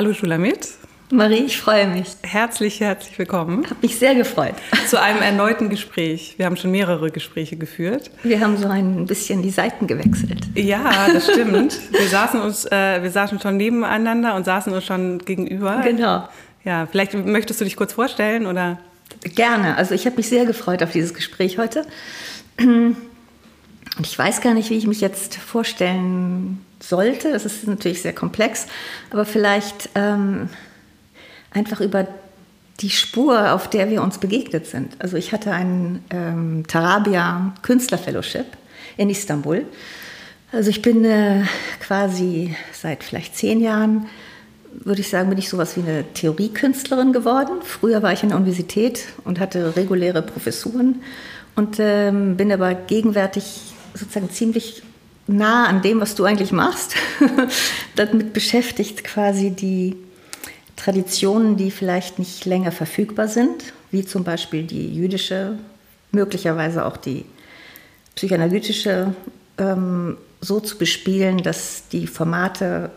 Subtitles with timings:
[0.00, 0.66] Hallo Schulamit.
[1.10, 2.16] Marie, ich freue mich.
[2.22, 3.66] Herzlich, herzlich willkommen.
[3.66, 4.54] Habe mich sehr gefreut.
[4.88, 6.36] Zu einem erneuten Gespräch.
[6.38, 8.10] Wir haben schon mehrere Gespräche geführt.
[8.22, 10.48] Wir haben so ein bisschen die Seiten gewechselt.
[10.54, 11.78] Ja, das stimmt.
[11.92, 15.82] Wir saßen uns, äh, wir saßen schon nebeneinander und saßen uns schon gegenüber.
[15.84, 16.26] Genau.
[16.64, 18.78] Ja, vielleicht möchtest du dich kurz vorstellen oder?
[19.34, 19.76] Gerne.
[19.76, 21.84] Also ich habe mich sehr gefreut auf dieses Gespräch heute.
[22.58, 22.96] Und
[24.02, 27.32] ich weiß gar nicht, wie ich mich jetzt vorstellen sollte.
[27.32, 28.66] Das ist natürlich sehr komplex,
[29.10, 30.50] aber vielleicht ähm,
[31.52, 32.06] einfach über
[32.80, 34.96] die Spur, auf der wir uns begegnet sind.
[34.98, 38.46] Also ich hatte ein ähm, Tarabia Künstlerfellowship
[38.96, 39.66] in Istanbul.
[40.52, 41.44] Also ich bin äh,
[41.80, 44.06] quasi seit vielleicht zehn Jahren,
[44.72, 47.60] würde ich sagen, bin ich sowas wie eine Theoriekünstlerin geworden.
[47.62, 51.02] Früher war ich in der Universität und hatte reguläre Professuren
[51.54, 54.82] und ähm, bin aber gegenwärtig sozusagen ziemlich
[55.36, 56.94] nah an dem, was du eigentlich machst,
[57.96, 59.96] damit beschäftigt quasi die
[60.76, 65.58] Traditionen, die vielleicht nicht länger verfügbar sind, wie zum Beispiel die jüdische,
[66.12, 67.24] möglicherweise auch die
[68.14, 69.14] psychoanalytische,
[69.58, 72.90] ähm, so zu bespielen, dass die Formate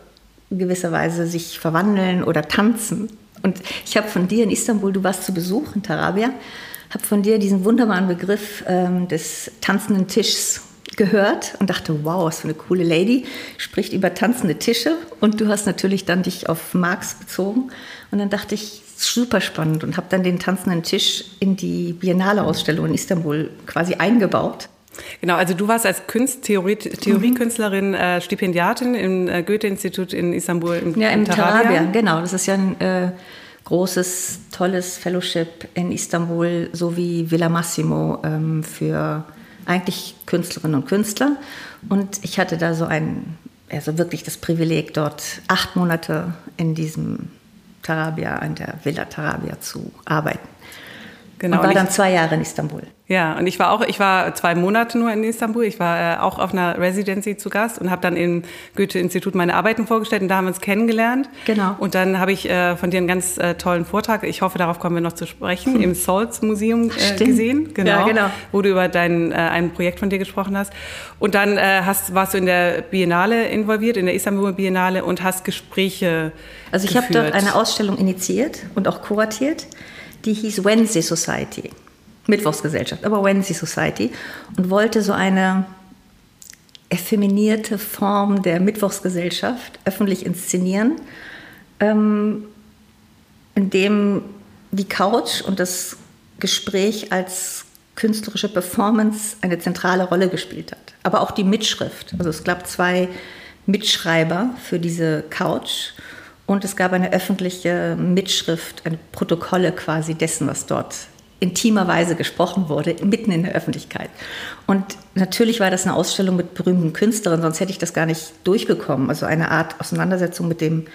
[0.49, 3.09] gewisserweise sich verwandeln oder tanzen.
[3.41, 6.31] Und ich habe von dir in Istanbul, du warst zu Besuch in Tarabia,
[6.89, 10.61] habe von dir diesen wunderbaren Begriff ähm, des tanzenden Tischs
[10.97, 13.25] gehört und dachte, wow, was für eine coole Lady,
[13.57, 17.71] spricht über tanzende Tische und du hast natürlich dann dich auf Marx bezogen
[18.11, 22.87] und dann dachte ich, super spannend und habe dann den tanzenden Tisch in die Biennale-Ausstellung
[22.87, 24.69] in Istanbul quasi eingebaut.
[25.21, 27.95] Genau, also du warst als Kunst Theorie Theoriekünstlerin mhm.
[27.95, 30.75] äh, Stipendiatin im äh, Goethe-Institut in Istanbul.
[30.75, 31.63] Im, ja, im Tarabia.
[31.63, 31.91] Tarabia.
[31.91, 32.21] genau.
[32.21, 33.11] Das ist ja ein äh,
[33.65, 39.25] großes, tolles Fellowship in Istanbul, so wie Villa Massimo ähm, für
[39.65, 41.37] eigentlich Künstlerinnen und Künstler.
[41.89, 43.37] Und ich hatte da so ein,
[43.71, 47.29] also wirklich das Privileg, dort acht Monate in diesem
[47.81, 50.52] Tarabia, an der Villa Tarabia zu arbeiten.
[51.43, 51.57] Genau.
[51.57, 52.83] Und war dann zwei Jahre in Istanbul.
[53.07, 55.65] Ja, und ich war auch, ich war zwei Monate nur in Istanbul.
[55.65, 58.43] Ich war äh, auch auf einer Residency zu Gast und habe dann im
[58.77, 61.27] Goethe-Institut meine Arbeiten vorgestellt und da haben wir uns kennengelernt.
[61.43, 61.75] Genau.
[61.79, 64.79] Und dann habe ich äh, von dir einen ganz äh, tollen Vortrag, ich hoffe, darauf
[64.79, 65.81] kommen wir noch zu sprechen, hm.
[65.81, 67.73] im Salz Museum äh, gesehen.
[67.73, 68.29] Genau, ja, genau.
[68.53, 70.71] Wo du über dein, äh, ein Projekt von dir gesprochen hast.
[71.19, 75.23] Und dann äh, hast, warst du in der Biennale involviert, in der Istanbul Biennale und
[75.23, 76.31] hast Gespräche
[76.71, 79.67] Also ich habe dort eine Ausstellung initiiert und auch kuratiert
[80.25, 81.69] die hieß Wednesday Society,
[82.27, 84.11] Mittwochsgesellschaft, aber Wednesday Society
[84.57, 85.65] und wollte so eine
[86.89, 90.97] effeminierte Form der Mittwochsgesellschaft öffentlich inszenieren,
[91.79, 92.45] ähm,
[93.55, 94.21] in dem
[94.71, 95.97] die Couch und das
[96.39, 100.93] Gespräch als künstlerische Performance eine zentrale Rolle gespielt hat.
[101.03, 102.15] Aber auch die Mitschrift.
[102.17, 103.09] Also es gab zwei
[103.65, 105.91] Mitschreiber für diese Couch
[106.45, 110.95] und es gab eine öffentliche Mitschrift, eine Protokolle quasi dessen, was dort
[111.39, 114.09] intimerweise gesprochen wurde, mitten in der Öffentlichkeit.
[114.65, 118.33] Und natürlich war das eine Ausstellung mit berühmten Künstlern, sonst hätte ich das gar nicht
[118.45, 119.09] durchbekommen.
[119.09, 120.85] Also eine Art Auseinandersetzung mit dem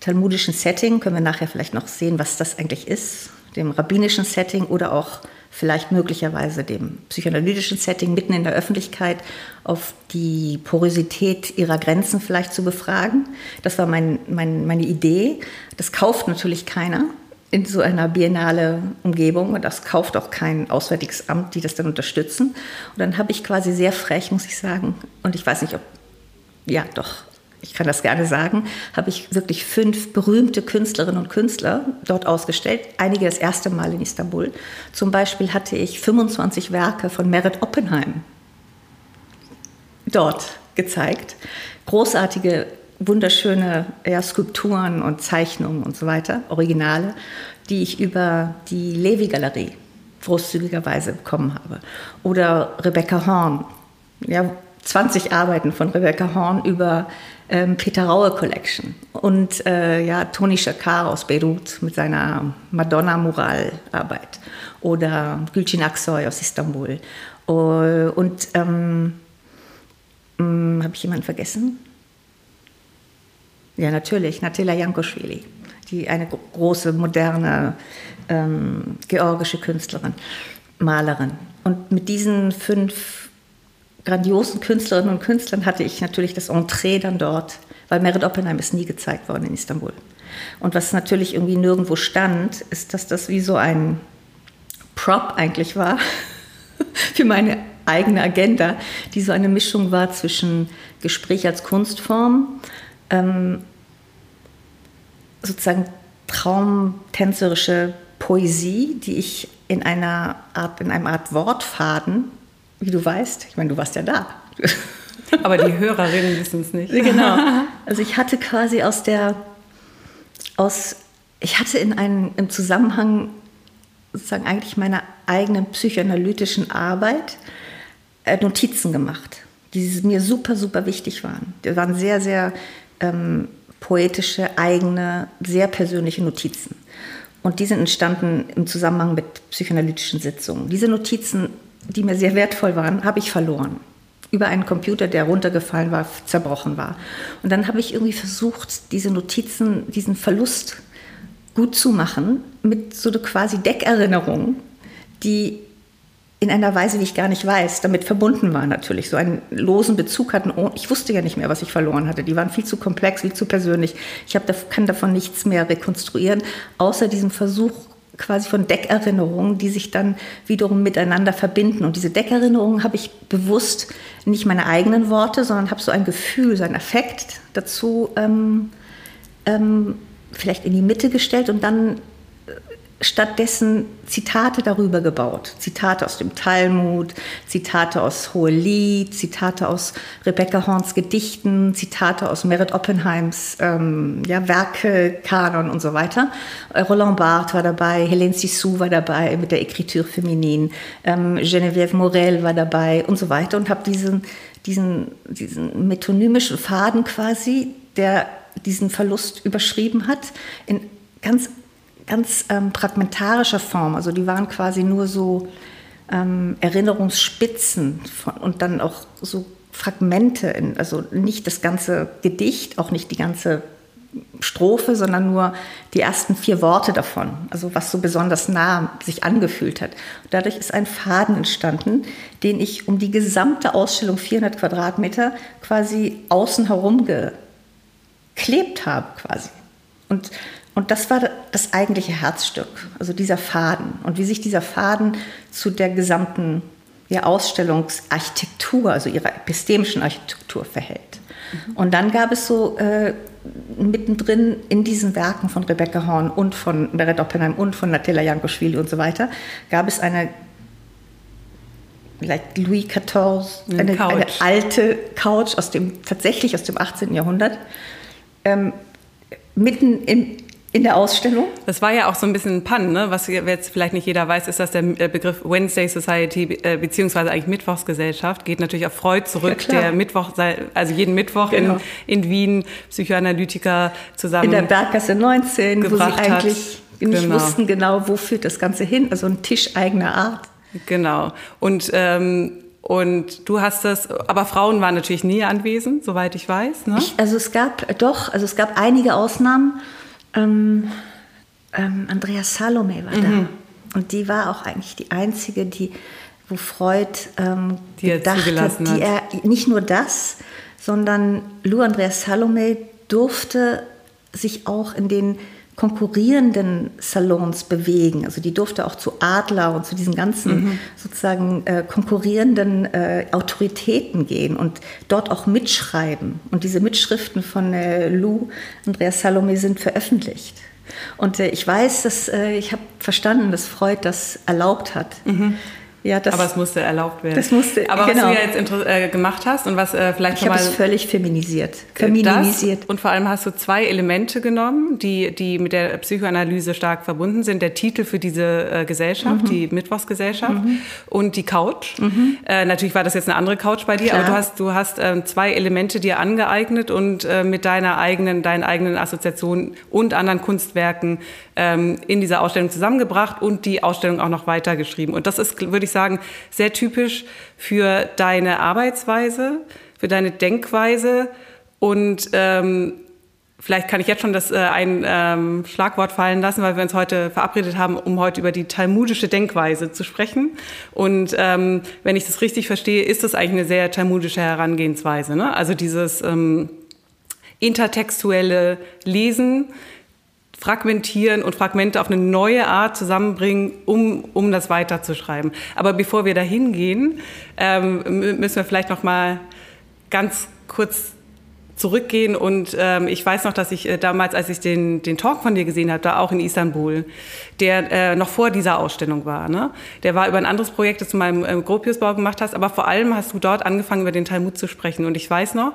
[0.00, 4.64] talmudischen Setting, können wir nachher vielleicht noch sehen, was das eigentlich ist, dem rabbinischen Setting
[4.66, 5.20] oder auch
[5.56, 9.16] vielleicht möglicherweise dem psychoanalytischen Setting mitten in der Öffentlichkeit
[9.64, 13.26] auf die Porosität ihrer Grenzen vielleicht zu befragen.
[13.62, 15.40] Das war mein, mein, meine Idee.
[15.78, 17.06] Das kauft natürlich keiner
[17.50, 21.86] in so einer biennale Umgebung und das kauft auch kein Auswärtiges Amt, die das dann
[21.86, 22.48] unterstützen.
[22.48, 25.80] Und dann habe ich quasi sehr frech, muss ich sagen, und ich weiß nicht, ob,
[26.66, 27.24] ja doch,
[27.66, 32.80] ich kann das gerne sagen, habe ich wirklich fünf berühmte Künstlerinnen und Künstler dort ausgestellt.
[32.98, 34.52] Einige das erste Mal in Istanbul.
[34.92, 38.22] Zum Beispiel hatte ich 25 Werke von Merit Oppenheim
[40.06, 41.36] dort gezeigt.
[41.86, 42.66] Großartige,
[42.98, 47.14] wunderschöne ja, Skulpturen und Zeichnungen und so weiter, Originale,
[47.68, 49.72] die ich über die Levi-Galerie
[50.24, 51.80] großzügigerweise bekommen habe.
[52.22, 53.64] Oder Rebecca Horn,
[54.26, 54.50] ja,
[54.82, 57.08] 20 Arbeiten von Rebecca Horn über
[57.48, 64.40] ähm, Peter Raue Collection und äh, ja, Toni Shakar aus Beirut mit seiner Madonna-Mural-Arbeit
[64.80, 66.98] oder Gülçin Aksoy aus Istanbul.
[67.48, 69.14] Uh, und ähm,
[70.38, 71.78] hm, habe ich jemanden vergessen?
[73.76, 75.44] Ja, natürlich, Natila Jankoschwili,
[75.90, 77.74] die eine große, moderne
[78.28, 80.14] ähm, georgische Künstlerin,
[80.78, 81.32] Malerin.
[81.62, 83.25] Und mit diesen fünf
[84.06, 87.58] grandiosen Künstlerinnen und Künstlern hatte ich natürlich das Entree dann dort,
[87.88, 89.92] weil Merit Oppenheim ist nie gezeigt worden in Istanbul.
[90.60, 94.00] Und was natürlich irgendwie nirgendwo stand, ist, dass das wie so ein
[94.94, 95.98] Prop eigentlich war
[97.14, 98.76] für meine eigene Agenda,
[99.14, 100.70] die so eine Mischung war zwischen
[101.02, 102.60] Gespräch als Kunstform,
[103.10, 103.64] ähm,
[105.42, 105.86] sozusagen
[106.26, 112.30] traumtänzerische Poesie, die ich in einer Art, in einem Art Wortfaden,
[112.80, 114.26] wie du weißt, ich meine, du warst ja da.
[115.42, 116.92] Aber die Hörerinnen wissen es nicht.
[116.92, 117.38] Genau.
[117.88, 119.36] Also ich hatte quasi aus der,
[120.56, 120.96] aus,
[121.38, 123.28] ich hatte in einem, im Zusammenhang
[124.12, 127.36] sozusagen eigentlich meiner eigenen psychoanalytischen Arbeit
[128.24, 129.36] äh, Notizen gemacht,
[129.72, 131.54] die mir super, super wichtig waren.
[131.64, 132.52] Die waren sehr, sehr
[132.98, 133.46] ähm,
[133.78, 136.74] poetische, eigene, sehr persönliche Notizen.
[137.42, 140.68] Und die sind entstanden im Zusammenhang mit psychoanalytischen Sitzungen.
[140.68, 141.50] Diese Notizen,
[141.88, 143.80] die mir sehr wertvoll waren, habe ich verloren.
[144.30, 146.96] Über einen Computer, der runtergefallen war, zerbrochen war.
[147.42, 150.78] Und dann habe ich irgendwie versucht, diese Notizen, diesen Verlust
[151.54, 154.56] gut zu machen mit so quasi Deckerinnerung,
[155.22, 155.60] die
[156.38, 159.96] in einer Weise, die ich gar nicht weiß, damit verbunden war natürlich, so einen losen
[159.96, 160.52] Bezug hatten.
[160.54, 162.24] Oh, ich wusste ja nicht mehr, was ich verloren hatte.
[162.24, 163.94] Die waren viel zu komplex, viel zu persönlich.
[164.28, 166.42] Ich hab, kann davon nichts mehr rekonstruieren,
[166.76, 167.72] außer diesem Versuch
[168.16, 170.16] quasi von Deckerinnerungen, die sich dann
[170.46, 171.84] wiederum miteinander verbinden.
[171.84, 173.92] Und diese Deckerinnerungen habe ich bewusst
[174.24, 178.70] nicht meine eigenen Worte, sondern habe so ein Gefühl, so einen Affekt dazu ähm,
[179.44, 179.96] ähm,
[180.32, 182.00] vielleicht in die Mitte gestellt und dann
[183.00, 185.54] stattdessen Zitate darüber gebaut.
[185.58, 187.12] Zitate aus dem Talmud,
[187.46, 189.92] Zitate aus Hohelied, Zitate aus
[190.24, 196.32] Rebecca Horns Gedichten, Zitate aus Merit Oppenheims ähm, ja, Werke, Kanon und so weiter.
[196.72, 200.70] Äh, Roland Barthes war dabei, Hélène Sissou war dabei mit der Écriture féminine,
[201.04, 204.22] ähm, Geneviève Morel war dabei und so weiter und habe diesen,
[204.64, 208.26] diesen, diesen metonymischen Faden quasi, der
[208.64, 210.32] diesen Verlust überschrieben hat,
[210.64, 210.80] in
[211.20, 211.50] ganz
[212.06, 213.94] ganz ähm, fragmentarischer Form.
[213.94, 215.48] Also die waren quasi nur so
[216.10, 222.90] ähm, Erinnerungsspitzen von, und dann auch so Fragmente, in, also nicht das ganze Gedicht, auch
[222.90, 223.62] nicht die ganze
[224.40, 225.52] Strophe, sondern nur
[225.92, 229.90] die ersten vier Worte davon, also was so besonders nah sich angefühlt hat.
[230.24, 232.02] Und dadurch ist ein Faden entstanden,
[232.42, 237.06] den ich um die gesamte Ausstellung 400 Quadratmeter quasi außen herum
[238.34, 239.50] geklebt habe quasi.
[240.08, 240.30] Und
[240.76, 241.20] und das war
[241.52, 242.68] das eigentliche Herzstück,
[242.98, 245.16] also dieser Faden und wie sich dieser Faden
[245.50, 246.62] zu der gesamten
[247.08, 251.00] ja, Ausstellungsarchitektur, also ihrer epistemischen Architektur verhält.
[251.68, 251.76] Mhm.
[251.76, 253.14] Und dann gab es so äh,
[253.78, 258.76] mittendrin in diesen Werken von Rebecca Horn und von Merit Oppenheim und von Natella Jankoschwili
[258.76, 259.30] und so weiter,
[259.70, 260.28] gab es eine
[262.20, 267.14] like Louis XIV, eine, eine, alte Couch aus dem, tatsächlich aus dem 18.
[267.14, 267.56] Jahrhundert,
[268.44, 268.74] ähm,
[269.54, 270.36] mitten im,
[270.76, 271.46] in der Ausstellung.
[271.64, 273.10] Das war ja auch so ein bisschen ein Pun, ne?
[273.10, 277.30] was jetzt vielleicht nicht jeder weiß, ist, dass der äh, Begriff Wednesday Society äh, beziehungsweise
[277.30, 280.32] eigentlich Mittwochsgesellschaft geht natürlich auf Freud zurück, ja, der Mittwoch,
[280.74, 281.78] also jeden Mittwoch genau.
[282.06, 286.44] in, in Wien Psychoanalytiker zusammen in der Berggasse 19, wo sie eigentlich hat.
[286.44, 287.34] nicht genau.
[287.34, 290.48] wussten genau, wo führt das Ganze hin, also ein Tisch eigener Art.
[290.86, 291.32] Genau.
[291.58, 296.86] Und ähm, und du hast das, aber Frauen waren natürlich nie anwesend, soweit ich weiß.
[296.86, 296.98] Ne?
[296.98, 299.80] Ich, also es gab doch, also es gab einige Ausnahmen.
[300.36, 300.90] Ähm,
[301.72, 303.22] ähm, Andrea Salome war mhm.
[303.22, 303.98] da.
[303.98, 305.92] Und die war auch eigentlich die einzige, die,
[306.48, 310.36] wo Freud ähm, die gedacht hat, die er nicht nur das,
[310.78, 312.76] sondern Lou Andrea Salome
[313.08, 313.82] durfte
[314.32, 315.38] sich auch in den
[315.76, 318.24] konkurrierenden Salons bewegen.
[318.24, 320.78] Also die durfte auch zu Adler und zu diesen ganzen mhm.
[320.96, 326.40] sozusagen äh, konkurrierenden äh, Autoritäten gehen und dort auch mitschreiben.
[326.50, 328.48] Und diese Mitschriften von äh, Lou,
[328.86, 330.56] Andreas Salome sind veröffentlicht.
[331.18, 335.16] Und äh, ich weiß, dass äh, ich habe verstanden, dass Freud das erlaubt hat.
[335.26, 335.56] Mhm.
[336.06, 337.34] Ja, das, aber es musste erlaubt werden.
[337.34, 338.28] Das musste, aber genau.
[338.28, 341.08] was du ja jetzt äh, gemacht hast und was äh, vielleicht ich habe es völlig
[341.08, 341.76] feminisiert.
[341.94, 342.82] Feminisiert.
[342.82, 347.04] Das, und vor allem hast du zwei Elemente genommen, die, die mit der Psychoanalyse stark
[347.04, 347.60] verbunden sind.
[347.60, 349.48] Der Titel für diese äh, Gesellschaft, mhm.
[349.48, 350.78] die Mittwochsgesellschaft mhm.
[351.06, 351.98] und die Couch.
[351.98, 352.38] Mhm.
[352.46, 354.20] Äh, natürlich war das jetzt eine andere Couch bei dir, Klar.
[354.20, 358.42] aber du hast, du hast ähm, zwei Elemente dir angeeignet und äh, mit deiner eigenen,
[358.42, 361.18] deinen eigenen Assoziationen und anderen Kunstwerken
[361.56, 365.12] ähm, in dieser Ausstellung zusammengebracht und die Ausstellung auch noch weitergeschrieben.
[365.12, 365.95] Und das ist, würde ich sagen,
[366.50, 367.24] sehr typisch
[367.56, 369.60] für deine Arbeitsweise,
[369.98, 371.28] für deine Denkweise
[371.78, 372.94] und ähm,
[373.58, 376.92] Vielleicht kann ich jetzt schon das äh, ein ähm, Schlagwort fallen lassen, weil wir uns
[376.92, 380.58] heute verabredet haben, um heute über die talmudische Denkweise zu sprechen.
[380.92, 385.36] Und ähm, wenn ich das richtig verstehe, ist das eigentlich eine sehr talmudische Herangehensweise.
[385.36, 385.56] Ne?
[385.56, 386.68] Also dieses ähm,
[387.58, 389.68] intertextuelle Lesen,
[390.66, 395.52] fragmentieren und Fragmente auf eine neue Art zusammenbringen, um, um das weiterzuschreiben.
[395.76, 397.20] Aber bevor wir da hingehen,
[397.56, 398.02] ähm,
[398.40, 399.38] müssen wir vielleicht noch mal
[400.10, 401.12] ganz kurz
[401.76, 405.42] zurückgehen und ähm, ich weiß noch, dass ich äh, damals, als ich den, den Talk
[405.42, 407.04] von dir gesehen habe, da auch in Istanbul,
[407.60, 409.70] der äh, noch vor dieser Ausstellung war, ne?
[410.02, 412.70] der war über ein anderes Projekt, das du mal im äh, Gropiusbau gemacht hast, aber
[412.70, 415.74] vor allem hast du dort angefangen, über den Talmud zu sprechen und ich weiß noch,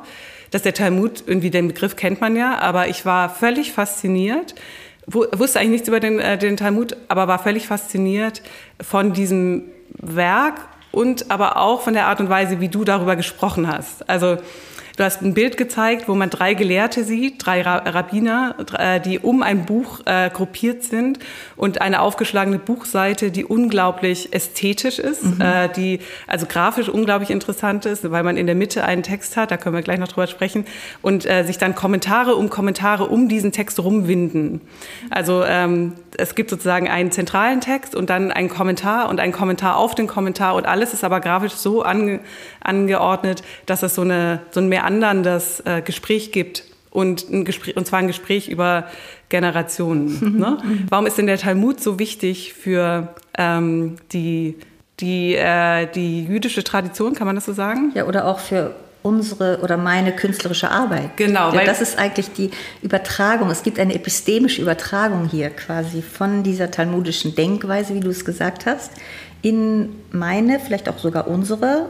[0.51, 4.55] dass der Talmud, irgendwie den Begriff kennt man ja, aber ich war völlig fasziniert,
[5.08, 8.41] wusste eigentlich nichts über den, äh, den Talmud, aber war völlig fasziniert
[8.79, 13.67] von diesem Werk und aber auch von der Art und Weise, wie du darüber gesprochen
[13.67, 14.08] hast.
[14.10, 14.38] Also
[14.98, 19.43] Du hast ein Bild gezeigt, wo man drei Gelehrte sieht, drei Rabbiner, äh, die um
[19.43, 21.19] ein Buch äh, gruppiert sind
[21.55, 25.41] und eine aufgeschlagene Buchseite, die unglaublich ästhetisch ist, mhm.
[25.41, 29.51] äh, die also grafisch unglaublich interessant ist, weil man in der Mitte einen Text hat,
[29.51, 30.65] da können wir gleich noch drüber sprechen,
[31.01, 34.62] und äh, sich dann Kommentare um Kommentare um diesen Text rumwinden.
[35.10, 39.77] Also ähm, es gibt sozusagen einen zentralen Text und dann einen Kommentar und einen Kommentar
[39.77, 42.19] auf den Kommentar und alles ist aber grafisch so ange,
[42.62, 47.86] angeordnet, dass es so, eine, so ein meanderndes äh, Gespräch gibt und, ein Gespräch, und
[47.86, 48.88] zwar ein Gespräch über
[49.30, 50.36] Generationen.
[50.42, 50.58] Ne?
[50.90, 54.58] Warum ist denn der Talmud so wichtig für ähm, die,
[55.00, 57.92] die, äh, die jüdische Tradition, kann man das so sagen?
[57.96, 61.18] Ja, oder auch für unsere oder meine künstlerische Arbeit.
[61.18, 61.54] Genau.
[61.54, 63.50] Weil das ist eigentlich die Übertragung.
[63.50, 68.66] Es gibt eine epistemische Übertragung hier quasi von dieser talmudischen Denkweise, wie du es gesagt
[68.66, 68.92] hast,
[69.42, 71.90] in meine, vielleicht auch sogar unsere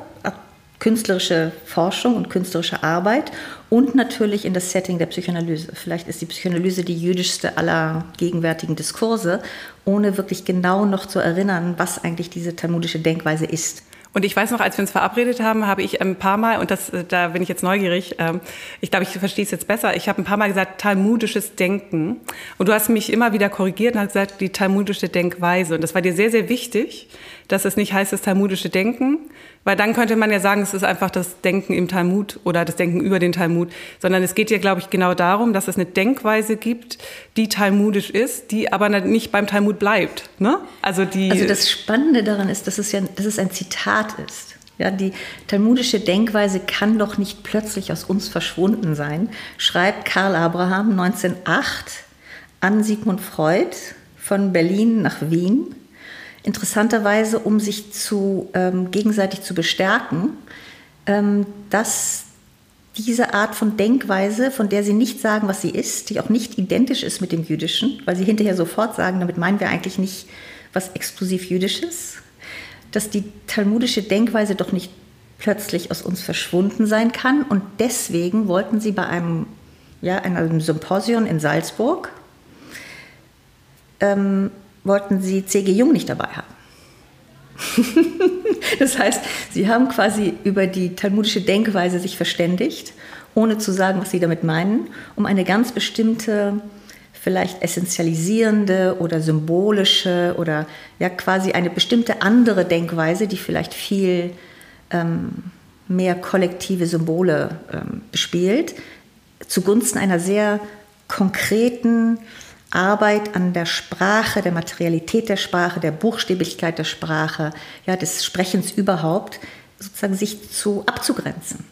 [0.82, 3.32] künstlerische Forschung und künstlerische Arbeit
[3.70, 5.74] und natürlich in das Setting der Psychoanalyse.
[5.76, 9.44] Vielleicht ist die Psychoanalyse die jüdischste aller gegenwärtigen Diskurse,
[9.86, 13.84] ohne wirklich genau noch zu erinnern, was eigentlich diese talmudische Denkweise ist.
[14.14, 16.70] Und ich weiß noch, als wir uns verabredet haben, habe ich ein paar Mal, und
[16.70, 18.42] das, äh, da bin ich jetzt neugierig, ähm,
[18.82, 22.18] ich glaube, ich verstehe es jetzt besser, ich habe ein paar Mal gesagt, talmudisches Denken.
[22.58, 25.76] Und du hast mich immer wieder korrigiert und hast gesagt, die talmudische Denkweise.
[25.76, 27.08] Und das war dir sehr, sehr wichtig,
[27.48, 29.20] dass es nicht heißt, das talmudische Denken,
[29.64, 32.76] weil dann könnte man ja sagen, es ist einfach das Denken im Talmud oder das
[32.76, 35.86] Denken über den Talmud, sondern es geht ja, glaube ich, genau darum, dass es eine
[35.86, 36.98] Denkweise gibt,
[37.38, 40.30] die talmudisch ist, die aber nicht beim Talmud bleibt.
[40.40, 40.58] Ne?
[40.82, 44.56] Also, die also das Spannende daran ist, dass es ja dass es ein Zitat ist.
[44.78, 45.14] Ja, die
[45.46, 52.04] talmudische Denkweise kann doch nicht plötzlich aus uns verschwunden sein, schreibt Karl Abraham 1908
[52.62, 53.76] an Sigmund Freud
[54.18, 55.76] von Berlin nach Wien
[56.44, 60.30] interessanterweise, um sich zu, ähm, gegenseitig zu bestärken,
[61.06, 62.26] ähm, dass
[62.98, 66.58] diese Art von Denkweise, von der sie nicht sagen, was sie ist, die auch nicht
[66.58, 70.28] identisch ist mit dem Jüdischen, weil sie hinterher sofort sagen, damit meinen wir eigentlich nicht
[70.74, 72.16] was exklusiv Jüdisches,
[72.92, 74.92] dass die talmudische Denkweise doch nicht
[75.38, 77.44] plötzlich aus uns verschwunden sein kann.
[77.44, 79.48] Und deswegen wollten sie bei einem,
[80.02, 82.12] ja, einem Symposium in Salzburg
[84.02, 84.52] ähm,
[84.84, 85.72] wollten sie C.G.
[85.72, 86.48] Jung nicht dabei haben.
[88.80, 89.22] das heißt,
[89.52, 92.94] sie haben quasi über die talmudische Denkweise sich verständigt,
[93.36, 96.62] ohne zu sagen, was sie damit meinen, um eine ganz bestimmte,
[97.14, 100.66] vielleicht essentialisierende oder symbolische oder
[101.00, 104.32] ja quasi eine bestimmte andere Denkweise, die vielleicht viel
[104.90, 105.44] ähm,
[105.88, 108.74] mehr kollektive Symbole ähm, bespielt,
[109.48, 110.60] zugunsten einer sehr
[111.08, 112.18] konkreten,
[112.72, 117.52] Arbeit an der Sprache, der Materialität der Sprache, der Buchstäblichkeit der Sprache,
[117.86, 119.40] ja, des Sprechens überhaupt,
[119.80, 121.66] sozusagen sich zu abzugrenzen.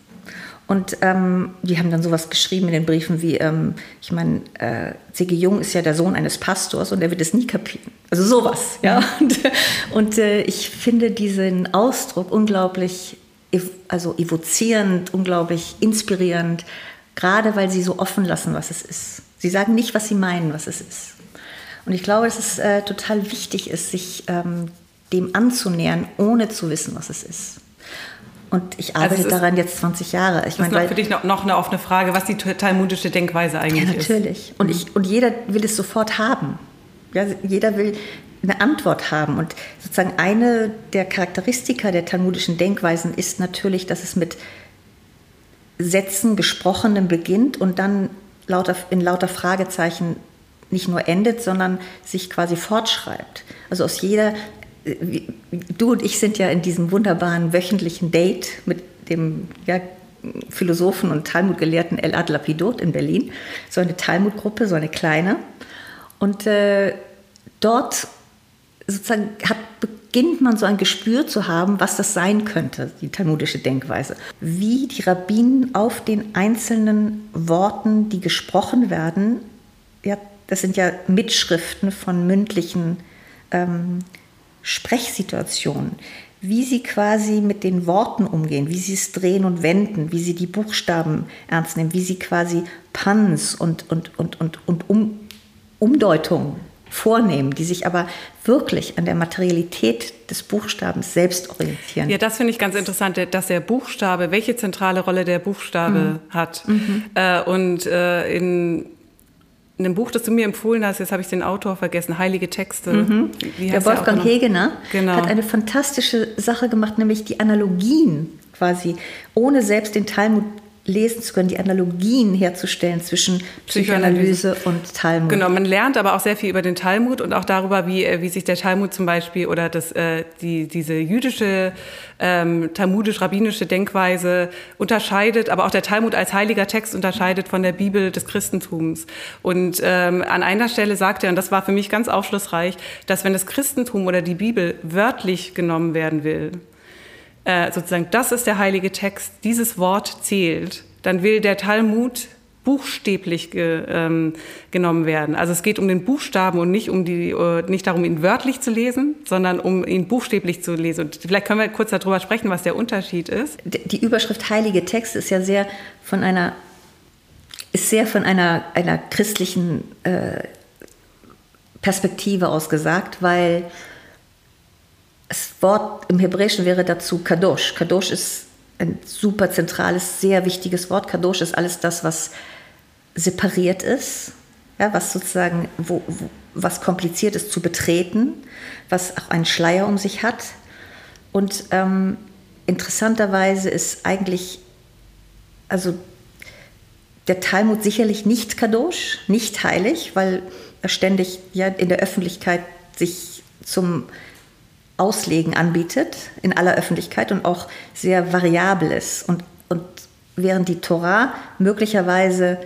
[0.70, 4.94] Und ähm, die haben dann sowas geschrieben in den Briefen wie, ähm, ich meine, äh,
[5.13, 5.34] C.G.
[5.34, 7.91] Jung ist ja der Sohn eines Pastors und er wird es nie kapieren.
[8.12, 9.03] Also sowas, ja.
[9.20, 9.39] Und,
[9.91, 13.18] und äh, ich finde diesen Ausdruck unglaublich,
[13.88, 16.65] also evozierend, unglaublich inspirierend,
[17.15, 19.22] gerade weil sie so offen lassen, was es ist.
[19.39, 21.13] Sie sagen nicht, was sie meinen, was es ist.
[21.86, 24.69] Und ich glaube, dass es äh, total wichtig ist, sich ähm,
[25.12, 27.62] dem anzunähern, ohne zu wissen, was es ist.
[28.51, 30.39] Und ich also arbeite also daran jetzt 20 Jahre.
[30.48, 33.60] Ich das meine, ist für dich noch, noch, eine offene Frage, was die talmudische Denkweise
[33.60, 34.00] eigentlich ja, natürlich.
[34.01, 34.10] ist.
[34.10, 34.53] Natürlich.
[34.58, 36.60] Und, ich, und jeder will es sofort haben.
[37.13, 37.96] Ja, jeder will
[38.41, 39.38] eine Antwort haben.
[39.38, 44.38] Und sozusagen eine der Charakteristika der talmudischen Denkweisen ist natürlich, dass es mit
[45.77, 48.10] Sätzen, Gesprochenem beginnt und dann
[48.50, 50.18] lauter, in lauter Fragezeichen
[50.72, 53.44] nicht nur endet, sondern sich quasi fortschreibt.
[53.70, 54.34] Also aus jeder,
[55.77, 59.79] du und ich sind ja in diesem wunderbaren wöchentlichen Date mit dem ja,
[60.50, 63.32] Philosophen und Talmudgelehrten Elad Lapidot in Berlin,
[63.70, 65.38] so eine Talmudgruppe, so eine kleine.
[66.20, 66.94] Und äh,
[67.62, 68.08] dort
[68.86, 69.58] sozusagen hat,
[70.12, 74.16] beginnt man so ein Gespür zu haben, was das sein könnte, die talmudische Denkweise.
[74.42, 79.38] Wie die Rabbinen auf den einzelnen Worten, die gesprochen werden,
[80.04, 82.98] ja, das sind ja Mitschriften von mündlichen
[83.51, 84.00] ähm,
[84.63, 85.92] Sprechsituationen,
[86.42, 90.34] wie sie quasi mit den Worten umgehen, wie sie es drehen und wenden, wie sie
[90.34, 92.63] die Buchstaben ernst nehmen, wie sie quasi
[92.94, 95.20] Puns und, und, und, und, und um,
[95.78, 98.08] Umdeutungen vornehmen, die sich aber
[98.43, 102.10] wirklich an der Materialität des Buchstabens selbst orientieren.
[102.10, 106.19] Ja, das finde ich ganz interessant, dass der Buchstabe, welche zentrale Rolle der Buchstabe mhm.
[106.29, 106.63] hat.
[106.67, 107.03] Mhm.
[107.15, 108.86] Äh, und äh, in
[109.79, 112.50] in einem Buch, das du mir empfohlen hast, jetzt habe ich den Autor vergessen, Heilige
[112.50, 112.91] Texte.
[112.91, 113.31] Mhm.
[113.60, 115.13] der Wolfgang Hegener genau.
[115.13, 118.98] hat eine fantastische Sache gemacht, nämlich die Analogien quasi,
[119.36, 120.43] ohne selbst den Talmud
[120.89, 125.29] lesen zu können, die Analogien herzustellen zwischen Psychoanalyse, Psychoanalyse und Talmud.
[125.29, 128.22] Genau, man lernt aber auch sehr viel über den Talmud und auch darüber, wie, äh,
[128.22, 131.72] wie sich der Talmud zum Beispiel oder das, äh, die, diese jüdische,
[132.19, 138.12] ähm, talmudisch-rabbinische Denkweise unterscheidet, aber auch der Talmud als heiliger Text unterscheidet von der Bibel
[138.12, 139.05] des Christentums.
[139.41, 143.24] Und ähm, an einer Stelle sagt er, und das war für mich ganz aufschlussreich, dass
[143.24, 146.51] wenn das Christentum oder die Bibel wörtlich genommen werden will,
[147.46, 152.27] äh, sozusagen, das ist der heilige Text, dieses Wort zählt, dann will der Talmud
[152.63, 154.34] buchstäblich ge, ähm,
[154.72, 155.36] genommen werden.
[155.36, 158.62] Also es geht um den Buchstaben und nicht um die, äh, nicht darum, ihn wörtlich
[158.62, 161.05] zu lesen, sondern um ihn buchstäblich zu lesen.
[161.05, 163.60] Und vielleicht können wir kurz darüber sprechen, was der Unterschied ist.
[163.63, 165.65] Die Überschrift Heilige Text ist ja sehr
[166.03, 166.53] von einer,
[167.72, 170.43] ist sehr von einer, einer christlichen äh,
[171.81, 173.63] Perspektive aus gesagt, weil
[175.29, 177.75] das Wort im Hebräischen wäre dazu Kadosh.
[177.75, 178.45] Kadosh ist
[178.79, 181.07] ein super zentrales, sehr wichtiges Wort.
[181.07, 182.31] Kadosh ist alles das, was
[183.15, 184.31] separiert ist,
[184.79, 188.33] ja, was sozusagen, wo, wo, was kompliziert ist zu betreten,
[188.89, 190.43] was auch einen Schleier um sich hat.
[191.31, 192.17] Und ähm,
[192.65, 194.59] interessanterweise ist eigentlich,
[195.67, 195.93] also
[197.27, 200.41] der Talmud sicherlich nicht Kadosh, nicht heilig, weil
[200.81, 202.62] er ständig ja in der Öffentlichkeit
[202.95, 204.05] sich zum
[205.00, 209.27] Auslegen anbietet in aller Öffentlichkeit und auch sehr variabel ist.
[209.27, 209.83] Und, und
[210.35, 212.57] während die Torah möglicherweise,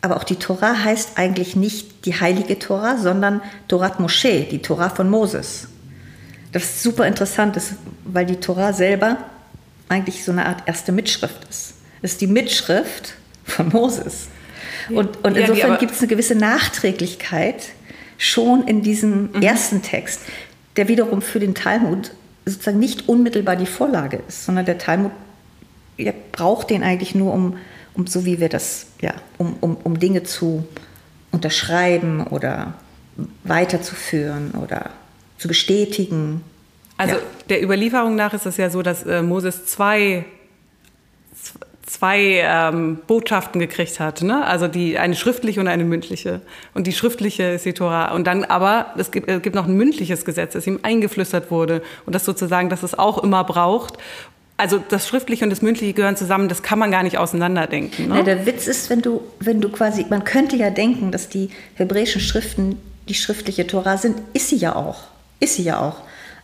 [0.00, 4.90] aber auch die Torah heißt eigentlich nicht die heilige Torah, sondern Torat Moshe, die Torah
[4.90, 5.68] von Moses.
[6.52, 9.18] Das ist super interessant, ist, weil die Torah selber
[9.88, 11.74] eigentlich so eine Art erste Mitschrift ist.
[12.02, 14.28] Es ist die Mitschrift von Moses.
[14.90, 17.70] Und, und insofern ja, gibt es eine gewisse Nachträglichkeit
[18.18, 19.42] schon in diesem mhm.
[19.42, 20.20] ersten Text
[20.76, 22.12] der wiederum für den Talmud
[22.46, 25.12] sozusagen nicht unmittelbar die Vorlage ist, sondern der Talmud
[25.96, 27.56] ja, braucht den eigentlich nur, um,
[27.94, 30.66] um so wie wir das, ja, um, um, um Dinge zu
[31.30, 32.74] unterschreiben oder
[33.44, 34.90] weiterzuführen oder
[35.38, 36.42] zu bestätigen.
[36.96, 37.20] Also ja.
[37.48, 40.24] der Überlieferung nach ist es ja so, dass äh, Moses zwei
[41.86, 44.44] zwei ähm, Botschaften gekriegt hat, ne?
[44.46, 46.40] Also die eine schriftliche und eine mündliche.
[46.72, 48.12] Und die schriftliche ist die Tora.
[48.12, 51.82] Und dann aber es gibt, es gibt noch ein mündliches Gesetz, das ihm eingeflüstert wurde
[52.06, 53.98] und das sozusagen, dass es auch immer braucht.
[54.56, 58.08] Also das Schriftliche und das Mündliche gehören zusammen, das kann man gar nicht auseinanderdenken.
[58.08, 58.18] Ne?
[58.18, 61.50] Ja, der Witz ist, wenn du, wenn du quasi, man könnte ja denken, dass die
[61.74, 65.02] hebräischen Schriften die schriftliche Tora sind, ist sie ja auch.
[65.40, 65.96] Ist sie ja auch.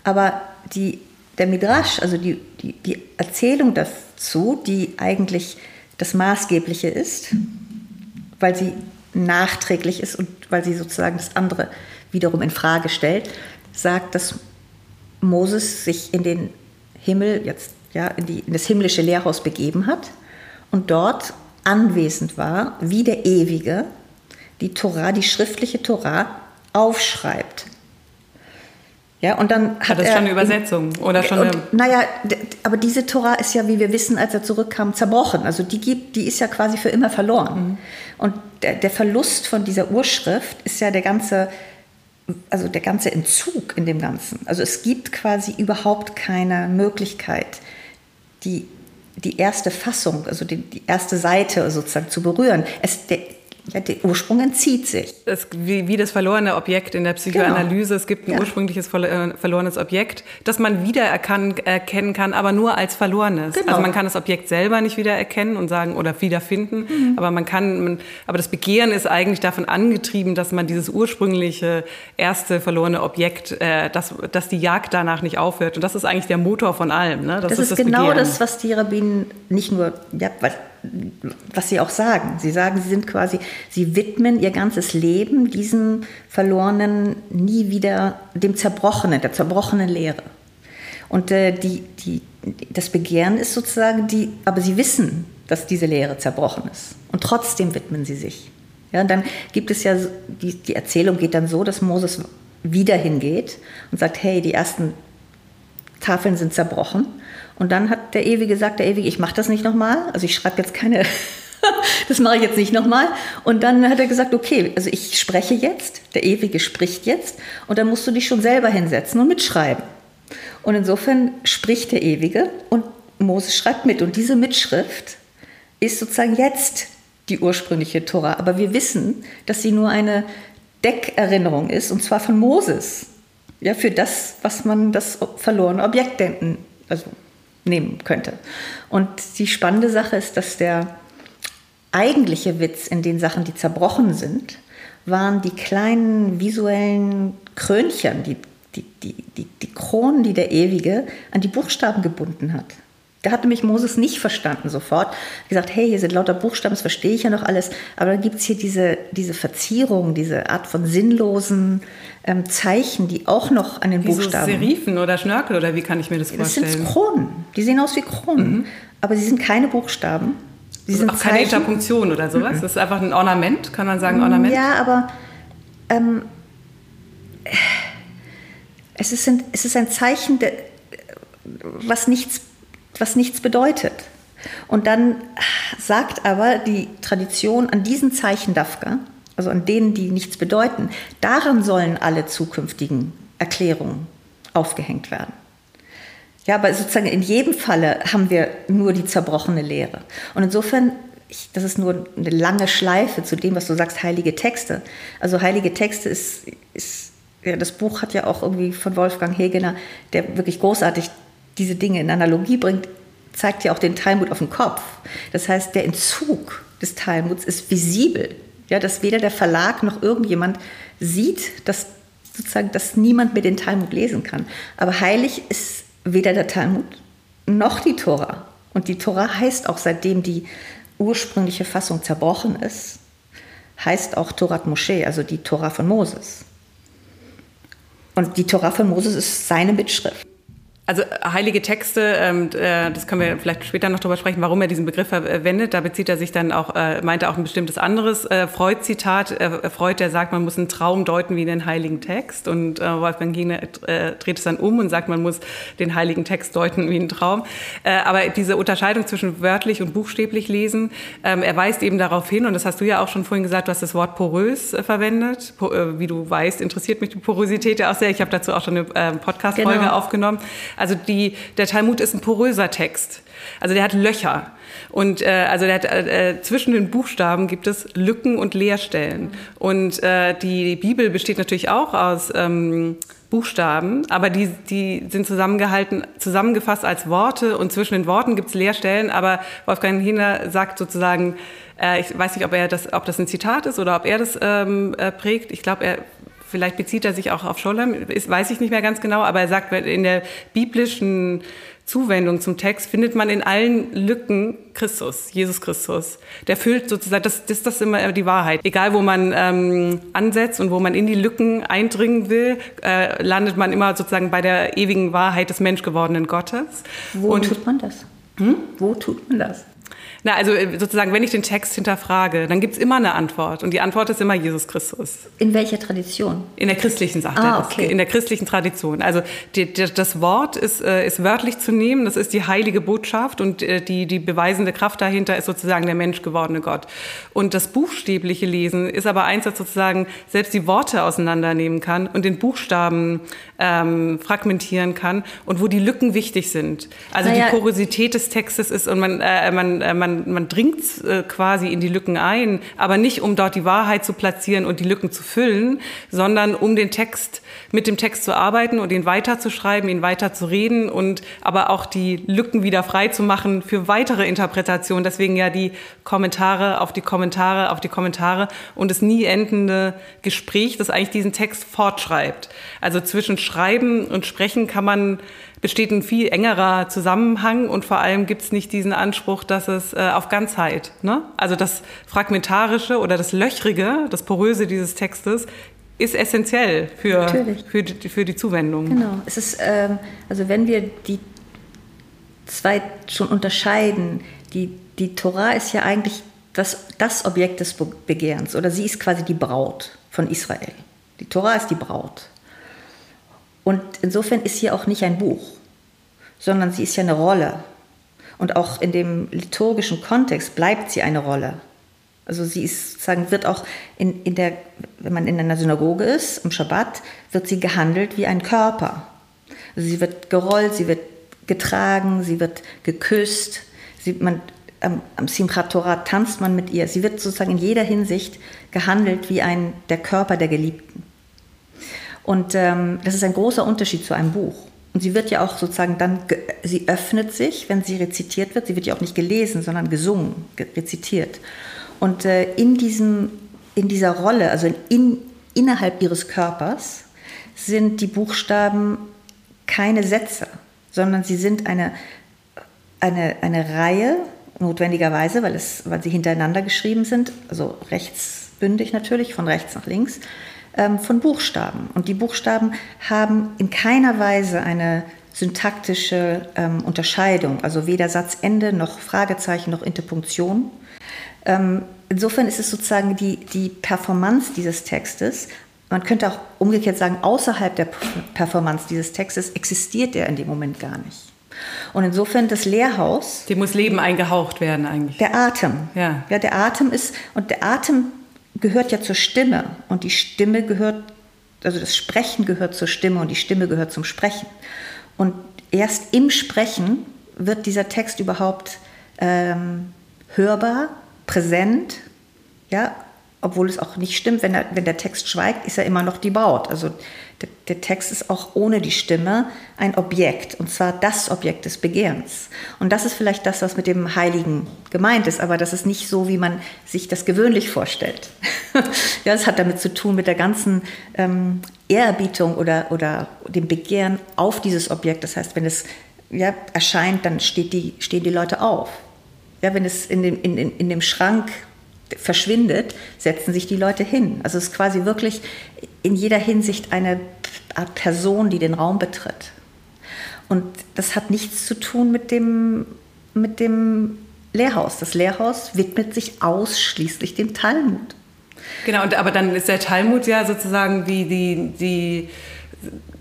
[0.03, 0.41] Aber
[0.75, 0.99] die
[1.41, 5.57] der Midrash, also die, die, die Erzählung dazu, die eigentlich
[5.97, 7.35] das Maßgebliche ist,
[8.39, 8.75] weil sie
[9.15, 11.69] nachträglich ist und weil sie sozusagen das andere
[12.13, 13.31] wiederum in Frage stellt,
[13.73, 14.35] sagt, dass
[15.23, 16.51] Moses sich in den
[16.99, 20.11] Himmel, jetzt ja, in, die, in das himmlische Lehrhaus begeben hat
[20.71, 21.33] und dort
[21.65, 23.87] anwesend war, wie der Ewige
[24.61, 26.27] die Torah, die schriftliche Torah
[26.75, 27.65] aufschreibt.
[29.21, 32.05] Ja, und dann hat, hat das er schon eine Übersetzung oder schon und, eine Naja,
[32.63, 35.43] aber diese Tora ist ja, wie wir wissen, als er zurückkam, zerbrochen.
[35.43, 37.61] Also die gibt, die ist ja quasi für immer verloren.
[37.61, 37.79] Mhm.
[38.17, 41.49] Und der, der Verlust von dieser Urschrift ist ja der ganze,
[42.49, 44.41] also der ganze Entzug in dem Ganzen.
[44.47, 47.61] Also es gibt quasi überhaupt keine Möglichkeit,
[48.45, 48.67] die
[49.17, 52.65] die erste Fassung, also die, die erste Seite sozusagen zu berühren.
[52.81, 53.19] Es, der,
[53.73, 55.15] ja, der Ursprung entzieht sich.
[55.27, 57.89] Es, wie, wie, das verlorene Objekt in der Psychoanalyse.
[57.89, 57.97] Genau.
[57.97, 58.41] Es gibt ein ja.
[58.41, 63.55] ursprüngliches äh, verlorenes Objekt, das man wiedererkennen erkennen kann, aber nur als verlorenes.
[63.55, 63.69] Genau.
[63.69, 67.15] Also man kann das Objekt selber nicht wiedererkennen und sagen oder wiederfinden, mhm.
[67.17, 71.85] aber man kann, man, aber das Begehren ist eigentlich davon angetrieben, dass man dieses ursprüngliche
[72.17, 75.77] erste verlorene Objekt, äh, dass, dass die Jagd danach nicht aufhört.
[75.77, 77.27] Und das ist eigentlich der Motor von allem.
[77.27, 77.41] Ne?
[77.41, 78.19] Das, das, ist, ist das genau Begehren.
[78.19, 80.31] das, was die Rabbinen nicht nur, ja,
[81.55, 82.39] was sie auch sagen.
[82.39, 83.39] Sie sagen, sie sind quasi,
[83.69, 90.23] sie widmen ihr ganzes Leben diesem verlorenen, nie wieder, dem Zerbrochenen, der zerbrochenen Lehre.
[91.09, 92.23] Und äh, die, die,
[92.71, 96.95] das Begehren ist sozusagen die, aber sie wissen, dass diese Lehre zerbrochen ist.
[97.11, 98.51] Und trotzdem widmen sie sich.
[98.93, 99.97] Ja, und dann gibt es ja,
[100.29, 102.21] die, die Erzählung geht dann so, dass Moses
[102.63, 103.59] wieder hingeht
[103.91, 104.95] und sagt, hey, die ersten
[106.01, 107.07] Tafeln sind zerbrochen.
[107.61, 110.09] Und dann hat der Ewige gesagt, der Ewige, ich mache das nicht nochmal.
[110.15, 111.05] Also ich schreibe jetzt keine,
[112.09, 113.07] das mache ich jetzt nicht nochmal.
[113.45, 117.39] Und dann hat er gesagt, okay, also ich spreche jetzt, der Ewige spricht jetzt.
[117.67, 119.85] Und dann musst du dich schon selber hinsetzen und mitschreiben.
[120.63, 122.83] Und insofern spricht der Ewige und
[123.19, 124.01] Moses schreibt mit.
[124.01, 125.19] Und diese Mitschrift
[125.81, 126.87] ist sozusagen jetzt
[127.29, 128.39] die ursprüngliche Tora.
[128.39, 130.25] Aber wir wissen, dass sie nur eine
[130.83, 133.05] Deckerinnerung ist, und zwar von Moses.
[133.61, 136.57] Ja, für das, was man das verlorene Objekt denken,
[136.89, 137.05] also
[137.65, 138.35] nehmen könnte.
[138.89, 140.97] Und die spannende Sache ist, dass der
[141.93, 144.59] eigentliche Witz in den Sachen, die zerbrochen sind,
[145.07, 148.37] waren die kleinen visuellen Krönchen, die,
[148.75, 152.67] die, die, die, die Kronen, die der Ewige an die Buchstaben gebunden hat.
[153.23, 155.15] Da hatte mich Moses nicht verstanden sofort.
[155.51, 157.71] Gesagt, hey, hier sind lauter Buchstaben, das verstehe ich ja noch alles.
[157.97, 161.83] Aber dann gibt es hier diese, diese Verzierung, diese Art von sinnlosen
[162.25, 164.53] ähm, Zeichen, die auch noch an den wie Buchstaben.
[164.53, 166.67] So Serifen oder Schnörkel oder wie kann ich mir das vorstellen?
[166.67, 167.29] Das sind Kronen.
[167.57, 168.51] Die sehen aus wie Kronen.
[168.51, 168.65] Mhm.
[169.01, 170.35] Aber sie sind keine Buchstaben.
[170.87, 172.57] Sie also sind auch keine Interpunktion oder sowas.
[172.57, 172.61] Mhm.
[172.61, 174.55] Das ist einfach ein Ornament, kann man sagen, Ornament?
[174.55, 175.09] Ja, aber
[175.89, 176.23] ähm,
[178.95, 180.39] es, ist ein, es ist ein Zeichen,
[181.63, 182.43] was nichts
[183.01, 183.93] was nichts bedeutet.
[184.69, 185.17] Und dann
[185.79, 188.99] sagt aber die Tradition an diesen Zeichen Dafka,
[189.41, 190.91] also an denen, die nichts bedeuten,
[191.23, 194.07] daran sollen alle zukünftigen Erklärungen
[194.53, 195.33] aufgehängt werden.
[196.45, 200.01] Ja, aber sozusagen in jedem Falle haben wir nur die zerbrochene Lehre.
[200.35, 200.93] Und insofern,
[201.29, 204.83] ich, das ist nur eine lange Schleife zu dem, was du sagst, heilige Texte.
[205.21, 209.75] Also heilige Texte ist, ist ja, das Buch hat ja auch irgendwie von Wolfgang Hegener,
[210.13, 211.09] der wirklich großartig
[211.57, 212.89] diese Dinge in Analogie bringt,
[213.33, 214.83] zeigt ja auch den Talmud auf den Kopf.
[215.33, 218.35] Das heißt, der Entzug des Talmuds ist visibel,
[218.71, 220.59] ja, dass weder der Verlag noch irgendjemand
[220.99, 221.87] sieht, dass
[222.33, 224.47] sozusagen, dass niemand mehr den Talmud lesen kann.
[224.77, 226.87] Aber heilig ist weder der Talmud
[227.47, 228.47] noch die Tora.
[228.73, 230.47] Und die Tora heißt auch, seitdem die
[230.99, 233.01] ursprüngliche Fassung zerbrochen ist,
[233.85, 236.45] heißt auch Torat Moshe, also die Tora von Moses.
[238.15, 240.30] Und die Tora von Moses ist seine Mitschrift.
[240.91, 244.67] Also heilige Texte, ähm, äh, das können wir vielleicht später noch darüber sprechen, warum er
[244.67, 245.73] diesen Begriff verwendet.
[245.73, 249.41] Da bezieht er sich dann auch, äh, meint er auch ein bestimmtes anderes äh, Freud-Zitat.
[249.41, 252.49] Äh, Freud, der sagt, man muss einen Traum deuten wie einen heiligen Text.
[252.49, 255.39] Und äh, Wolfgang äh, dreht es dann um und sagt, man muss
[255.79, 257.45] den heiligen Text deuten wie einen Traum.
[257.85, 260.91] Äh, aber diese Unterscheidung zwischen wörtlich und buchstäblich lesen,
[261.23, 263.69] ähm, er weist eben darauf hin, und das hast du ja auch schon vorhin gesagt,
[263.69, 265.55] du hast das Wort porös äh, verwendet.
[265.57, 268.11] Po, äh, wie du weißt, interessiert mich die Porosität ja auch sehr.
[268.11, 269.93] Ich habe dazu auch schon eine äh, Podcast-Folge genau.
[269.93, 270.41] aufgenommen.
[270.81, 273.23] Also die, der Talmud ist ein poröser Text.
[273.61, 274.51] Also der hat Löcher.
[274.89, 279.31] Und äh, also der hat, äh, zwischen den Buchstaben gibt es Lücken und Leerstellen.
[279.59, 282.97] Und äh, die Bibel besteht natürlich auch aus ähm,
[283.31, 288.55] Buchstaben, aber die, die sind zusammengehalten, zusammengefasst als Worte und zwischen den Worten gibt es
[288.55, 289.11] Leerstellen.
[289.11, 291.37] Aber Wolfgang Hiener sagt sozusagen,
[291.81, 294.19] äh, ich weiß nicht, ob er das, ob das ein Zitat ist oder ob er
[294.19, 295.53] das ähm, äh, prägt.
[295.53, 295.99] Ich glaube, er
[296.51, 299.41] vielleicht bezieht er sich auch auf Scholem, ist, weiß ich nicht mehr ganz genau, aber
[299.41, 301.43] er sagt, in der biblischen
[301.91, 306.21] Zuwendung zum Text findet man in allen Lücken Christus, Jesus Christus.
[306.47, 308.61] Der füllt sozusagen, das, das, das ist immer die Wahrheit.
[308.63, 313.57] Egal, wo man ähm, ansetzt und wo man in die Lücken eindringen will, äh, landet
[313.57, 316.85] man immer sozusagen bei der ewigen Wahrheit des menschgewordenen Gottes.
[317.15, 318.07] Wo und, tut man das?
[318.37, 318.55] Hm?
[318.79, 319.65] Wo tut man das?
[320.23, 323.63] Na, also äh, sozusagen, wenn ich den Text hinterfrage, dann gibt es immer eine Antwort.
[323.63, 325.19] Und die Antwort ist immer Jesus Christus.
[325.39, 326.45] In welcher Tradition?
[326.57, 327.41] In der christlichen Sache.
[327.41, 327.87] Ah, okay.
[327.87, 329.01] In der christlichen Tradition.
[329.01, 329.23] Also
[329.55, 333.41] die, die, das Wort ist, äh, ist wörtlich zu nehmen, das ist die heilige Botschaft
[333.41, 336.87] und äh, die, die beweisende Kraft dahinter ist sozusagen der menschgewordene Gott.
[337.33, 342.27] Und das buchstäbliche Lesen ist aber eins, das sozusagen selbst die Worte auseinandernehmen kann und
[342.27, 343.21] den Buchstaben
[343.59, 346.89] ähm, fragmentieren kann und wo die Lücken wichtig sind.
[347.13, 347.47] Also naja.
[347.47, 351.69] die Porosität des Textes ist und man, äh, man, man man, man dringt äh, quasi
[351.69, 355.11] in die Lücken ein, aber nicht um dort die Wahrheit zu platzieren und die Lücken
[355.11, 357.43] zu füllen, sondern um den Text,
[357.73, 361.87] mit dem Text zu arbeiten und ihn weiterzuschreiben, ihn weiter zu reden und aber auch
[361.87, 365.05] die Lücken wieder frei zu machen für weitere Interpretationen.
[365.05, 365.73] Deswegen ja die
[366.05, 371.33] Kommentare auf die Kommentare auf die Kommentare und das nie endende Gespräch, das eigentlich diesen
[371.33, 372.49] Text fortschreibt.
[372.81, 375.19] Also zwischen Schreiben und Sprechen kann man
[375.61, 379.93] besteht ein viel engerer Zusammenhang und vor allem gibt es nicht diesen Anspruch, dass es
[379.93, 381.23] äh, auf Ganzheit, ne?
[381.37, 385.47] also das Fragmentarische oder das Löchrige, das Poröse dieses Textes
[385.99, 387.29] ist essentiell für,
[387.69, 388.89] für, die, für die Zuwendung.
[388.89, 389.21] Genau.
[389.27, 389.99] Es ist, ähm,
[390.31, 391.19] also wenn wir die
[392.47, 394.23] zwei schon unterscheiden,
[394.55, 396.23] die, die Torah ist ja eigentlich
[396.55, 397.75] das, das Objekt des
[398.07, 400.73] Begehrens oder sie ist quasi die Braut von Israel.
[401.21, 402.29] Die Torah ist die Braut.
[403.71, 405.41] Und insofern ist hier auch nicht ein Buch.
[406.41, 407.63] sondern sie ist ja eine Rolle.
[408.39, 411.61] Und auch in dem liturgischen Kontext bleibt sie eine Rolle.
[412.25, 413.65] Also sie ist, sozusagen, wird auch
[413.97, 414.55] in, in der,
[414.99, 419.07] wenn man in einer Synagoge ist, am Schabbat, wird sie gehandelt wie ein Körper.
[419.77, 421.01] Also sie wird gerollt, sie wird
[421.47, 423.61] getragen, sie wird geküsst,
[424.03, 424.41] sie, man,
[424.81, 426.89] am, am Simchat Torah tanzt man mit ihr.
[426.89, 428.41] Sie wird sozusagen in jeder Hinsicht
[428.73, 431.10] gehandelt wie ein, der Körper der Geliebten.
[432.31, 434.55] Und ähm, das ist ein großer Unterschied zu einem Buch.
[434.95, 436.21] Und sie wird ja auch sozusagen dann,
[436.63, 438.69] sie öffnet sich, wenn sie rezitiert wird.
[438.69, 441.41] Sie wird ja auch nicht gelesen, sondern gesungen, rezitiert.
[441.99, 443.33] Und äh, in, diesem,
[443.75, 445.19] in dieser Rolle, also in,
[445.55, 447.03] innerhalb ihres Körpers,
[447.57, 448.99] sind die Buchstaben
[449.67, 450.47] keine Sätze,
[450.93, 451.91] sondern sie sind eine,
[453.01, 454.19] eine, eine Reihe,
[454.61, 460.21] notwendigerweise, weil, es, weil sie hintereinander geschrieben sind, also rechtsbündig natürlich, von rechts nach links,
[460.77, 461.91] von Buchstaben.
[461.95, 462.73] Und die Buchstaben
[463.09, 470.71] haben in keiner Weise eine syntaktische ähm, Unterscheidung, also weder Satzende noch Fragezeichen noch Interpunktion.
[471.45, 475.49] Ähm, insofern ist es sozusagen die, die Performance dieses Textes.
[475.89, 477.89] Man könnte auch umgekehrt sagen, außerhalb der
[478.35, 481.31] Performance dieses Textes existiert er in dem Moment gar nicht.
[481.93, 483.45] Und insofern das Lehrhaus.
[483.47, 485.19] Dem muss Leben eingehaucht werden eigentlich.
[485.19, 485.89] Der Atem.
[485.95, 486.23] Ja.
[486.29, 488.07] ja, der Atem ist, und der Atem
[488.61, 489.65] gehört ja zur Stimme.
[489.89, 491.03] Und die Stimme gehört,
[491.65, 494.47] also das Sprechen gehört zur Stimme und die Stimme gehört zum Sprechen.
[495.17, 495.35] Und
[495.71, 498.79] erst im Sprechen wird dieser Text überhaupt
[499.19, 499.93] ähm,
[500.35, 500.91] hörbar,
[501.27, 501.97] präsent,
[502.71, 502.95] ja,
[503.43, 506.19] obwohl es auch nicht stimmt, wenn der, wenn der Text schweigt, ist er immer noch
[506.19, 506.69] die Braut.
[506.69, 506.91] Also
[507.41, 509.47] der, der, Text ist auch ohne die Stimme
[509.79, 512.51] ein Objekt, und zwar das Objekt des Begehrens.
[512.81, 516.07] Und das ist vielleicht das, was mit dem Heiligen gemeint ist, aber das ist nicht
[516.07, 518.29] so, wie man sich das gewöhnlich vorstellt.
[519.25, 520.83] ja, es hat damit zu tun mit der ganzen
[521.15, 525.25] ähm, Ehrerbietung oder, oder dem Begehren auf dieses Objekt.
[525.25, 525.85] Das heißt, wenn es
[526.29, 528.91] ja, erscheint, dann steht die, stehen die Leute auf.
[529.63, 531.51] Ja, wenn es in dem, in, in, in dem Schrank
[532.17, 534.41] verschwindet, setzen sich die Leute hin.
[534.43, 535.41] Also es ist quasi wirklich
[536.03, 537.21] in jeder Hinsicht eine
[537.75, 539.53] Art Person, die den Raum betritt.
[540.49, 542.87] Und das hat nichts zu tun mit dem,
[543.35, 544.19] mit dem
[544.53, 544.99] Lehrhaus.
[544.99, 548.17] Das Lehrhaus widmet sich ausschließlich dem Talmud.
[548.85, 552.29] Genau, und, aber dann ist der Talmud ja sozusagen wie die, die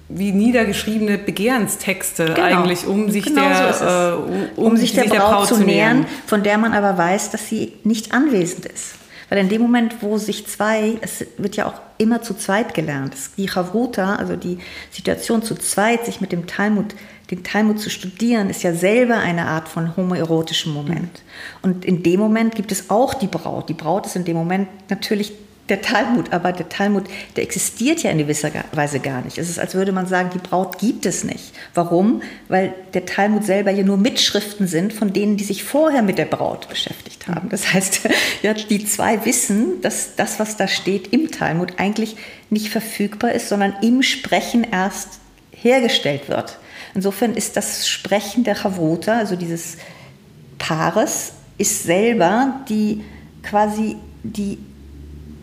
[0.10, 2.42] wie niedergeschriebene Begehrenstexte genau.
[2.42, 5.58] eigentlich, um sich genau der, so äh, um, um, sich der, Braut, der Braut zu
[5.58, 8.96] nähern, von der man aber weiß, dass sie nicht anwesend ist.
[9.30, 13.16] Weil in dem Moment, wo sich zwei, es wird ja auch immer zu zweit gelernt,
[13.38, 14.58] die Chavruta, also die
[14.90, 16.96] Situation zu zweit, sich mit dem Talmud,
[17.30, 21.22] den Talmud zu studieren, ist ja selber eine Art von homoerotischem Moment.
[21.62, 23.70] Und in dem Moment gibt es auch die Braut.
[23.70, 25.34] Die Braut ist in dem Moment natürlich
[25.70, 27.06] der Talmud, aber der Talmud,
[27.36, 29.38] der existiert ja in gewisser Weise gar nicht.
[29.38, 31.54] Es ist, als würde man sagen, die Braut gibt es nicht.
[31.74, 32.22] Warum?
[32.48, 36.26] Weil der Talmud selber ja nur Mitschriften sind von denen, die sich vorher mit der
[36.26, 37.50] Braut beschäftigt haben.
[37.50, 38.02] Das heißt,
[38.42, 42.18] ja, die zwei wissen, dass das, was da steht im Talmud, eigentlich
[42.50, 45.20] nicht verfügbar ist, sondern im Sprechen erst
[45.52, 46.58] hergestellt wird.
[46.96, 49.78] Insofern ist das Sprechen der Chavruta, also dieses
[50.58, 53.04] Paares, ist selber die
[53.44, 54.58] quasi die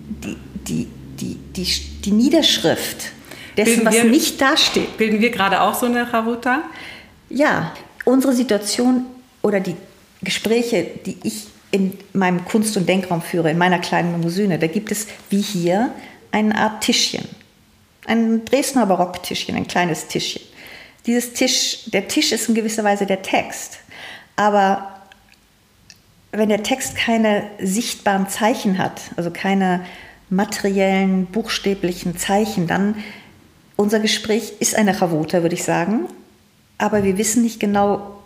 [0.08, 0.88] die, die,
[1.20, 1.66] die, die,
[2.04, 3.12] die Niederschrift
[3.56, 4.96] dessen, bilden was wir, nicht dasteht.
[4.96, 6.62] Bilden wir gerade auch so eine Charuta?
[7.28, 7.72] Ja,
[8.04, 9.06] unsere Situation
[9.42, 9.76] oder die
[10.22, 14.92] Gespräche, die ich in meinem Kunst- und Denkraum führe, in meiner kleinen Limousine, da gibt
[14.92, 15.92] es wie hier
[16.32, 17.24] eine Art Tischchen.
[18.06, 20.42] Ein Dresdner Barocktischchen, ein kleines Tischchen.
[21.06, 23.78] Dieses Tisch, der Tisch ist in gewisser Weise der Text.
[24.36, 24.95] Aber
[26.32, 29.84] wenn der Text keine sichtbaren Zeichen hat, also keine
[30.28, 32.96] materiellen, buchstäblichen Zeichen, dann
[33.76, 36.06] unser Gespräch ist eine Chavota, würde ich sagen.
[36.78, 38.16] Aber wir wissen nicht genau,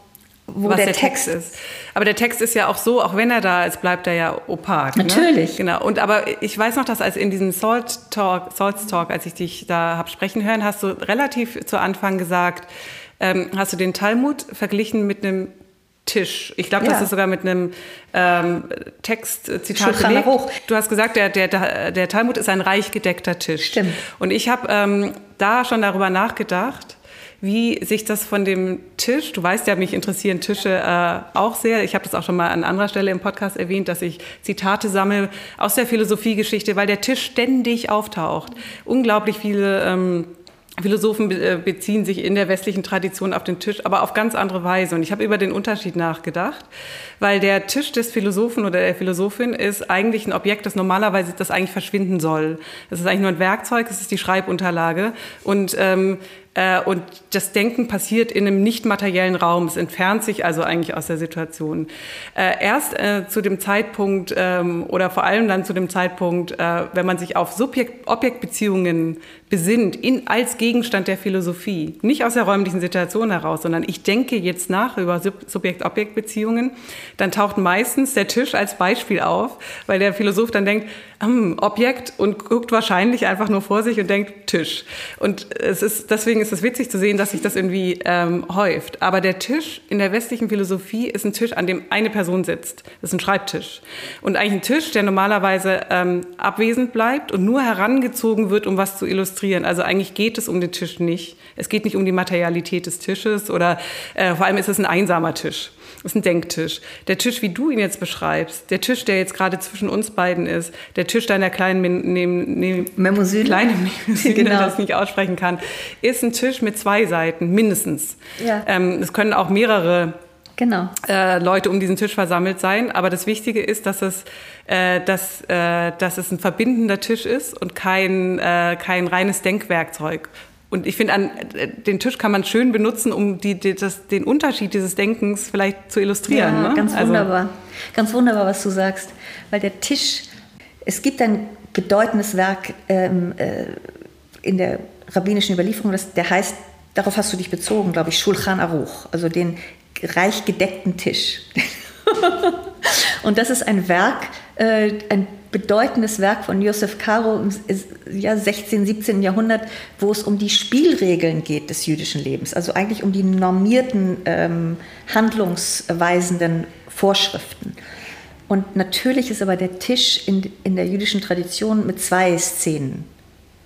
[0.46, 1.58] wo Was der, der Text, Text, ist.
[1.94, 4.40] Aber der Text ist ja auch so, auch wenn er da ist, bleibt er ja
[4.46, 4.96] opak.
[4.96, 5.04] Ne?
[5.04, 5.50] Natürlich.
[5.50, 5.56] Ne?
[5.56, 5.84] Genau.
[5.84, 9.34] Und aber ich weiß noch, dass als in diesem Salt Talk, Salts Talk, als ich
[9.34, 12.68] dich da habe sprechen hören, hast du relativ zu Anfang gesagt,
[13.20, 15.48] ähm, hast du den Talmud verglichen mit einem
[16.06, 16.52] Tisch.
[16.56, 16.92] Ich glaube, ja.
[16.92, 17.72] das ist sogar mit einem
[18.12, 18.64] ähm,
[19.02, 20.26] Textzitat belegt.
[20.66, 23.66] Du hast gesagt, der, der, der Talmud ist ein reich gedeckter Tisch.
[23.66, 23.92] Stimmt.
[24.18, 26.96] Und ich habe ähm, da schon darüber nachgedacht,
[27.40, 31.84] wie sich das von dem Tisch, du weißt ja, mich interessieren Tische äh, auch sehr.
[31.84, 34.90] Ich habe das auch schon mal an anderer Stelle im Podcast erwähnt, dass ich Zitate
[34.90, 38.52] sammle aus der Philosophiegeschichte, weil der Tisch ständig auftaucht.
[38.84, 40.26] Unglaublich viele ähm,
[40.80, 44.64] Philosophen äh, beziehen sich in der westlichen Tradition auf den Tisch, aber auf ganz andere
[44.64, 44.94] Weise.
[44.94, 46.64] Und ich habe über den Unterschied nachgedacht,
[47.18, 51.50] weil der Tisch des Philosophen oder der Philosophin ist eigentlich ein Objekt, das normalerweise das
[51.50, 52.58] eigentlich verschwinden soll.
[52.90, 55.12] Das ist eigentlich nur ein Werkzeug, es ist die Schreibunterlage.
[55.44, 56.18] Und ähm,
[56.49, 56.49] Äh,
[56.84, 59.66] und das Denken passiert in einem nicht materiellen Raum.
[59.66, 61.86] Es entfernt sich also eigentlich aus der Situation.
[62.36, 66.82] Äh, erst äh, zu dem Zeitpunkt ähm, oder vor allem dann zu dem Zeitpunkt, äh,
[66.92, 72.80] wenn man sich auf Subjekt-Objekt-Beziehungen besinnt, in, als Gegenstand der Philosophie, nicht aus der räumlichen
[72.80, 76.72] Situation heraus, sondern ich denke jetzt nach über Subjekt-Objekt-Beziehungen,
[77.16, 80.88] dann taucht meistens der Tisch als Beispiel auf, weil der Philosoph dann denkt,
[81.20, 84.84] hm, Objekt und guckt wahrscheinlich einfach nur vor sich und denkt Tisch.
[85.18, 89.02] Und es ist, deswegen ist es witzig zu sehen, dass sich das irgendwie ähm, häuft.
[89.02, 92.84] Aber der Tisch in der westlichen Philosophie ist ein Tisch, an dem eine Person sitzt.
[93.00, 93.82] Das ist ein Schreibtisch.
[94.22, 98.98] Und eigentlich ein Tisch, der normalerweise ähm, abwesend bleibt und nur herangezogen wird, um was
[98.98, 99.64] zu illustrieren.
[99.64, 101.36] Also eigentlich geht es um den Tisch nicht.
[101.56, 103.78] Es geht nicht um die Materialität des Tisches oder
[104.14, 105.70] äh, vor allem ist es ein einsamer Tisch.
[106.02, 106.80] Das ist ein Denktisch.
[107.08, 110.46] Der Tisch, wie du ihn jetzt beschreibst, der Tisch, der jetzt gerade zwischen uns beiden
[110.46, 111.82] ist, der Tisch deiner kleinen
[112.14, 114.58] ne ne Memosyne, kleinen Memosyne genau.
[114.60, 115.58] das nicht aussprechen kann,
[116.00, 118.16] ist ein Tisch mit zwei Seiten, mindestens.
[118.44, 118.64] Ja.
[118.66, 120.14] Ähm, es können auch mehrere
[120.56, 120.88] genau.
[121.06, 122.90] äh, Leute um diesen Tisch versammelt sein.
[122.90, 124.24] Aber das Wichtige ist, dass es,
[124.66, 130.30] äh, dass, äh, dass es ein verbindender Tisch ist und kein, äh, kein reines Denkwerkzeug.
[130.70, 134.06] Und ich finde, an äh, den Tisch kann man schön benutzen, um die, die, das,
[134.06, 136.54] den Unterschied dieses Denkens vielleicht zu illustrieren.
[136.54, 136.74] Ja, ne?
[136.74, 137.40] ganz also wunderbar.
[137.40, 137.50] Also,
[137.94, 139.10] ganz wunderbar, was du sagst.
[139.50, 140.22] Weil der Tisch,
[140.86, 143.66] es gibt ein bedeutendes Werk ähm, äh,
[144.42, 144.78] in der
[145.08, 146.54] rabbinischen Überlieferung, das, der heißt,
[146.94, 149.58] darauf hast du dich bezogen, glaube ich, Shulchan Aruch, also den
[150.02, 151.42] reich gedeckten Tisch.
[153.22, 154.28] Und das ist ein Werk,
[154.60, 157.50] äh, ein bedeutendes Werk von Josef Caro im
[158.12, 159.22] ja, 16., 17.
[159.22, 159.62] Jahrhundert,
[159.98, 164.76] wo es um die Spielregeln geht des jüdischen Lebens, also eigentlich um die normierten, ähm,
[165.12, 167.74] handlungsweisenden Vorschriften.
[168.48, 173.04] Und natürlich ist aber der Tisch in, in der jüdischen Tradition mit zwei Szenen.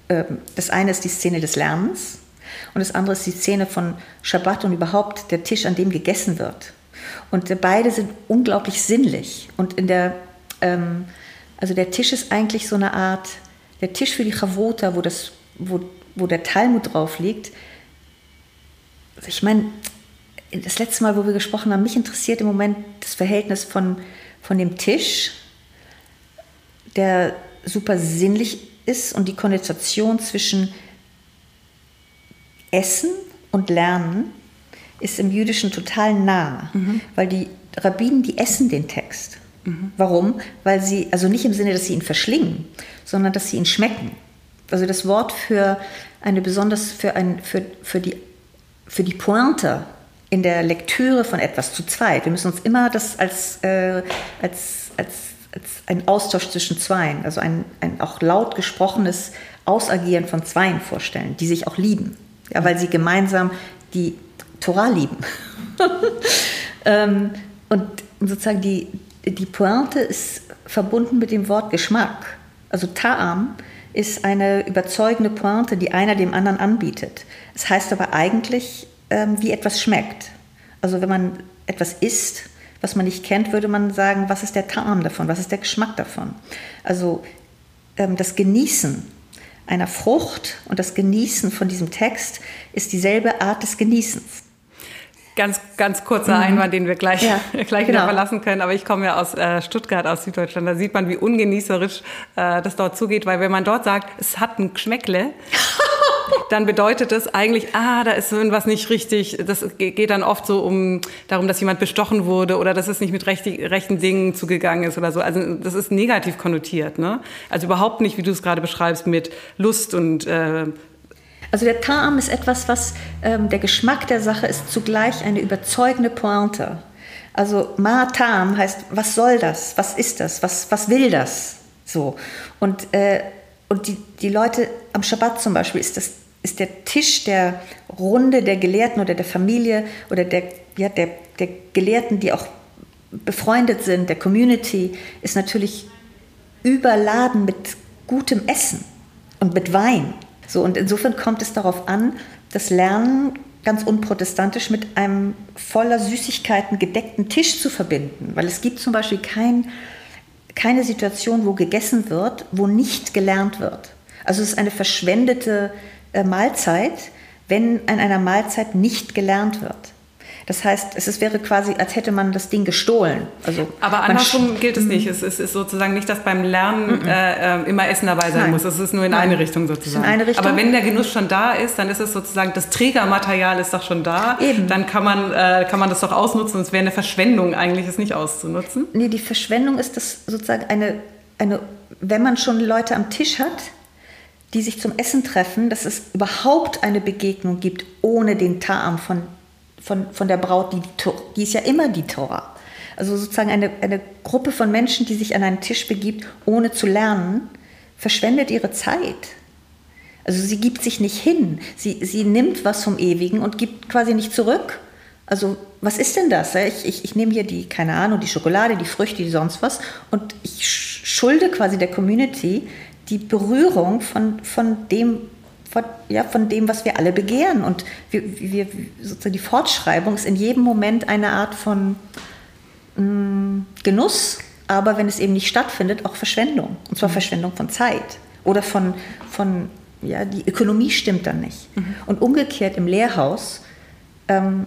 [0.08, 2.18] Ähm, das eine ist die Szene des Lernens
[2.72, 6.38] und das andere ist die Szene von Schabbat und überhaupt der Tisch, an dem gegessen
[6.38, 6.72] wird.
[7.30, 9.48] Und beide sind unglaublich sinnlich.
[9.56, 10.14] Und in der
[10.60, 11.06] ähm,
[11.56, 13.28] also der Tisch ist eigentlich so eine Art,
[13.80, 15.80] der Tisch für die Chavota, wo, das, wo,
[16.14, 17.52] wo der Talmud drauf liegt.
[19.16, 19.66] Also ich meine,
[20.50, 23.96] das letzte Mal, wo wir gesprochen haben, mich interessiert im Moment das Verhältnis von,
[24.42, 25.32] von dem Tisch,
[26.96, 30.72] der super sinnlich ist und die Konnotation zwischen
[32.70, 33.10] Essen
[33.50, 34.32] und Lernen
[35.00, 37.00] ist im Jüdischen total nah, mhm.
[37.14, 39.38] weil die Rabbinen, die essen den Text.
[39.64, 39.92] Mhm.
[39.96, 40.40] Warum?
[40.62, 42.66] Weil sie, also nicht im Sinne, dass sie ihn verschlingen,
[43.04, 44.12] sondern dass sie ihn schmecken.
[44.70, 45.78] Also das Wort für
[46.20, 48.16] eine besonders, für, ein, für, für, die,
[48.86, 49.84] für die Pointe
[50.30, 52.24] in der Lektüre von etwas zu zweit.
[52.24, 54.02] Wir müssen uns immer das als, äh,
[54.42, 55.14] als, als,
[55.52, 59.32] als ein Austausch zwischen Zweien, also ein, ein auch laut gesprochenes
[59.64, 62.16] Ausagieren von Zweien vorstellen, die sich auch lieben,
[62.52, 63.50] ja, weil sie gemeinsam
[63.92, 64.16] die
[64.60, 65.18] Torah lieben.
[66.84, 67.30] ähm,
[67.68, 67.86] und
[68.20, 68.88] sozusagen die,
[69.24, 72.36] die Pointe ist verbunden mit dem Wort Geschmack.
[72.68, 73.48] Also Ta'am
[73.92, 77.24] ist eine überzeugende Pointe, die einer dem anderen anbietet.
[77.54, 80.30] Es das heißt aber eigentlich, ähm, wie etwas schmeckt.
[80.80, 82.44] Also wenn man etwas isst,
[82.80, 85.58] was man nicht kennt, würde man sagen, was ist der Ta'am davon, was ist der
[85.58, 86.34] Geschmack davon.
[86.82, 87.24] Also
[87.96, 89.10] ähm, das Genießen
[89.66, 92.40] einer Frucht und das Genießen von diesem Text
[92.72, 94.43] ist dieselbe Art des Genießens.
[95.36, 96.42] Ganz, ganz kurzer mhm.
[96.42, 97.98] Einwand, den wir gleich, ja, gleich genau.
[97.98, 98.60] wieder verlassen können.
[98.60, 100.68] Aber ich komme ja aus äh, Stuttgart, aus Süddeutschland.
[100.68, 102.02] Da sieht man, wie ungenießerisch
[102.36, 103.26] äh, das dort zugeht.
[103.26, 105.30] Weil wenn man dort sagt, es hat ein Geschmäckle,
[106.50, 109.38] dann bedeutet es eigentlich, ah, da ist irgendwas nicht richtig.
[109.44, 113.12] Das geht dann oft so um darum, dass jemand bestochen wurde oder dass es nicht
[113.12, 115.20] mit rechten, rechten Dingen zugegangen ist oder so.
[115.20, 116.98] Also das ist negativ konnotiert.
[116.98, 117.20] Ne?
[117.50, 120.66] Also überhaupt nicht, wie du es gerade beschreibst, mit Lust und äh,
[121.54, 126.10] also der Ta'am ist etwas, was ähm, der Geschmack der Sache ist zugleich eine überzeugende
[126.10, 126.78] Pointe.
[127.32, 129.78] Also Ma Ta'am heißt, was soll das?
[129.78, 130.42] Was ist das?
[130.42, 131.58] Was, was will das?
[131.84, 132.16] So.
[132.58, 133.20] Und, äh,
[133.68, 136.10] und die, die Leute am Schabbat zum Beispiel ist, das,
[136.42, 137.60] ist der Tisch der
[138.00, 140.42] Runde der Gelehrten oder der Familie oder der,
[140.76, 142.48] ja, der, der Gelehrten, die auch
[143.12, 145.86] befreundet sind, der Community, ist natürlich
[146.64, 147.76] überladen mit
[148.08, 148.84] gutem Essen
[149.38, 150.14] und mit Wein.
[150.46, 152.14] So, und insofern kommt es darauf an,
[152.52, 158.32] das Lernen ganz unprotestantisch mit einem voller Süßigkeiten gedeckten Tisch zu verbinden.
[158.34, 159.70] Weil es gibt zum Beispiel kein,
[160.54, 163.94] keine Situation, wo gegessen wird, wo nicht gelernt wird.
[164.24, 165.72] Also es ist eine verschwendete
[166.12, 167.10] äh, Mahlzeit,
[167.48, 169.93] wenn an einer Mahlzeit nicht gelernt wird.
[170.46, 173.26] Das heißt, es wäre quasi, als hätte man das Ding gestohlen.
[173.44, 175.06] Also Aber andersrum gilt es nicht.
[175.06, 178.50] Es ist, ist, sozusagen nicht, dass beim Lernen mm äh, immer Essen dabei sein Nein.
[178.50, 178.64] muss.
[178.64, 179.22] Es ist nur in Nein.
[179.22, 180.04] eine Richtung sozusagen.
[180.04, 180.44] In eine Richtung.
[180.44, 183.82] Aber wenn der Genuss schon da ist, dann ist es sozusagen, das Trägermaterial ist doch
[183.82, 184.38] schon da.
[184.40, 184.66] Eben.
[184.66, 186.60] Dann kann man, äh, kann man das doch ausnutzen.
[186.60, 188.86] Es wäre eine Verschwendung eigentlich, es nicht auszunutzen.
[188.92, 190.96] Nee, die Verschwendung ist das sozusagen eine,
[191.38, 191.60] eine,
[192.00, 193.70] wenn man schon Leute am Tisch hat,
[194.52, 199.22] die sich zum Essen treffen, dass es überhaupt eine Begegnung gibt ohne den Ta'am von
[199.84, 200.80] von, von der Braut, die,
[201.36, 202.54] die ist ja immer die Tora.
[202.96, 206.86] Also sozusagen eine, eine Gruppe von Menschen, die sich an einen Tisch begibt, ohne zu
[206.86, 207.50] lernen,
[207.98, 209.28] verschwendet ihre Zeit.
[210.24, 211.58] Also sie gibt sich nicht hin.
[211.76, 214.80] Sie, sie nimmt was vom Ewigen und gibt quasi nicht zurück.
[215.26, 216.54] Also was ist denn das?
[216.54, 219.80] Ich, ich, ich nehme hier die, keine Ahnung, die Schokolade, die Früchte, die sonst was
[220.10, 222.68] und ich schulde quasi der Community
[223.10, 225.18] die Berührung von, von dem,
[225.70, 227.64] von, ja, von dem, was wir alle begehren.
[227.64, 228.66] Und wir, wir,
[229.00, 231.96] sozusagen die Fortschreibung ist in jedem Moment eine Art von
[232.96, 236.76] mh, mm, Genuss, aber wenn es eben nicht stattfindet, auch Verschwendung.
[236.88, 237.14] Und zwar mhm.
[237.14, 238.94] Verschwendung von Zeit oder von,
[239.30, 239.68] von
[240.00, 241.76] ja, die Ökonomie stimmt dann nicht.
[241.76, 241.94] Mhm.
[242.06, 243.62] Und umgekehrt im Lehrhaus
[244.28, 244.66] ähm,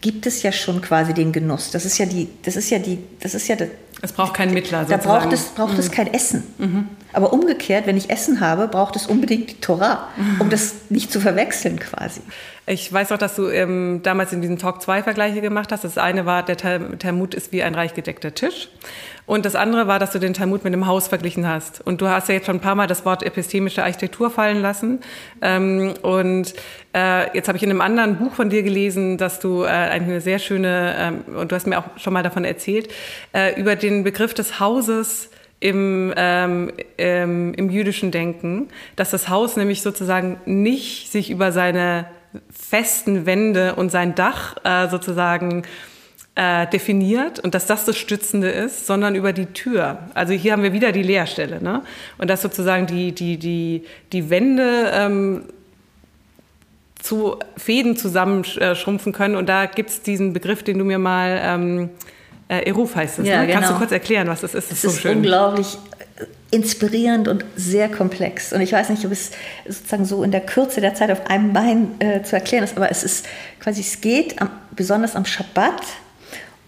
[0.00, 1.70] gibt es ja schon quasi den Genuss.
[1.70, 3.68] Das ist ja die, das ist ja die, das ist ja das,
[4.00, 4.80] es braucht keinen Mittler.
[4.80, 5.02] Sozusagen.
[5.02, 5.78] Da braucht es, braucht mhm.
[5.78, 6.42] es kein Essen.
[6.58, 6.88] Mhm.
[7.12, 10.50] Aber umgekehrt, wenn ich Essen habe, braucht es unbedingt die Torah, um mhm.
[10.50, 12.20] das nicht zu verwechseln quasi.
[12.66, 15.84] Ich weiß auch, dass du ähm, damals in diesem Talk zwei Vergleiche gemacht hast.
[15.84, 18.68] Das eine war, der Talmud ist wie ein reich gedeckter Tisch.
[19.28, 21.86] Und das andere war, dass du den Talmud mit einem Haus verglichen hast.
[21.86, 25.00] Und du hast ja jetzt schon ein paar Mal das Wort epistemische Architektur fallen lassen.
[25.42, 26.54] Ähm, und
[26.94, 30.22] äh, jetzt habe ich in einem anderen Buch von dir gelesen, dass du äh, eine
[30.22, 32.88] sehr schöne, ähm, und du hast mir auch schon mal davon erzählt,
[33.34, 35.28] äh, über den Begriff des Hauses
[35.60, 42.06] im, ähm, ähm, im jüdischen Denken, dass das Haus nämlich sozusagen nicht sich über seine
[42.50, 45.64] festen Wände und sein Dach äh, sozusagen
[46.38, 49.98] äh, definiert und dass das das Stützende ist, sondern über die Tür.
[50.14, 51.60] Also hier haben wir wieder die Leerstelle.
[51.60, 51.82] Ne?
[52.16, 53.82] Und dass sozusagen die, die, die,
[54.12, 55.42] die Wände ähm,
[57.02, 59.34] zu Fäden zusammenschrumpfen können.
[59.34, 61.40] Und da gibt es diesen Begriff, den du mir mal...
[61.42, 61.90] Ähm,
[62.50, 63.26] äh, Eruf heißt es.
[63.26, 63.46] Ja, ne?
[63.46, 63.58] genau.
[63.58, 64.70] Kannst du kurz erklären, was das ist?
[64.70, 65.76] Das, das ist, so unglaublich
[66.50, 68.54] inspirierend und sehr komplex.
[68.54, 69.32] Und ich weiß nicht, ob es
[69.68, 72.90] sozusagen so in der Kürze der Zeit auf einem Bein äh, zu erklären ist, aber
[72.90, 73.26] es ist
[73.60, 75.82] quasi, es geht am, besonders am Schabbat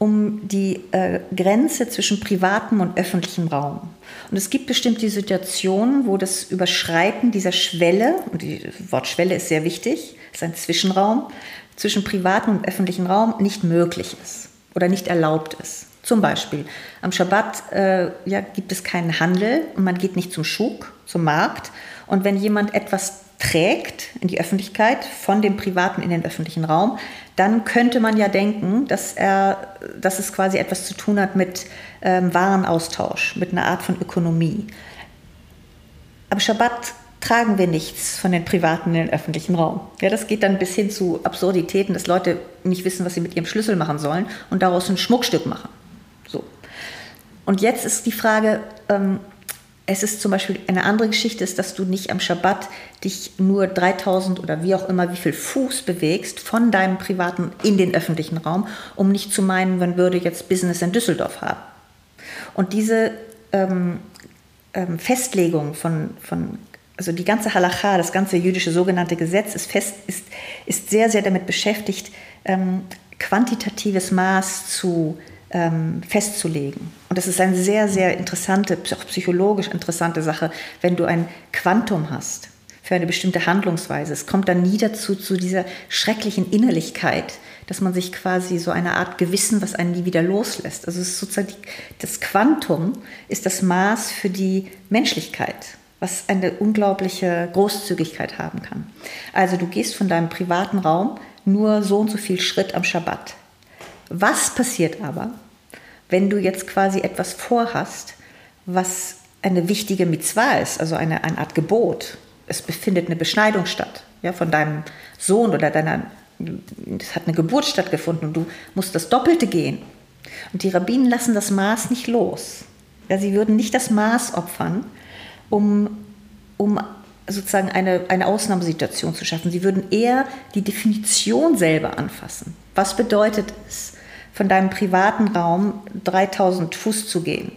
[0.01, 3.83] um die äh, Grenze zwischen privatem und öffentlichem Raum.
[4.31, 9.49] Und es gibt bestimmte Situationen, wo das Überschreiten dieser Schwelle, und das Wort Schwelle ist
[9.49, 11.31] sehr wichtig, ist ein Zwischenraum,
[11.77, 15.87] zwischen privatem und öffentlichem Raum nicht möglich ist oder nicht erlaubt ist.
[16.03, 16.65] Zum Beispiel
[17.03, 21.25] am Schabbat äh, ja, gibt es keinen Handel und man geht nicht zum Schuk, zum
[21.25, 21.73] Markt.
[22.07, 26.99] Und wenn jemand etwas trägt in die Öffentlichkeit, von dem privaten in den öffentlichen Raum,
[27.41, 31.65] dann könnte man ja denken, dass, er, dass es quasi etwas zu tun hat mit
[32.03, 34.67] ähm, Warenaustausch, mit einer Art von Ökonomie.
[36.29, 39.81] Am Schabbat tragen wir nichts von den privaten in den öffentlichen Raum.
[40.03, 43.35] Ja, das geht dann bis hin zu Absurditäten, dass Leute nicht wissen, was sie mit
[43.35, 45.71] ihrem Schlüssel machen sollen und daraus ein Schmuckstück machen.
[46.29, 46.45] So.
[47.47, 48.61] Und jetzt ist die Frage,
[48.91, 49.19] ähm,
[49.91, 52.69] es ist zum Beispiel eine andere Geschichte, ist, dass du nicht am Schabbat
[53.03, 57.77] dich nur 3000 oder wie auch immer, wie viel Fuß bewegst von deinem privaten in
[57.77, 61.59] den öffentlichen Raum, um nicht zu meinen, man würde jetzt Business in Düsseldorf haben.
[62.55, 63.11] Und diese
[63.51, 63.99] ähm,
[64.75, 66.59] ähm, Festlegung von, von
[66.97, 70.25] also die ganze Halacha, das ganze jüdische sogenannte Gesetz ist, fest, ist,
[70.67, 72.13] ist sehr, sehr damit beschäftigt,
[72.45, 72.83] ähm,
[73.19, 75.19] quantitatives Maß zu
[75.51, 76.93] ähm, festzulegen.
[77.09, 82.11] Und das ist eine sehr, sehr interessante, auch psychologisch interessante Sache, wenn du ein Quantum
[82.11, 82.49] hast
[82.83, 84.13] für eine bestimmte Handlungsweise.
[84.13, 87.35] Es kommt dann nie dazu, zu dieser schrecklichen Innerlichkeit,
[87.67, 90.87] dass man sich quasi so eine Art Gewissen, was einen nie wieder loslässt.
[90.87, 92.95] Also es ist sozusagen die, das Quantum
[93.29, 98.87] ist das Maß für die Menschlichkeit was eine unglaubliche Großzügigkeit haben kann.
[99.33, 103.35] Also du gehst von deinem privaten Raum nur so und so viel Schritt am Schabbat.
[104.11, 105.31] Was passiert aber,
[106.09, 108.15] wenn du jetzt quasi etwas vorhast,
[108.67, 112.19] was eine wichtige Mitzvah ist, also eine, eine Art Gebot?
[112.49, 114.83] Es befindet eine Beschneidung statt, ja, von deinem
[115.17, 116.03] Sohn oder deiner,
[116.99, 119.79] es hat eine Geburt stattgefunden und du musst das Doppelte gehen.
[120.53, 122.65] Und die Rabbinen lassen das Maß nicht los.
[123.09, 124.85] Ja, sie würden nicht das Maß opfern,
[125.51, 125.99] um,
[126.57, 126.81] um
[127.29, 129.53] sozusagen eine, eine Ausnahmesituation zu schaffen.
[129.53, 132.57] Sie würden eher die Definition selber anfassen.
[132.75, 133.93] Was bedeutet es,
[134.41, 137.53] von deinem privaten Raum 3000 Fuß zu gehen?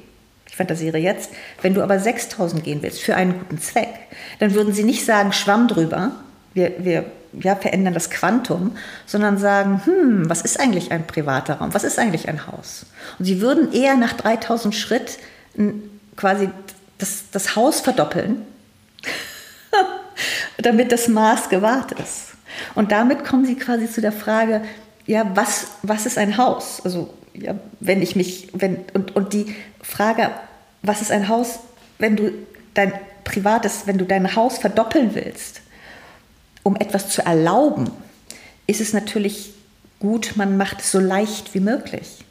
[0.50, 1.32] Ich fantasiere jetzt,
[1.62, 3.88] wenn du aber 6000 gehen willst für einen guten Zweck,
[4.40, 6.12] dann würden sie nicht sagen, schwamm drüber,
[6.54, 7.06] wir, wir
[7.40, 8.76] ja, verändern das Quantum,
[9.06, 11.74] sondern sagen, hm, was ist eigentlich ein privater Raum?
[11.74, 12.86] Was ist eigentlich ein Haus?
[13.18, 15.20] Und sie würden eher nach 3000 Schritt
[16.18, 16.50] quasi
[16.98, 18.46] das, das Haus verdoppeln,
[20.58, 22.34] damit das Maß gewahrt ist.
[22.76, 24.64] Und damit kommen sie quasi zu der Frage,
[25.06, 26.82] ja, was, was ist ein Haus?
[26.84, 30.32] Also, ja, wenn ich mich, wenn, und, und die Frage,
[30.82, 31.60] was ist ein Haus,
[32.00, 32.32] wenn du
[32.74, 32.94] dein
[33.24, 35.62] privates, wenn du dein Haus verdoppeln willst,
[36.64, 37.92] um etwas zu erlauben,
[38.68, 39.54] ist es natürlich
[40.00, 42.24] gut, man macht es so leicht wie möglich.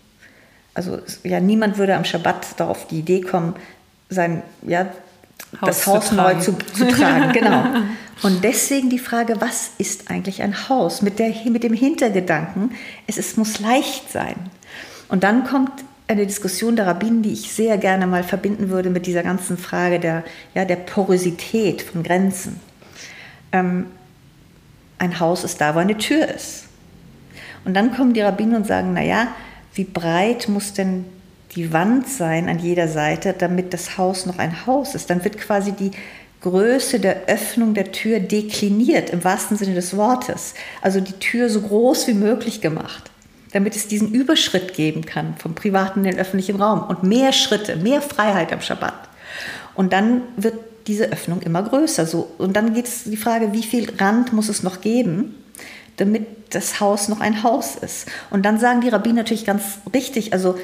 [0.75, 3.55] Also ja, niemand würde am Schabbat darauf die Idee kommen,
[4.09, 4.91] sein, ja,
[5.61, 7.33] Haus das Haus zu neu zu, zu, tragen.
[7.33, 7.65] Genau.
[8.23, 11.03] Und deswegen die Frage, was ist eigentlich ein Haus?
[11.03, 12.73] Mit, der, mit dem Hintergedanken,
[13.07, 14.37] es, es muss leicht sein.
[15.09, 15.73] Und dann kommt
[16.09, 19.99] eine Diskussion der Rabbinen, die ich sehr gerne mal verbinden würde mit dieser ganzen Frage
[19.99, 20.25] der,
[20.55, 22.61] ja, der Porosität von Grenzen.
[23.51, 23.87] Ähm,
[24.99, 26.65] ein Haus ist da, wo eine Tür ist.
[27.65, 29.29] Und dann kommen die Rabbinen und sagen, naja,
[29.75, 31.05] wie breit muss denn
[31.55, 35.11] die Wand sein an jeder Seite, damit das Haus noch ein Haus ist?
[35.11, 35.91] Dann wird quasi die
[36.41, 40.55] Größe der Öffnung der Tür dekliniert, im wahrsten Sinne des Wortes.
[40.81, 43.13] Also die Tür so groß wie möglich gemacht
[43.53, 47.77] damit es diesen Überschritt geben kann vom privaten in den öffentlichen Raum und mehr Schritte,
[47.77, 48.95] mehr Freiheit am Schabbat.
[49.75, 50.55] Und dann wird
[50.87, 52.07] diese Öffnung immer größer.
[52.07, 52.31] So.
[52.39, 55.35] Und dann geht es die Frage, wie viel Rand muss es noch geben,
[55.97, 58.09] damit das Haus noch ein Haus ist.
[58.31, 60.59] Und dann sagen die Rabbiner natürlich ganz richtig, also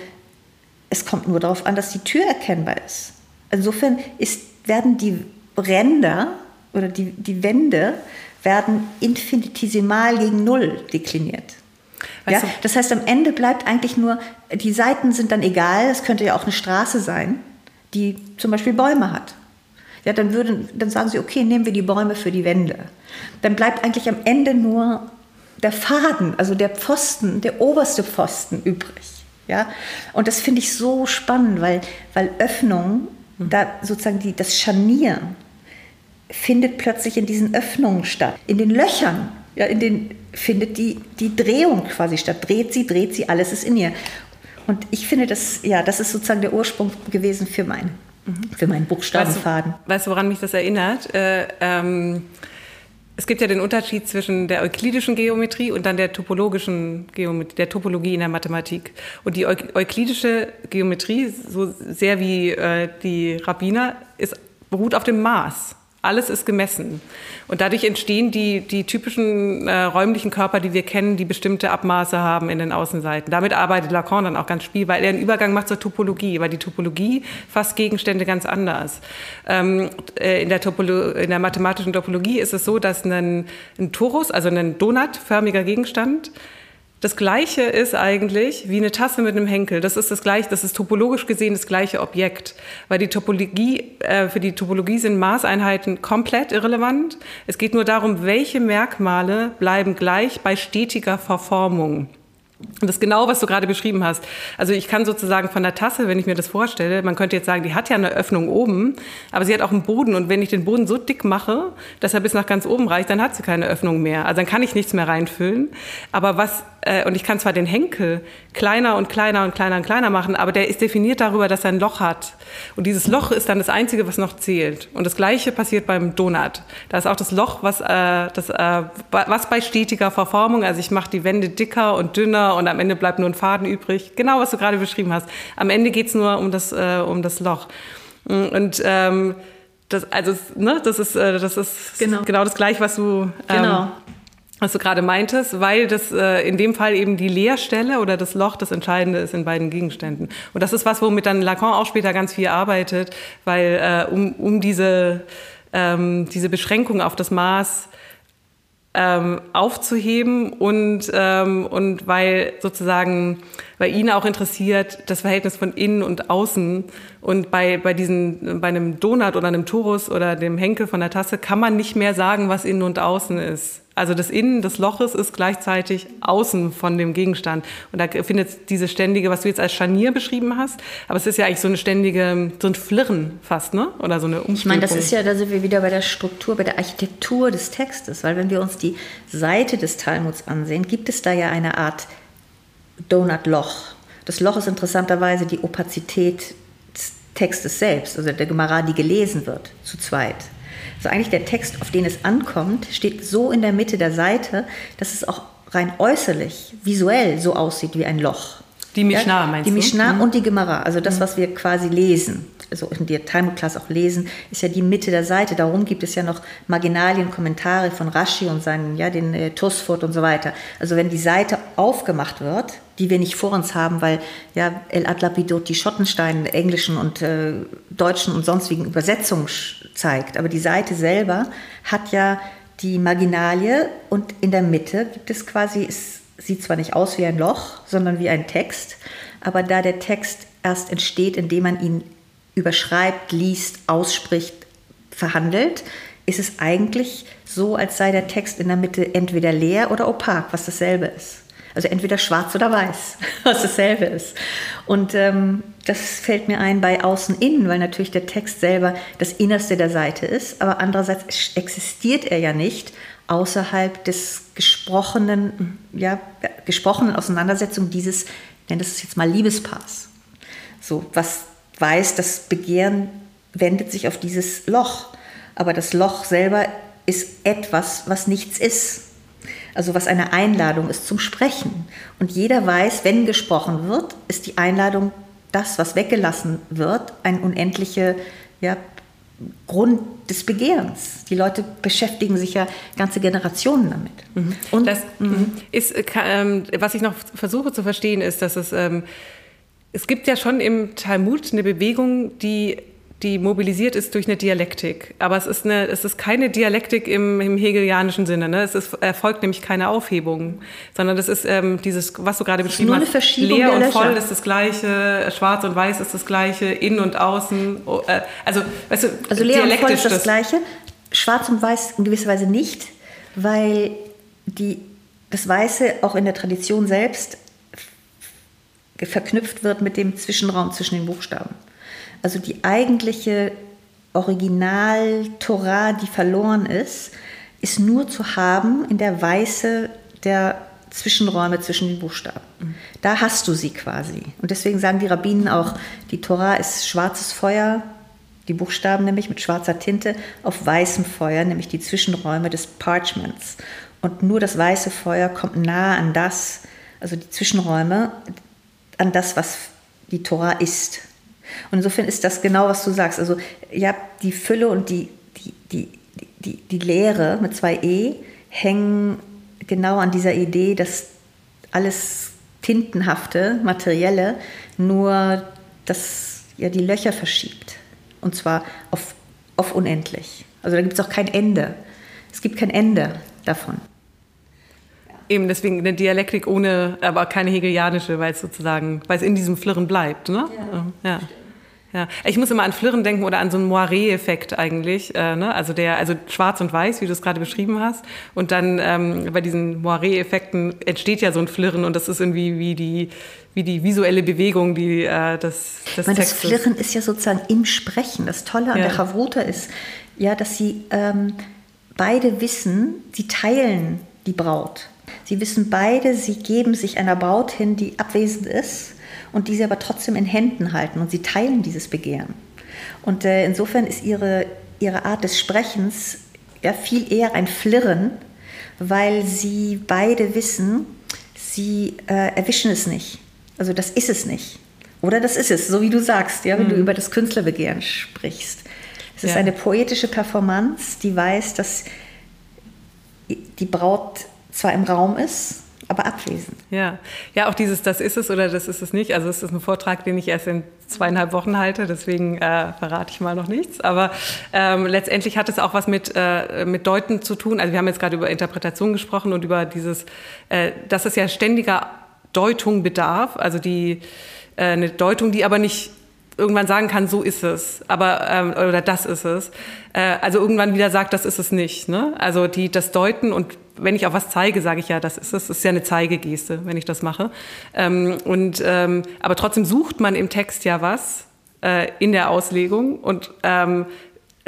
[0.91, 3.13] es kommt nur darauf an, dass die Tür erkennbar ist.
[3.51, 5.25] Insofern ist, werden die
[5.57, 6.35] Ränder
[6.73, 7.95] oder die, die Wände
[8.43, 11.55] werden infinitesimal gegen Null dekliniert.
[12.29, 12.43] Ja?
[12.63, 14.19] Das heißt, am Ende bleibt eigentlich nur,
[14.53, 17.41] die Seiten sind dann egal, es könnte ja auch eine Straße sein,
[17.95, 19.35] die zum Beispiel Bäume hat.
[20.05, 22.79] Ja, dann, würden, dann sagen sie, okay, nehmen wir die Bäume für die Wände.
[23.43, 25.11] Dann bleibt eigentlich am Ende nur
[25.63, 29.18] der Faden, also der Pfosten, der oberste Pfosten übrig.
[29.49, 29.69] Ja?
[30.13, 31.81] Und das finde ich so spannend, weil,
[32.15, 33.51] weil Öffnung, mhm.
[33.51, 35.21] da sozusagen die, das Scharnier
[36.31, 41.35] findet plötzlich in diesen Öffnungen statt, in den Löchern ja, in den findet die, die
[41.35, 42.49] Drehung quasi statt.
[42.49, 43.93] Dreht sie, dreht sie, alles ist in ihr.
[44.69, 47.91] Und ich finde, das, ja, das ist sozusagen der Ursprung gewesen für, mein,
[48.57, 49.73] für meinen Buchstabenfaden.
[49.73, 51.13] Weißt du, weißt du, woran mich das erinnert?
[51.13, 52.23] Äh, ähm,
[53.19, 57.69] es gibt ja den Unterschied zwischen der euklidischen Geometrie und dann der topologischen Geometrie, der
[57.69, 58.93] Topologie in der Mathematik.
[59.25, 64.37] Und die euklidische Geometrie, so sehr wie äh, die Rabbiner, ist,
[64.71, 65.75] beruht auf dem Maß.
[66.09, 67.03] Alles ist gemessen.
[67.49, 72.17] Und dadurch entstehen die, die typischen äh, räumlichen Körper, die wir kennen, die bestimmte Abmaße
[72.17, 73.31] haben in den Außenseiten.
[73.31, 76.49] Damit arbeitet Lacan dann auch ganz spiel, weil er einen Übergang macht zur Topologie, weil
[76.49, 79.03] die Topologie fasst Gegenstände ganz anders.
[79.47, 83.45] Ähm, äh, in, der Topolo in der mathematischen Topologie ist es so, dass ein,
[83.79, 86.31] ein Torus, also ein donutförmiger Gegenstand,
[87.01, 89.81] das Gleiche ist eigentlich wie eine Tasse mit einem Henkel.
[89.81, 92.57] Das ist das gleiche, das ist topologisch gesehen das gleiche Objekt,
[92.89, 97.19] weil die Topologie äh, für die Topologie sind Maßeinheiten komplett irrelevant.
[97.47, 102.09] Es geht nur darum, welche Merkmale bleiben gleich bei stetiger Verformung.
[102.61, 104.25] Und das ist genau, was du gerade beschrieben hast.
[104.57, 107.47] Also ich kann sozusagen von der Tasse, wenn ich mir das vorstelle, man könnte jetzt
[107.47, 108.97] sagen, die hat ja eine Öffnung oben,
[109.31, 110.17] aber sie hat auch einen Boden.
[110.17, 113.11] Und wenn ich den Boden so dick mache, dass er bis nach ganz oben reicht,
[113.11, 114.27] dann hat sie keine Öffnung mehr.
[114.27, 115.69] Also dann kann ich nichts mehr reinfüllen.
[116.11, 118.23] Aber was äh, und ich kann zwar den Henkel
[118.55, 121.73] kleiner und kleiner und kleiner und kleiner machen, aber der ist definiert darüber, dass er
[121.73, 122.35] ein Loch hat.
[122.77, 124.89] Und dieses Loch ist dann das Einzige, was noch zählt.
[124.95, 126.63] Und das Gleiche passiert beim Donut.
[126.89, 130.91] Da ist auch das Loch, was, äh, das, äh, was bei stetiger Verformung, also ich
[130.91, 134.13] mache die Wände dicker und dünner und am Ende bleibt nur ein Faden übrig.
[134.17, 135.29] Genau, was du gerade beschrieben hast.
[135.57, 137.69] Am Ende geht's nur um das, äh, um das Loch.
[138.25, 139.35] Und ähm,
[139.89, 142.23] das, also, ne, das ist, äh, das ist genau.
[142.23, 143.89] genau das Gleiche, was du ähm, genau
[144.61, 148.35] was du gerade meintest, weil das äh, in dem Fall eben die Leerstelle oder das
[148.35, 150.29] Loch das Entscheidende ist in beiden Gegenständen.
[150.53, 154.33] Und das ist was, womit dann Lacan auch später ganz viel arbeitet, weil äh, um,
[154.33, 155.23] um diese,
[155.73, 157.89] ähm, diese Beschränkung auf das Maß
[158.99, 163.39] ähm, aufzuheben und, ähm, und weil sozusagen
[163.79, 166.85] bei Ihnen auch interessiert das Verhältnis von innen und außen
[167.21, 171.11] und bei, bei diesen, bei einem Donut oder einem Torus oder dem Henkel von der
[171.11, 173.83] Tasse kann man nicht mehr sagen, was innen und außen ist.
[173.99, 177.65] Also das Innen des Loches ist gleichzeitig außen von dem Gegenstand.
[177.91, 181.37] Und da findet diese ständige, was du jetzt als Scharnier beschrieben hast, aber es ist
[181.37, 183.89] ja eigentlich so eine ständige, so ein Flirren fast, ne?
[183.99, 184.55] Oder so eine Umstülpung.
[184.55, 187.51] Ich meine, das ist ja, da sind wir wieder bei der Struktur, bei der Architektur
[187.51, 188.95] des Textes, weil wenn wir uns die
[189.27, 192.07] Seite des Talmuds ansehen, gibt es da ja eine Art
[193.09, 193.75] Donut-Loch.
[194.25, 196.55] Das Loch ist interessanterweise die Opazität
[196.95, 200.37] des Textes selbst, also der Gemara, die gelesen wird, zu zweit.
[200.99, 204.65] Also eigentlich der Text, auf den es ankommt, steht so in der Mitte der Seite,
[204.99, 208.57] dass es auch rein äußerlich, visuell so aussieht wie ein Loch.
[208.97, 209.77] Die Mishnah meinst die du?
[209.77, 210.21] Die Mishnah mhm.
[210.23, 211.21] und die Gemara, also das, mhm.
[211.21, 215.25] was wir quasi lesen, also in der Talmud-Class auch lesen, ist ja die Mitte der
[215.25, 215.55] Seite.
[215.55, 220.05] Darum gibt es ja noch Marginalien, Kommentare von Rashi und seinen, ja, den äh, Tosfot
[220.05, 220.53] und so weiter.
[220.81, 224.21] Also wenn die Seite aufgemacht wird, die wir nicht vor uns haben, weil
[224.55, 227.53] ja El Atlapidot die Schottenstein englischen und äh,
[227.91, 229.47] deutschen und sonstigen Übersetzungen
[229.95, 230.37] zeigt.
[230.37, 231.47] Aber die Seite selber
[231.85, 232.41] hat ja
[232.81, 237.27] die Marginalie und in der Mitte gibt es quasi, es sieht zwar nicht aus wie
[237.27, 238.97] ein Loch, sondern wie ein Text,
[239.41, 242.05] aber da der Text erst entsteht, indem man ihn
[242.55, 244.55] überschreibt, liest, ausspricht,
[245.11, 245.85] verhandelt,
[246.27, 250.53] ist es eigentlich so, als sei der Text in der Mitte entweder leer oder opak,
[250.53, 251.43] was dasselbe ist.
[251.79, 254.35] Also entweder schwarz oder weiß, was dasselbe ist.
[254.85, 259.77] Und ähm, das fällt mir ein bei Außen-Innen, weil natürlich der Text selber das Innerste
[259.77, 262.93] der Seite ist, aber andererseits existiert er ja nicht
[263.29, 266.19] außerhalb des gesprochenen, ja,
[266.65, 268.27] gesprochenen Auseinandersetzung dieses,
[268.69, 270.09] nenne das jetzt mal Liebespaars.
[270.81, 271.43] So, was
[271.79, 273.09] weiß, das Begehren
[273.55, 275.17] wendet sich auf dieses Loch,
[275.55, 276.67] aber das Loch selber
[277.07, 279.08] ist etwas, was nichts ist
[279.79, 281.87] also was eine Einladung ist zum Sprechen.
[282.19, 285.13] Und jeder weiß, wenn gesprochen wird, ist die Einladung
[285.53, 288.17] das, was weggelassen wird, ein unendlicher
[288.61, 288.77] ja,
[289.69, 291.27] Grund des Begehrens.
[291.31, 292.67] Die Leute beschäftigen sich ja
[292.97, 294.13] ganze Generationen damit.
[294.35, 294.57] Mhm.
[294.73, 295.53] Und das mhm.
[295.71, 299.05] ist, äh, was ich noch versuche zu verstehen, ist, dass es ähm,
[299.93, 302.79] es gibt ja schon im Talmud eine Bewegung, die
[303.23, 305.15] die mobilisiert ist durch eine Dialektik.
[305.19, 308.49] Aber es ist, eine, es ist keine Dialektik im, im hegelianischen Sinne.
[308.49, 308.63] Ne?
[308.63, 310.61] Es ist, erfolgt nämlich keine Aufhebung,
[310.97, 313.37] sondern das ist ähm, dieses, was du gerade beschrieben hast.
[313.37, 317.81] Leer und voll ist das Gleiche, schwarz und weiß ist das Gleiche, innen und außen.
[317.87, 320.59] Oh, äh, also, weißt du, also leer und voll ist das, das Gleiche,
[321.11, 322.87] schwarz und weiß in gewisser Weise nicht,
[323.35, 323.97] weil
[324.47, 324.79] die,
[325.31, 327.37] das Weiße auch in der Tradition selbst
[328.97, 331.51] verknüpft wird mit dem Zwischenraum zwischen den Buchstaben.
[332.23, 333.53] Also die eigentliche
[334.13, 337.13] Original-Torah, die verloren ist,
[337.61, 339.91] ist nur zu haben in der Weiße
[340.25, 340.59] der
[340.91, 342.41] Zwischenräume zwischen den Buchstaben.
[343.03, 344.23] Da hast du sie quasi.
[344.41, 345.75] Und deswegen sagen die Rabbinen auch,
[346.11, 347.83] die Torah ist schwarzes Feuer,
[348.49, 353.59] die Buchstaben nämlich mit schwarzer Tinte auf weißem Feuer, nämlich die Zwischenräume des Parchments.
[354.01, 356.61] Und nur das weiße Feuer kommt nahe an das,
[357.01, 358.11] also die Zwischenräume,
[358.97, 359.59] an das, was
[360.11, 361.01] die Torah ist.
[361.71, 363.19] Und insofern ist das genau, was du sagst.
[363.19, 363.37] Also
[363.73, 365.89] ja, die Fülle und die, die, die,
[366.39, 368.15] die, die Lehre mit zwei E
[368.49, 369.19] hängen
[369.67, 371.09] genau an dieser Idee, dass
[371.71, 372.33] alles
[372.63, 374.37] tintenhafte, materielle
[374.77, 375.43] nur
[375.85, 377.77] das, ja, die Löcher verschiebt.
[378.21, 379.15] Und zwar auf,
[379.57, 380.45] auf unendlich.
[380.63, 381.75] Also da gibt es auch kein Ende.
[382.33, 383.77] Es gibt kein Ende davon.
[385.29, 389.57] Eben, deswegen eine Dialektik ohne, aber keine hegelianische, weil es sozusagen, weil es in diesem
[389.57, 390.31] Flirren bleibt.
[390.31, 390.49] Ne?
[390.57, 390.87] Ja.
[391.11, 391.21] ja.
[391.93, 395.15] Ja, ich muss immer an Flirren denken oder an so einen Moiré-Effekt eigentlich.
[395.15, 395.55] Äh, ne?
[395.55, 398.05] Also der, also schwarz und weiß, wie du es gerade beschrieben hast.
[398.35, 402.59] Und dann ähm, bei diesen Moiré-Effekten entsteht ja so ein Flirren und das ist irgendwie
[402.59, 403.09] wie die,
[403.55, 407.41] wie die visuelle Bewegung, die äh, das, das ich meine, Das Flirren ist ja sozusagen
[407.49, 408.27] im Sprechen.
[408.27, 408.85] Das Tolle an ja.
[408.85, 409.71] der Chavruta ist,
[410.19, 411.35] ja, dass sie ähm,
[411.97, 414.89] beide wissen, sie teilen die Braut.
[415.25, 418.93] Sie wissen beide, sie geben sich einer Braut hin, die abwesend ist
[419.33, 422.35] und die sie aber trotzdem in Händen halten und sie teilen dieses Begehren.
[423.03, 424.47] Und äh, insofern ist ihre,
[424.81, 426.19] ihre Art des Sprechens
[426.63, 428.13] ja viel eher ein Flirren,
[428.79, 430.87] weil sie beide wissen,
[431.37, 433.19] sie äh, erwischen es nicht.
[433.59, 434.59] Also das ist es nicht.
[435.01, 436.71] Oder das ist es, so wie du sagst, ja, wenn mhm.
[436.71, 438.61] du über das Künstlerbegehren sprichst.
[439.17, 439.37] Es ist ja.
[439.37, 441.85] eine poetische Performance, die weiß, dass
[443.29, 446.57] die Braut zwar im Raum ist, aber abwesend.
[446.71, 446.99] Ja,
[447.35, 449.15] ja, auch dieses Das ist es oder das ist es nicht.
[449.15, 453.11] Also es ist ein Vortrag, den ich erst in zweieinhalb Wochen halte, deswegen äh, verrate
[453.11, 453.81] ich mal noch nichts.
[453.81, 454.11] Aber
[454.53, 457.59] ähm, letztendlich hat es auch was mit, äh, mit Deuten zu tun.
[457.59, 460.05] Also wir haben jetzt gerade über Interpretation gesprochen und über dieses,
[460.51, 461.91] äh, dass es ja ständiger
[462.35, 463.37] Deutung bedarf.
[463.37, 464.03] Also die
[464.57, 465.91] äh, eine Deutung, die aber nicht
[466.37, 469.51] irgendwann sagen kann, so ist es, aber ähm, oder das ist es.
[469.93, 471.89] Äh, also irgendwann wieder sagt, das ist es nicht.
[471.89, 472.15] Ne?
[472.19, 475.33] Also die das Deuten und wenn ich auf was zeige, sage ich ja, das ist
[475.33, 475.49] es.
[475.49, 477.31] Das ist ja eine Zeigegeste, wenn ich das mache.
[477.75, 481.25] Ähm, und ähm, aber trotzdem sucht man im Text ja was
[481.63, 483.87] äh, in der Auslegung und ähm,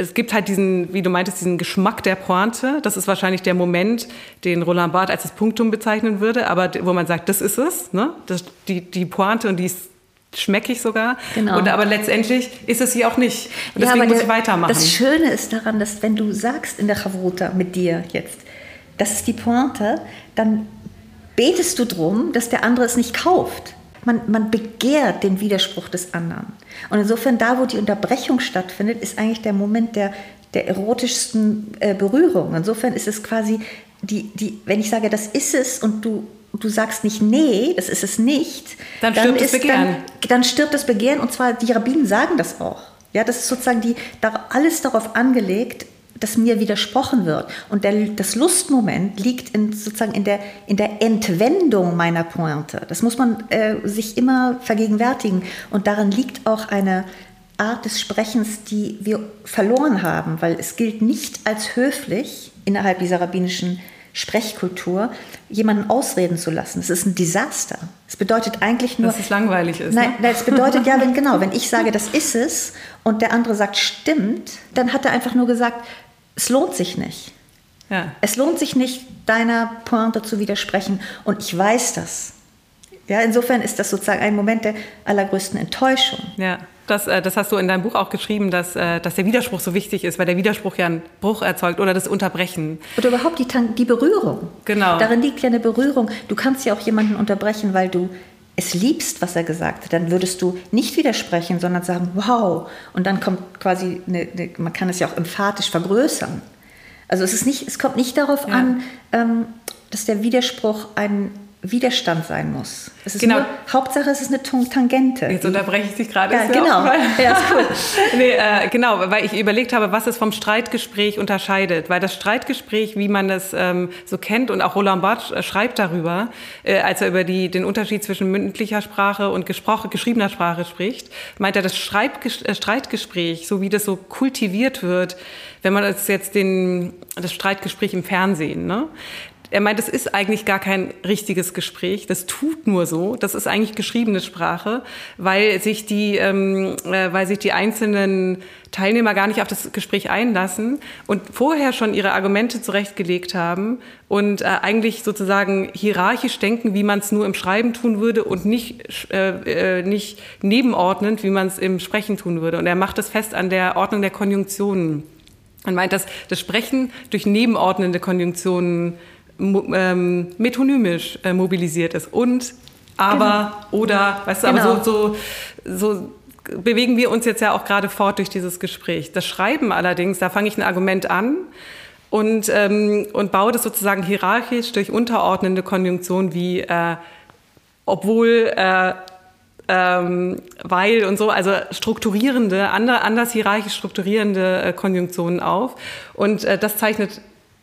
[0.00, 2.80] es gibt halt diesen, wie du meintest, diesen Geschmack der Pointe.
[2.82, 4.08] Das ist wahrscheinlich der Moment,
[4.44, 7.92] den Roland Barth als das Punktum bezeichnen würde, aber wo man sagt, das ist es,
[7.92, 8.14] ne?
[8.24, 9.90] Das, die, die Pointe und die ist
[10.34, 11.18] schmeckig sogar.
[11.34, 11.58] Genau.
[11.58, 13.50] Und aber letztendlich ist es sie auch nicht.
[13.74, 14.72] Und deswegen ja, muss der, ich weitermachen.
[14.72, 18.38] Das Schöne ist daran, dass wenn du sagst in der Chavruta mit dir jetzt,
[19.00, 20.00] das ist die Pointe,
[20.34, 20.68] dann
[21.34, 23.74] betest du drum, dass der andere es nicht kauft.
[24.04, 26.46] Man, man begehrt den Widerspruch des anderen.
[26.90, 30.12] Und insofern, da wo die Unterbrechung stattfindet, ist eigentlich der Moment der,
[30.52, 32.54] der erotischsten äh, Berührung.
[32.54, 33.60] Insofern ist es quasi,
[34.02, 37.88] die, die, wenn ich sage, das ist es und du du sagst nicht, nee, das
[37.88, 39.86] ist es nicht, dann stirbt dann das Begehren.
[39.86, 42.82] Dann, dann, stirbt das Begehren und zwar die Rabbinen sagen das auch.
[43.12, 43.94] Ja, das ist sozusagen die,
[44.50, 45.86] alles darauf angelegt,
[46.20, 47.50] dass mir widersprochen wird.
[47.68, 52.82] Und der, das Lustmoment liegt in, sozusagen in der, in der Entwendung meiner Pointe.
[52.88, 55.42] Das muss man äh, sich immer vergegenwärtigen.
[55.70, 57.04] Und darin liegt auch eine
[57.56, 63.20] Art des Sprechens, die wir verloren haben, weil es gilt nicht als höflich innerhalb dieser
[63.20, 63.80] rabbinischen
[64.12, 65.12] Sprechkultur,
[65.48, 66.80] jemanden ausreden zu lassen.
[66.80, 67.78] Das ist ein Desaster.
[68.08, 69.10] Es bedeutet eigentlich nur.
[69.10, 69.94] Dass es langweilig ist.
[69.94, 70.30] Nein, ne?
[70.30, 72.72] es bedeutet ja, wenn, genau, wenn ich sage, das ist es
[73.04, 75.86] und der andere sagt, stimmt, dann hat er einfach nur gesagt,
[76.36, 77.32] es lohnt sich nicht.
[77.88, 78.12] Ja.
[78.20, 81.00] Es lohnt sich nicht, deiner Pointe zu widersprechen.
[81.24, 82.34] Und ich weiß das.
[83.08, 84.74] Ja, insofern ist das sozusagen ein Moment der
[85.04, 86.20] allergrößten Enttäuschung.
[86.36, 86.58] Ja.
[86.86, 89.60] Das, äh, das hast du in deinem Buch auch geschrieben, dass, äh, dass der Widerspruch
[89.60, 92.80] so wichtig ist, weil der Widerspruch ja einen Bruch erzeugt oder das Unterbrechen.
[92.98, 93.46] Oder überhaupt die,
[93.78, 94.48] die Berührung.
[94.64, 94.98] Genau.
[94.98, 96.10] Darin liegt ja eine Berührung.
[96.26, 98.10] Du kannst ja auch jemanden unterbrechen, weil du
[98.56, 102.68] es liebst, was er gesagt hat, dann würdest du nicht widersprechen, sondern sagen, wow.
[102.92, 106.42] Und dann kommt quasi, eine, eine, man kann es ja auch emphatisch vergrößern.
[107.08, 108.54] Also es, ist nicht, es kommt nicht darauf ja.
[108.54, 108.82] an,
[109.12, 109.46] ähm,
[109.90, 111.30] dass der Widerspruch ein
[111.62, 112.90] Widerstand sein muss.
[113.04, 113.36] Es ist genau.
[113.36, 115.26] Nur, Hauptsache, es ist eine Tangente.
[115.26, 116.34] Jetzt unterbreche ich dich gerade.
[116.34, 116.84] Ja, genau.
[117.22, 117.66] Ja, ist cool.
[118.16, 121.90] nee, äh, genau, weil ich überlegt habe, was es vom Streitgespräch unterscheidet.
[121.90, 125.78] Weil das Streitgespräch, wie man das ähm, so kennt, und auch Roland Barthes äh, schreibt
[125.78, 126.28] darüber,
[126.62, 131.56] äh, als er über die, den Unterschied zwischen mündlicher Sprache und geschriebener Sprache spricht, meint
[131.56, 135.16] er, das Schreibges äh, Streitgespräch, so wie das so kultiviert wird,
[135.62, 138.88] wenn man jetzt den, das Streitgespräch im Fernsehen, ne?
[139.50, 142.06] Er meint, es ist eigentlich gar kein richtiges Gespräch.
[142.06, 143.16] Das tut nur so.
[143.16, 144.82] Das ist eigentlich geschriebene Sprache,
[145.16, 150.10] weil sich die, ähm, äh, weil sich die einzelnen Teilnehmer gar nicht auf das Gespräch
[150.10, 150.78] einlassen
[151.08, 153.78] und vorher schon ihre Argumente zurechtgelegt haben
[154.08, 158.44] und äh, eigentlich sozusagen hierarchisch denken, wie man es nur im Schreiben tun würde und
[158.44, 162.58] nicht, äh, äh, nicht nebenordnend, wie man es im Sprechen tun würde.
[162.58, 165.02] Und er macht das fest an der Ordnung der Konjunktionen.
[165.64, 168.94] Man meint, dass das Sprechen durch nebenordnende Konjunktionen
[169.40, 172.12] ähm, metonymisch äh, mobilisiert ist.
[172.12, 172.54] Und,
[172.96, 173.82] aber, genau.
[173.82, 174.60] oder, weißt du, genau.
[174.60, 175.16] aber so,
[175.64, 176.12] so, so
[176.62, 179.12] bewegen wir uns jetzt ja auch gerade fort durch dieses Gespräch.
[179.12, 181.36] Das Schreiben allerdings, da fange ich ein Argument an
[182.10, 186.96] und, ähm, und baue das sozusagen hierarchisch durch unterordnende Konjunktionen wie äh,
[187.90, 188.94] obwohl, äh,
[189.68, 195.76] ähm, weil und so, also strukturierende, andere, anders hierarchisch strukturierende äh, Konjunktionen auf.
[196.14, 197.20] Und äh, das zeichnet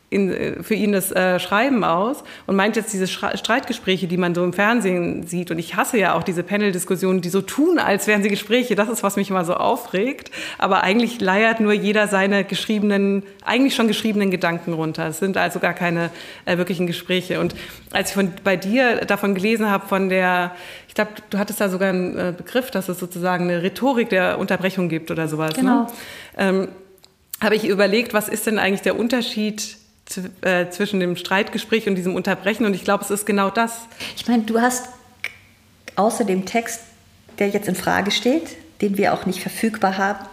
[0.10, 4.34] in, äh, für ihn das äh, Schreiben aus und meint jetzt diese Streitgespräche, die man
[4.34, 5.52] so im Fernsehen sieht.
[5.52, 8.76] Und ich hasse ja auch diese Panel-Diskussionen, die so tun, als wären sie Gespräche.
[8.76, 10.32] Das ist, was mich immer so aufregt.
[10.58, 15.08] Aber eigentlich leiert nur jeder seine geschriebenen, eigentlich schon geschriebenen Gedanken runter.
[15.08, 16.10] Es sind also gar keine
[16.46, 17.42] äh, wirklichen Gespräche.
[17.42, 17.54] Und
[17.92, 20.56] als ich von, bei dir davon gelesen habe, von der,
[20.88, 24.40] ich glaube, du hattest da sogar einen äh, Begriff, dass es sozusagen eine Rhetorik der
[24.40, 25.58] Unterbrechung gibt oder sowas.
[25.58, 25.62] Ne?
[25.62, 25.82] Genau.
[25.82, 25.88] Ne?
[26.38, 26.68] Ähm,
[27.42, 29.78] habe ich überlegt, was ist denn eigentlich der Unterschied
[30.42, 32.66] äh, zwischen dem Streitgespräch und diesem Unterbrechen.
[32.66, 33.88] Und ich glaube, es ist genau das.
[34.16, 34.90] Ich meine, du hast
[35.96, 36.82] außer dem Text,
[37.40, 40.26] der jetzt in Frage steht, den wir auch nicht verfügbar haben,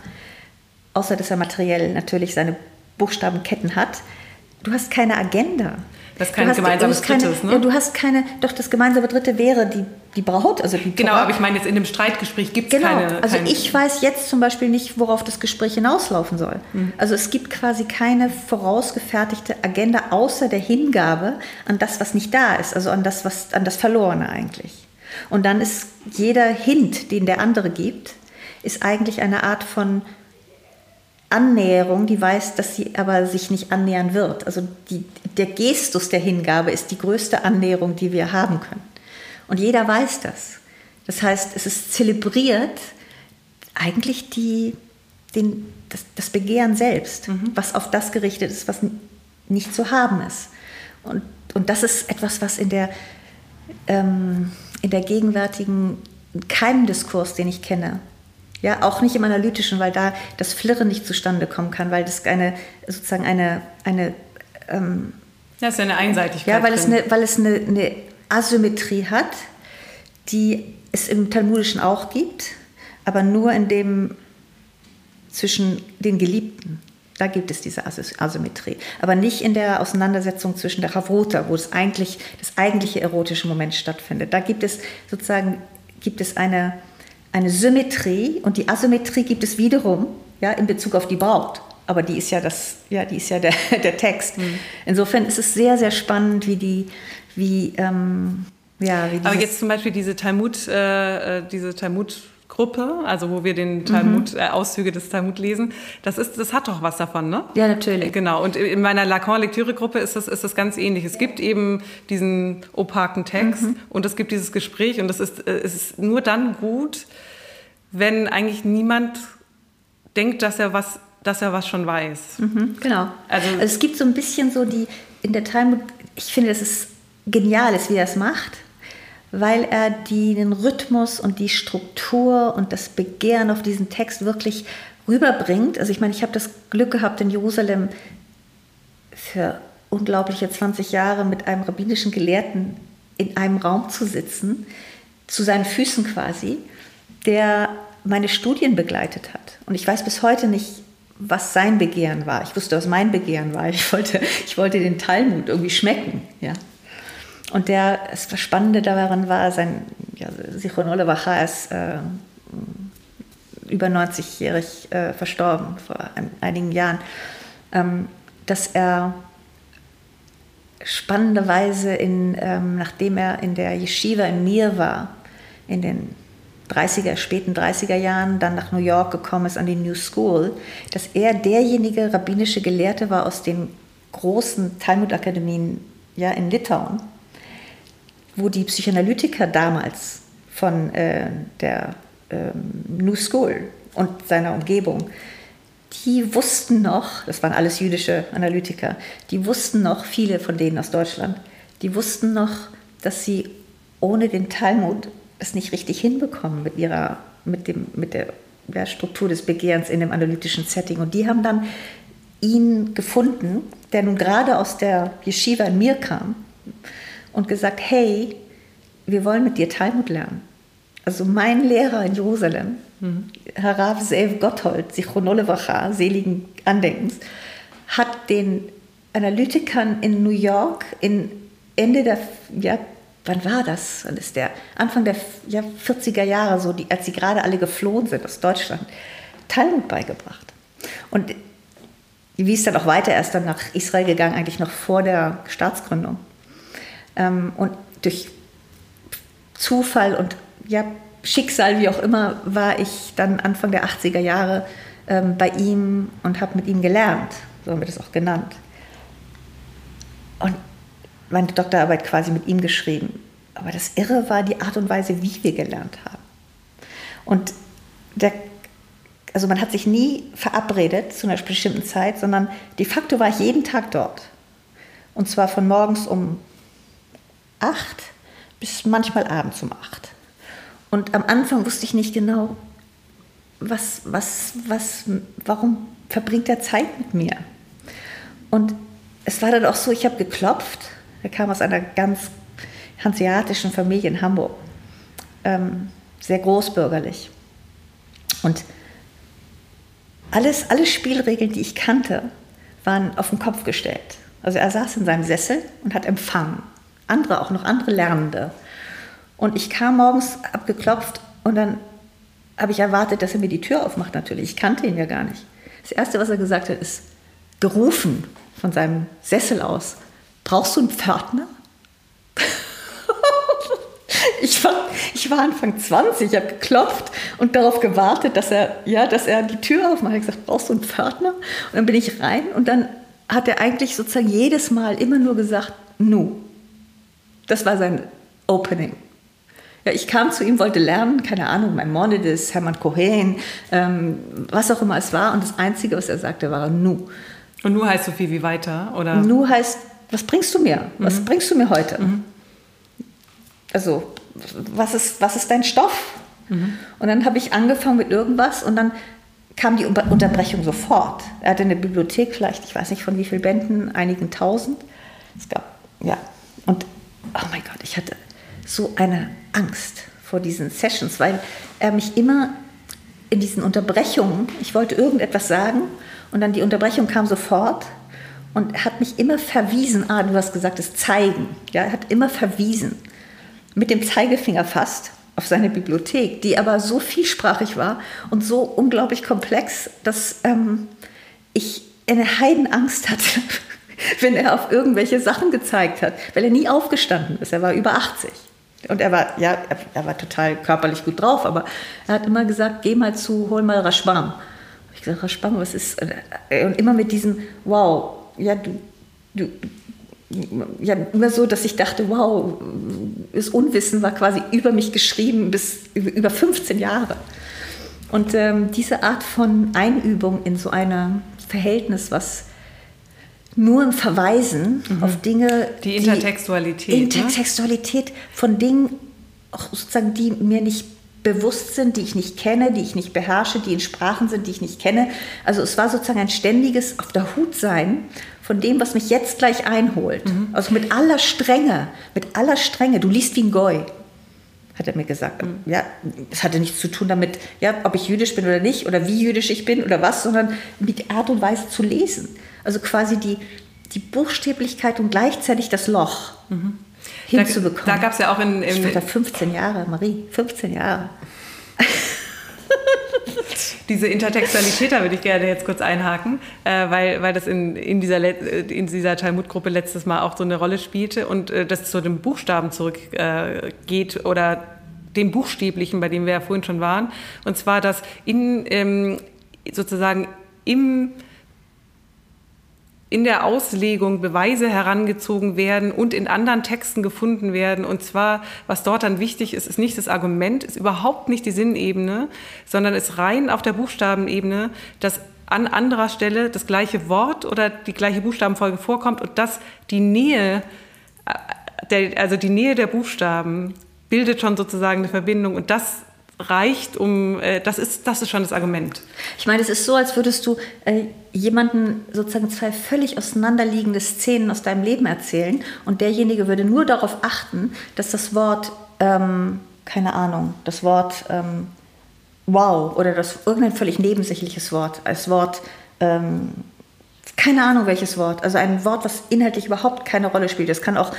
[0.93, 2.57] außer dass er materiell natürlich seine
[2.99, 4.03] Buchstabenketten hat,
[4.63, 5.77] du hast keine Agenda.
[6.19, 7.53] Das ist kein hast, gemeinsames Drittes, ne?
[7.53, 9.85] Ja, du hast keine, doch das gemeinsame Dritte wäre die,
[10.15, 12.95] die Braut, also die Genau, aber ich meine jetzt in dem Streitgespräch gibt es genau.
[12.95, 13.23] keine...
[13.23, 16.61] Also ich weiß jetzt zum Beispiel nicht, worauf das Gespräch hinauslaufen soll.
[16.73, 16.93] Mhm.
[16.99, 21.35] Also es gibt quasi keine vorausgefertigte Agenda außer der Hingabe
[21.67, 24.87] an das, was nicht da ist, also an das, was, an das Verlorene eigentlich.
[25.31, 28.15] Und dann ist jeder Hint, den der andere gibt,
[28.63, 30.03] ist eigentlich eine Art von
[31.35, 34.47] Annäherung, die weiß, dass sie aber sich nicht annähern wird.
[34.47, 35.05] Also die,
[35.37, 38.83] der Gestus der Hingabe ist die größte Annäherung, die wir haben können.
[39.49, 40.59] Und jeder weiß das.
[41.07, 42.81] Das heißt, es ist zelebriert
[43.75, 44.77] eigentlich die,
[45.35, 47.51] den, das, das Begehren selbst, mhm.
[47.55, 48.79] was auf das gerichtet ist, was
[49.49, 50.49] nicht zu haben ist.
[51.03, 51.23] Und,
[51.53, 52.91] und das ist etwas, was in der,
[53.89, 55.99] ähm, in der gegenwärtigen
[56.49, 57.99] Keimdiskurs, den ich kenne,
[58.65, 62.25] ja, auch nicht im analytischen, weil da das Flirren nicht zustande kommen kann, weil das
[62.25, 62.55] eine
[62.87, 64.15] sozusagen eine, eine
[64.69, 65.13] ähm,
[65.61, 66.47] das ist ja eine Einseitigkeit.
[66.47, 67.95] Ja, weil es, eine, weil es eine, eine
[68.31, 69.29] Asymmetrie hat,
[70.29, 72.53] die es im Talmudischen auch gibt,
[73.05, 74.17] aber nur in dem
[75.31, 76.81] zwischen den Geliebten.
[77.19, 78.79] Da gibt es diese Asymmetrie.
[79.03, 83.75] Aber nicht in der Auseinandersetzung zwischen der Chavruta, wo es eigentlich, das eigentliche erotische Moment
[83.75, 84.33] stattfindet.
[84.33, 84.79] Da gibt es
[85.11, 85.59] sozusagen
[86.01, 86.79] gibt es eine,
[87.35, 90.07] eine Symmetrie und die Asymmetrie gibt es wiederum
[90.41, 91.61] ja, in Bezug auf die Braut.
[91.87, 94.39] Aber die ist ja, das, ja, die ist ja der, der Text.
[94.39, 94.59] Mhm.
[94.87, 96.87] Insofern ist es sehr, sehr spannend, wie die,
[97.35, 98.47] wie, ähm,
[98.79, 102.23] ja, wie Aber jetzt zum Beispiel diese Talmud, äh, äh diese Talmud
[102.55, 104.39] Gruppe, also wo wir den Talmud, mhm.
[104.39, 105.73] äh, Auszüge des Talmud lesen,
[106.03, 107.45] das ist, das hat doch was davon, ne?
[107.55, 108.13] Ja, natürlich.
[108.13, 108.45] Genau.
[108.45, 111.05] Und in meiner Lacan-Lektüre-Gruppe ist das, ist das ganz ähnlich.
[111.05, 113.77] Es gibt eben diesen opaken Text mhm.
[113.89, 117.07] und es gibt dieses Gespräch und das ist, äh, es ist nur dann gut,
[117.95, 119.19] wenn eigentlich niemand
[120.17, 122.39] denkt, dass er was, dass er was schon weiß.
[122.39, 123.09] Mhm, genau.
[123.29, 124.87] Also, also es gibt so ein bisschen so die
[125.23, 125.81] in der Talmud.
[126.17, 126.89] Ich finde, es ist
[127.27, 128.59] genial, wie er es macht
[129.37, 134.65] weil er die, den Rhythmus und die Struktur und das Begehren auf diesen Text wirklich
[135.09, 135.79] rüberbringt.
[135.79, 137.89] Also ich meine, ich habe das Glück gehabt, in Jerusalem
[139.13, 142.77] für unglaubliche 20 Jahre mit einem rabbinischen Gelehrten
[143.17, 144.67] in einem Raum zu sitzen,
[145.27, 146.59] zu seinen Füßen quasi,
[147.27, 147.71] der
[148.05, 149.59] meine Studien begleitet hat.
[149.67, 150.83] Und ich weiß bis heute nicht,
[151.19, 152.43] was sein Begehren war.
[152.43, 153.69] Ich wusste, was mein Begehren war.
[153.69, 156.23] Ich wollte, ich wollte den Talmud irgendwie schmecken.
[156.41, 156.53] Ja.
[157.53, 159.83] Und der, das Spannende daran war, sein
[160.17, 161.99] ja, Sichon Olewacha ist äh,
[163.69, 166.99] über 90-jährig äh, verstorben, vor ein, einigen Jahren,
[167.73, 168.09] ähm,
[168.47, 169.15] dass er
[170.83, 175.09] spannenderweise, in, ähm, nachdem er in der Yeshiva in Mir war,
[175.67, 176.15] in den
[176.71, 180.53] 30er, späten 30er Jahren, dann nach New York gekommen ist an die New School,
[180.93, 183.69] dass er derjenige rabbinische Gelehrte war aus den
[184.13, 185.81] großen Talmud-Akademien
[186.17, 187.03] ja, in Litauen,
[188.37, 191.95] wo die Psychoanalytiker damals von äh, der
[192.31, 192.51] äh,
[192.89, 195.11] New School und seiner Umgebung,
[196.05, 198.97] die wussten noch, das waren alles jüdische Analytiker,
[199.31, 201.39] die wussten noch, viele von denen aus Deutschland,
[201.83, 202.51] die wussten noch,
[203.03, 203.51] dass sie
[204.01, 205.09] ohne den Talmud
[205.45, 208.29] es nicht richtig hinbekommen mit ihrer, mit dem, mit der,
[208.67, 210.99] der Struktur des Begehrens in dem analytischen Setting.
[210.99, 211.67] Und die haben dann
[212.41, 216.35] ihn gefunden, der nun gerade aus der Yeshiva in mir kam
[217.33, 218.37] und gesagt, hey,
[219.07, 220.43] wir wollen mit dir Talmud lernen.
[221.05, 223.25] Also mein Lehrer in Jerusalem, mhm.
[223.55, 227.19] Herr Rav Zev Gotthold, Sichronolevacha, seligen Andenkens,
[227.89, 228.65] hat den
[229.13, 231.31] Analytikern in New York in
[231.77, 232.19] Ende der,
[232.61, 232.79] ja,
[233.25, 234.05] wann war das?
[234.05, 234.51] Wann ist der?
[234.77, 235.17] Anfang der
[235.49, 238.83] ja, 40er Jahre, so die, als sie gerade alle geflohen sind aus Deutschland,
[239.49, 240.53] Talmud beigebracht.
[241.11, 241.35] Und
[242.37, 243.13] wie ist dann auch weiter?
[243.13, 246.19] Er ist dann nach Israel gegangen, eigentlich noch vor der Staatsgründung.
[247.17, 247.73] Ähm, und
[248.03, 248.29] durch
[249.55, 250.85] Zufall und ja,
[251.23, 254.67] Schicksal, wie auch immer, war ich dann Anfang der 80er Jahre
[255.07, 257.33] ähm, bei ihm und habe mit ihm gelernt.
[257.65, 258.57] So haben wir das auch genannt.
[260.41, 260.55] Und
[261.35, 263.21] meine Doktorarbeit quasi mit ihm geschrieben.
[263.55, 266.23] Aber das Irre war die Art und Weise, wie wir gelernt haben.
[267.25, 267.53] Und
[268.15, 268.33] der,
[269.33, 273.39] also man hat sich nie verabredet zu einer bestimmten Zeit, sondern de facto war ich
[273.41, 274.23] jeden Tag dort.
[275.15, 276.41] Und zwar von morgens um
[277.61, 278.03] acht
[278.61, 280.11] bis manchmal abends um acht.
[280.91, 282.57] Und am Anfang wusste ich nicht genau,
[283.59, 285.05] was, was, was,
[285.45, 287.37] warum verbringt er Zeit mit mir?
[288.51, 288.75] Und
[289.25, 290.79] es war dann auch so, ich habe geklopft.
[291.25, 292.31] Er kam aus einer ganz
[293.03, 294.53] hanseatischen Familie in Hamburg,
[295.43, 295.89] ähm,
[296.21, 297.31] sehr großbürgerlich.
[298.43, 298.63] Und
[300.31, 302.23] alles, alle Spielregeln, die ich kannte,
[302.85, 304.19] waren auf den Kopf gestellt.
[304.43, 306.63] Also er saß in seinem Sessel und hat empfangen
[307.07, 308.51] andere, auch noch andere Lernende.
[309.37, 311.79] Und ich kam morgens, abgeklopft und dann
[312.57, 314.51] habe ich erwartet, dass er mir die Tür aufmacht natürlich.
[314.51, 315.45] Ich kannte ihn ja gar nicht.
[315.83, 317.03] Das Erste, was er gesagt hat, ist
[317.61, 318.25] gerufen
[318.57, 319.97] von seinem Sessel aus.
[320.45, 321.47] Brauchst du einen Pförtner?
[324.43, 324.75] ich, war,
[325.15, 329.43] ich war Anfang 20, ich habe geklopft und darauf gewartet, dass er, ja, dass er
[329.43, 330.13] die Tür aufmacht.
[330.13, 331.31] Ich habe gesagt, brauchst du einen Pförtner?
[331.31, 332.89] Und dann bin ich rein und dann
[333.29, 336.37] hat er eigentlich sozusagen jedes Mal immer nur gesagt, nu.
[337.47, 338.03] Das war sein
[338.47, 338.95] Opening.
[339.85, 343.37] Ja, ich kam zu ihm, wollte lernen, keine Ahnung, Maimonides, Hermann Cohen,
[343.71, 344.19] ähm,
[344.51, 345.35] was auch immer es war.
[345.35, 347.09] Und das Einzige, was er sagte, war Nu.
[347.63, 349.17] Und Nu heißt so viel wie weiter, oder?
[349.17, 349.79] Nu heißt,
[350.15, 350.91] was bringst du mir?
[350.99, 351.25] Was mhm.
[351.27, 352.01] bringst du mir heute?
[352.01, 352.25] Mhm.
[353.73, 354.15] Also,
[354.75, 356.15] was ist, was ist dein Stoff?
[356.49, 356.79] Mhm.
[356.99, 358.93] Und dann habe ich angefangen mit irgendwas und dann
[359.57, 361.23] kam die Unterbrechung sofort.
[361.41, 364.79] Er hatte eine Bibliothek, vielleicht, ich weiß nicht von wie vielen Bänden, einigen tausend.
[365.39, 365.65] Es gab,
[366.01, 366.17] ja.
[366.67, 366.85] Und
[367.35, 368.17] oh mein Gott, ich hatte
[368.67, 371.41] so eine Angst vor diesen Sessions, weil
[371.79, 372.51] er mich immer
[373.31, 375.83] in diesen Unterbrechungen, ich wollte irgendetwas sagen
[376.33, 377.87] und dann die Unterbrechung kam sofort
[378.55, 381.57] und er hat mich immer verwiesen, ah, du hast gesagt, es zeigen.
[381.73, 382.97] Ja, er hat immer verwiesen,
[383.75, 388.01] mit dem Zeigefinger fast auf seine Bibliothek, die aber so vielsprachig war
[388.31, 390.87] und so unglaublich komplex, dass ähm,
[391.53, 393.41] ich eine Heidenangst hatte,
[394.21, 397.53] wenn er auf irgendwelche Sachen gezeigt hat, weil er nie aufgestanden ist.
[397.53, 398.31] Er war über 80.
[398.89, 399.57] Und er war, ja,
[399.95, 401.65] er war total körperlich gut drauf, aber
[402.07, 404.35] er hat immer gesagt, geh mal zu, hol mal Raschbam.
[404.95, 406.01] Ich gesagt, Raschbam, was ist?
[406.03, 408.79] Und immer mit diesem, wow, ja, du,
[409.35, 409.49] du,
[410.81, 412.59] ja, immer so, dass ich dachte, wow,
[413.33, 417.17] das Unwissen war quasi über mich geschrieben bis über 15 Jahre.
[418.11, 422.45] Und ähm, diese Art von Einübung in so ein Verhältnis, was
[423.57, 425.03] nur im Verweisen mhm.
[425.03, 425.69] auf Dinge.
[425.85, 426.95] Die Intertextualität.
[426.95, 428.13] Die Intertextualität ne?
[428.33, 428.91] von Dingen,
[429.51, 430.87] auch sozusagen, die mir nicht
[431.25, 434.53] bewusst sind, die ich nicht kenne, die ich nicht beherrsche, die in Sprachen sind, die
[434.53, 435.09] ich nicht kenne.
[435.45, 438.05] Also es war sozusagen ein ständiges Auf der Hut sein
[438.43, 440.27] von dem, was mich jetzt gleich einholt.
[440.27, 440.51] Mhm.
[440.53, 443.01] Also mit aller Strenge, mit aller Strenge.
[443.01, 443.81] Du liest wie ein Goy,
[444.79, 445.43] hat er mir gesagt.
[445.43, 445.61] Mhm.
[445.65, 445.83] Ja,
[446.31, 449.19] es hatte nichts zu tun damit, ja, ob ich jüdisch bin oder nicht oder wie
[449.19, 452.29] jüdisch ich bin oder was, sondern mit der Art und Weise zu lesen.
[452.65, 453.39] Also quasi die,
[453.93, 456.33] die Buchstäblichkeit und gleichzeitig das Loch.
[456.51, 456.84] Mhm
[457.39, 457.87] hinzubekommen.
[457.87, 458.77] Da, da gab es ja auch in, in.
[458.77, 461.11] Ich war da 15 Jahre, Marie, 15 Jahre.
[463.89, 468.01] Diese Intertextualität, da würde ich gerne jetzt kurz einhaken, äh, weil, weil das in, in
[468.01, 471.91] dieser, äh, in dieser Talmud-Gruppe letztes Mal auch so eine Rolle spielte und äh, das
[471.91, 474.65] zu dem Buchstaben zurückgeht äh, oder
[475.17, 477.13] dem Buchstäblichen, bei dem wir ja vorhin schon waren.
[477.45, 479.19] Und zwar, dass in, ähm,
[479.71, 480.29] sozusagen
[480.65, 481.13] im
[483.11, 487.85] in der Auslegung Beweise herangezogen werden und in anderen Texten gefunden werden.
[487.85, 491.51] Und zwar, was dort dann wichtig ist, ist nicht das Argument, ist überhaupt nicht die
[491.51, 492.29] Sinnebene,
[492.67, 497.93] sondern ist rein auf der Buchstabenebene, dass an anderer Stelle das gleiche Wort oder die
[497.93, 500.63] gleiche Buchstabenfolge vorkommt und dass die Nähe,
[501.27, 501.35] äh,
[501.91, 503.75] der, also die Nähe der Buchstaben
[504.09, 506.03] bildet schon sozusagen eine Verbindung und das
[506.39, 509.03] reicht, um äh, das ist das ist schon das Argument.
[509.39, 514.51] Ich meine, es ist so, als würdest du äh, jemanden sozusagen zwei völlig auseinanderliegende Szenen
[514.51, 520.15] aus deinem Leben erzählen und derjenige würde nur darauf achten, dass das Wort ähm, keine
[520.15, 521.69] Ahnung, das Wort ähm,
[522.47, 525.63] wow oder das irgendein völlig nebensächliches Wort, als Wort
[526.01, 526.53] ähm,
[527.37, 530.69] keine Ahnung welches Wort, also ein Wort, was inhaltlich überhaupt keine Rolle spielt.
[530.69, 531.13] Das kann auch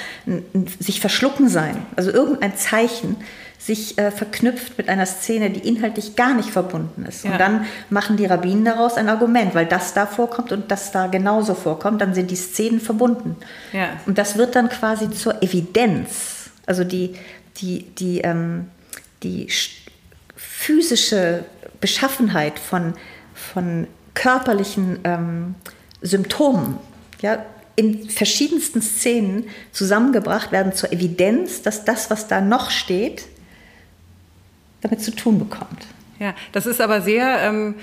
[0.80, 3.18] sich verschlucken sein, also irgendein Zeichen
[3.66, 7.24] sich äh, verknüpft mit einer Szene, die inhaltlich gar nicht verbunden ist.
[7.24, 7.32] Ja.
[7.32, 11.08] Und dann machen die Rabbinen daraus ein Argument, weil das da vorkommt und das da
[11.08, 13.36] genauso vorkommt, dann sind die Szenen verbunden.
[13.74, 13.90] Ja.
[14.06, 17.16] Und das wird dann quasi zur Evidenz, also die,
[17.58, 18.68] die, die, ähm,
[19.24, 19.48] die
[20.36, 21.44] physische
[21.82, 22.94] Beschaffenheit von,
[23.34, 25.56] von körperlichen ähm,
[26.04, 26.78] Symptomen.
[27.22, 27.44] Ja,
[27.76, 33.26] in verschiedensten Szenen zusammengebracht werden zur Evidenz, dass das, was da noch steht,
[34.86, 35.88] damit zu tun bekommt.
[36.20, 37.76] Ja, das ist aber sehr, ähm,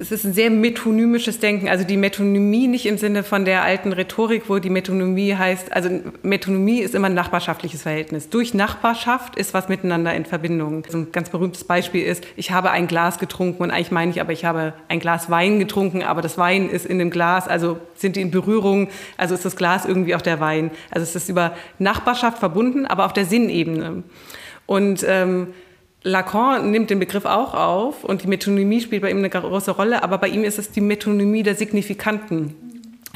[0.00, 1.68] es ist ein sehr metonymisches Denken.
[1.68, 5.90] Also die Metonymie nicht im Sinne von der alten Rhetorik, wo die Metonymie heißt, also
[6.22, 8.30] Metonymie ist immer ein nachbarschaftliches Verhältnis.
[8.30, 10.84] Durch Nachbarschaft ist was miteinander in Verbindung.
[10.86, 14.22] Also ein ganz berühmtes Beispiel ist, ich habe ein Glas getrunken und eigentlich meine ich
[14.22, 17.78] aber, ich habe ein Glas Wein getrunken, aber das Wein ist in dem Glas, also
[17.94, 18.88] sind die in Berührung,
[19.18, 20.70] also ist das Glas irgendwie auch der Wein.
[20.90, 24.02] Also es ist über Nachbarschaft verbunden, aber auf der Sinnebene.
[24.64, 25.48] Und ähm,
[26.02, 30.02] Lacan nimmt den Begriff auch auf und die Metonymie spielt bei ihm eine große Rolle,
[30.02, 32.54] aber bei ihm ist es die Metonymie der Signifikanten.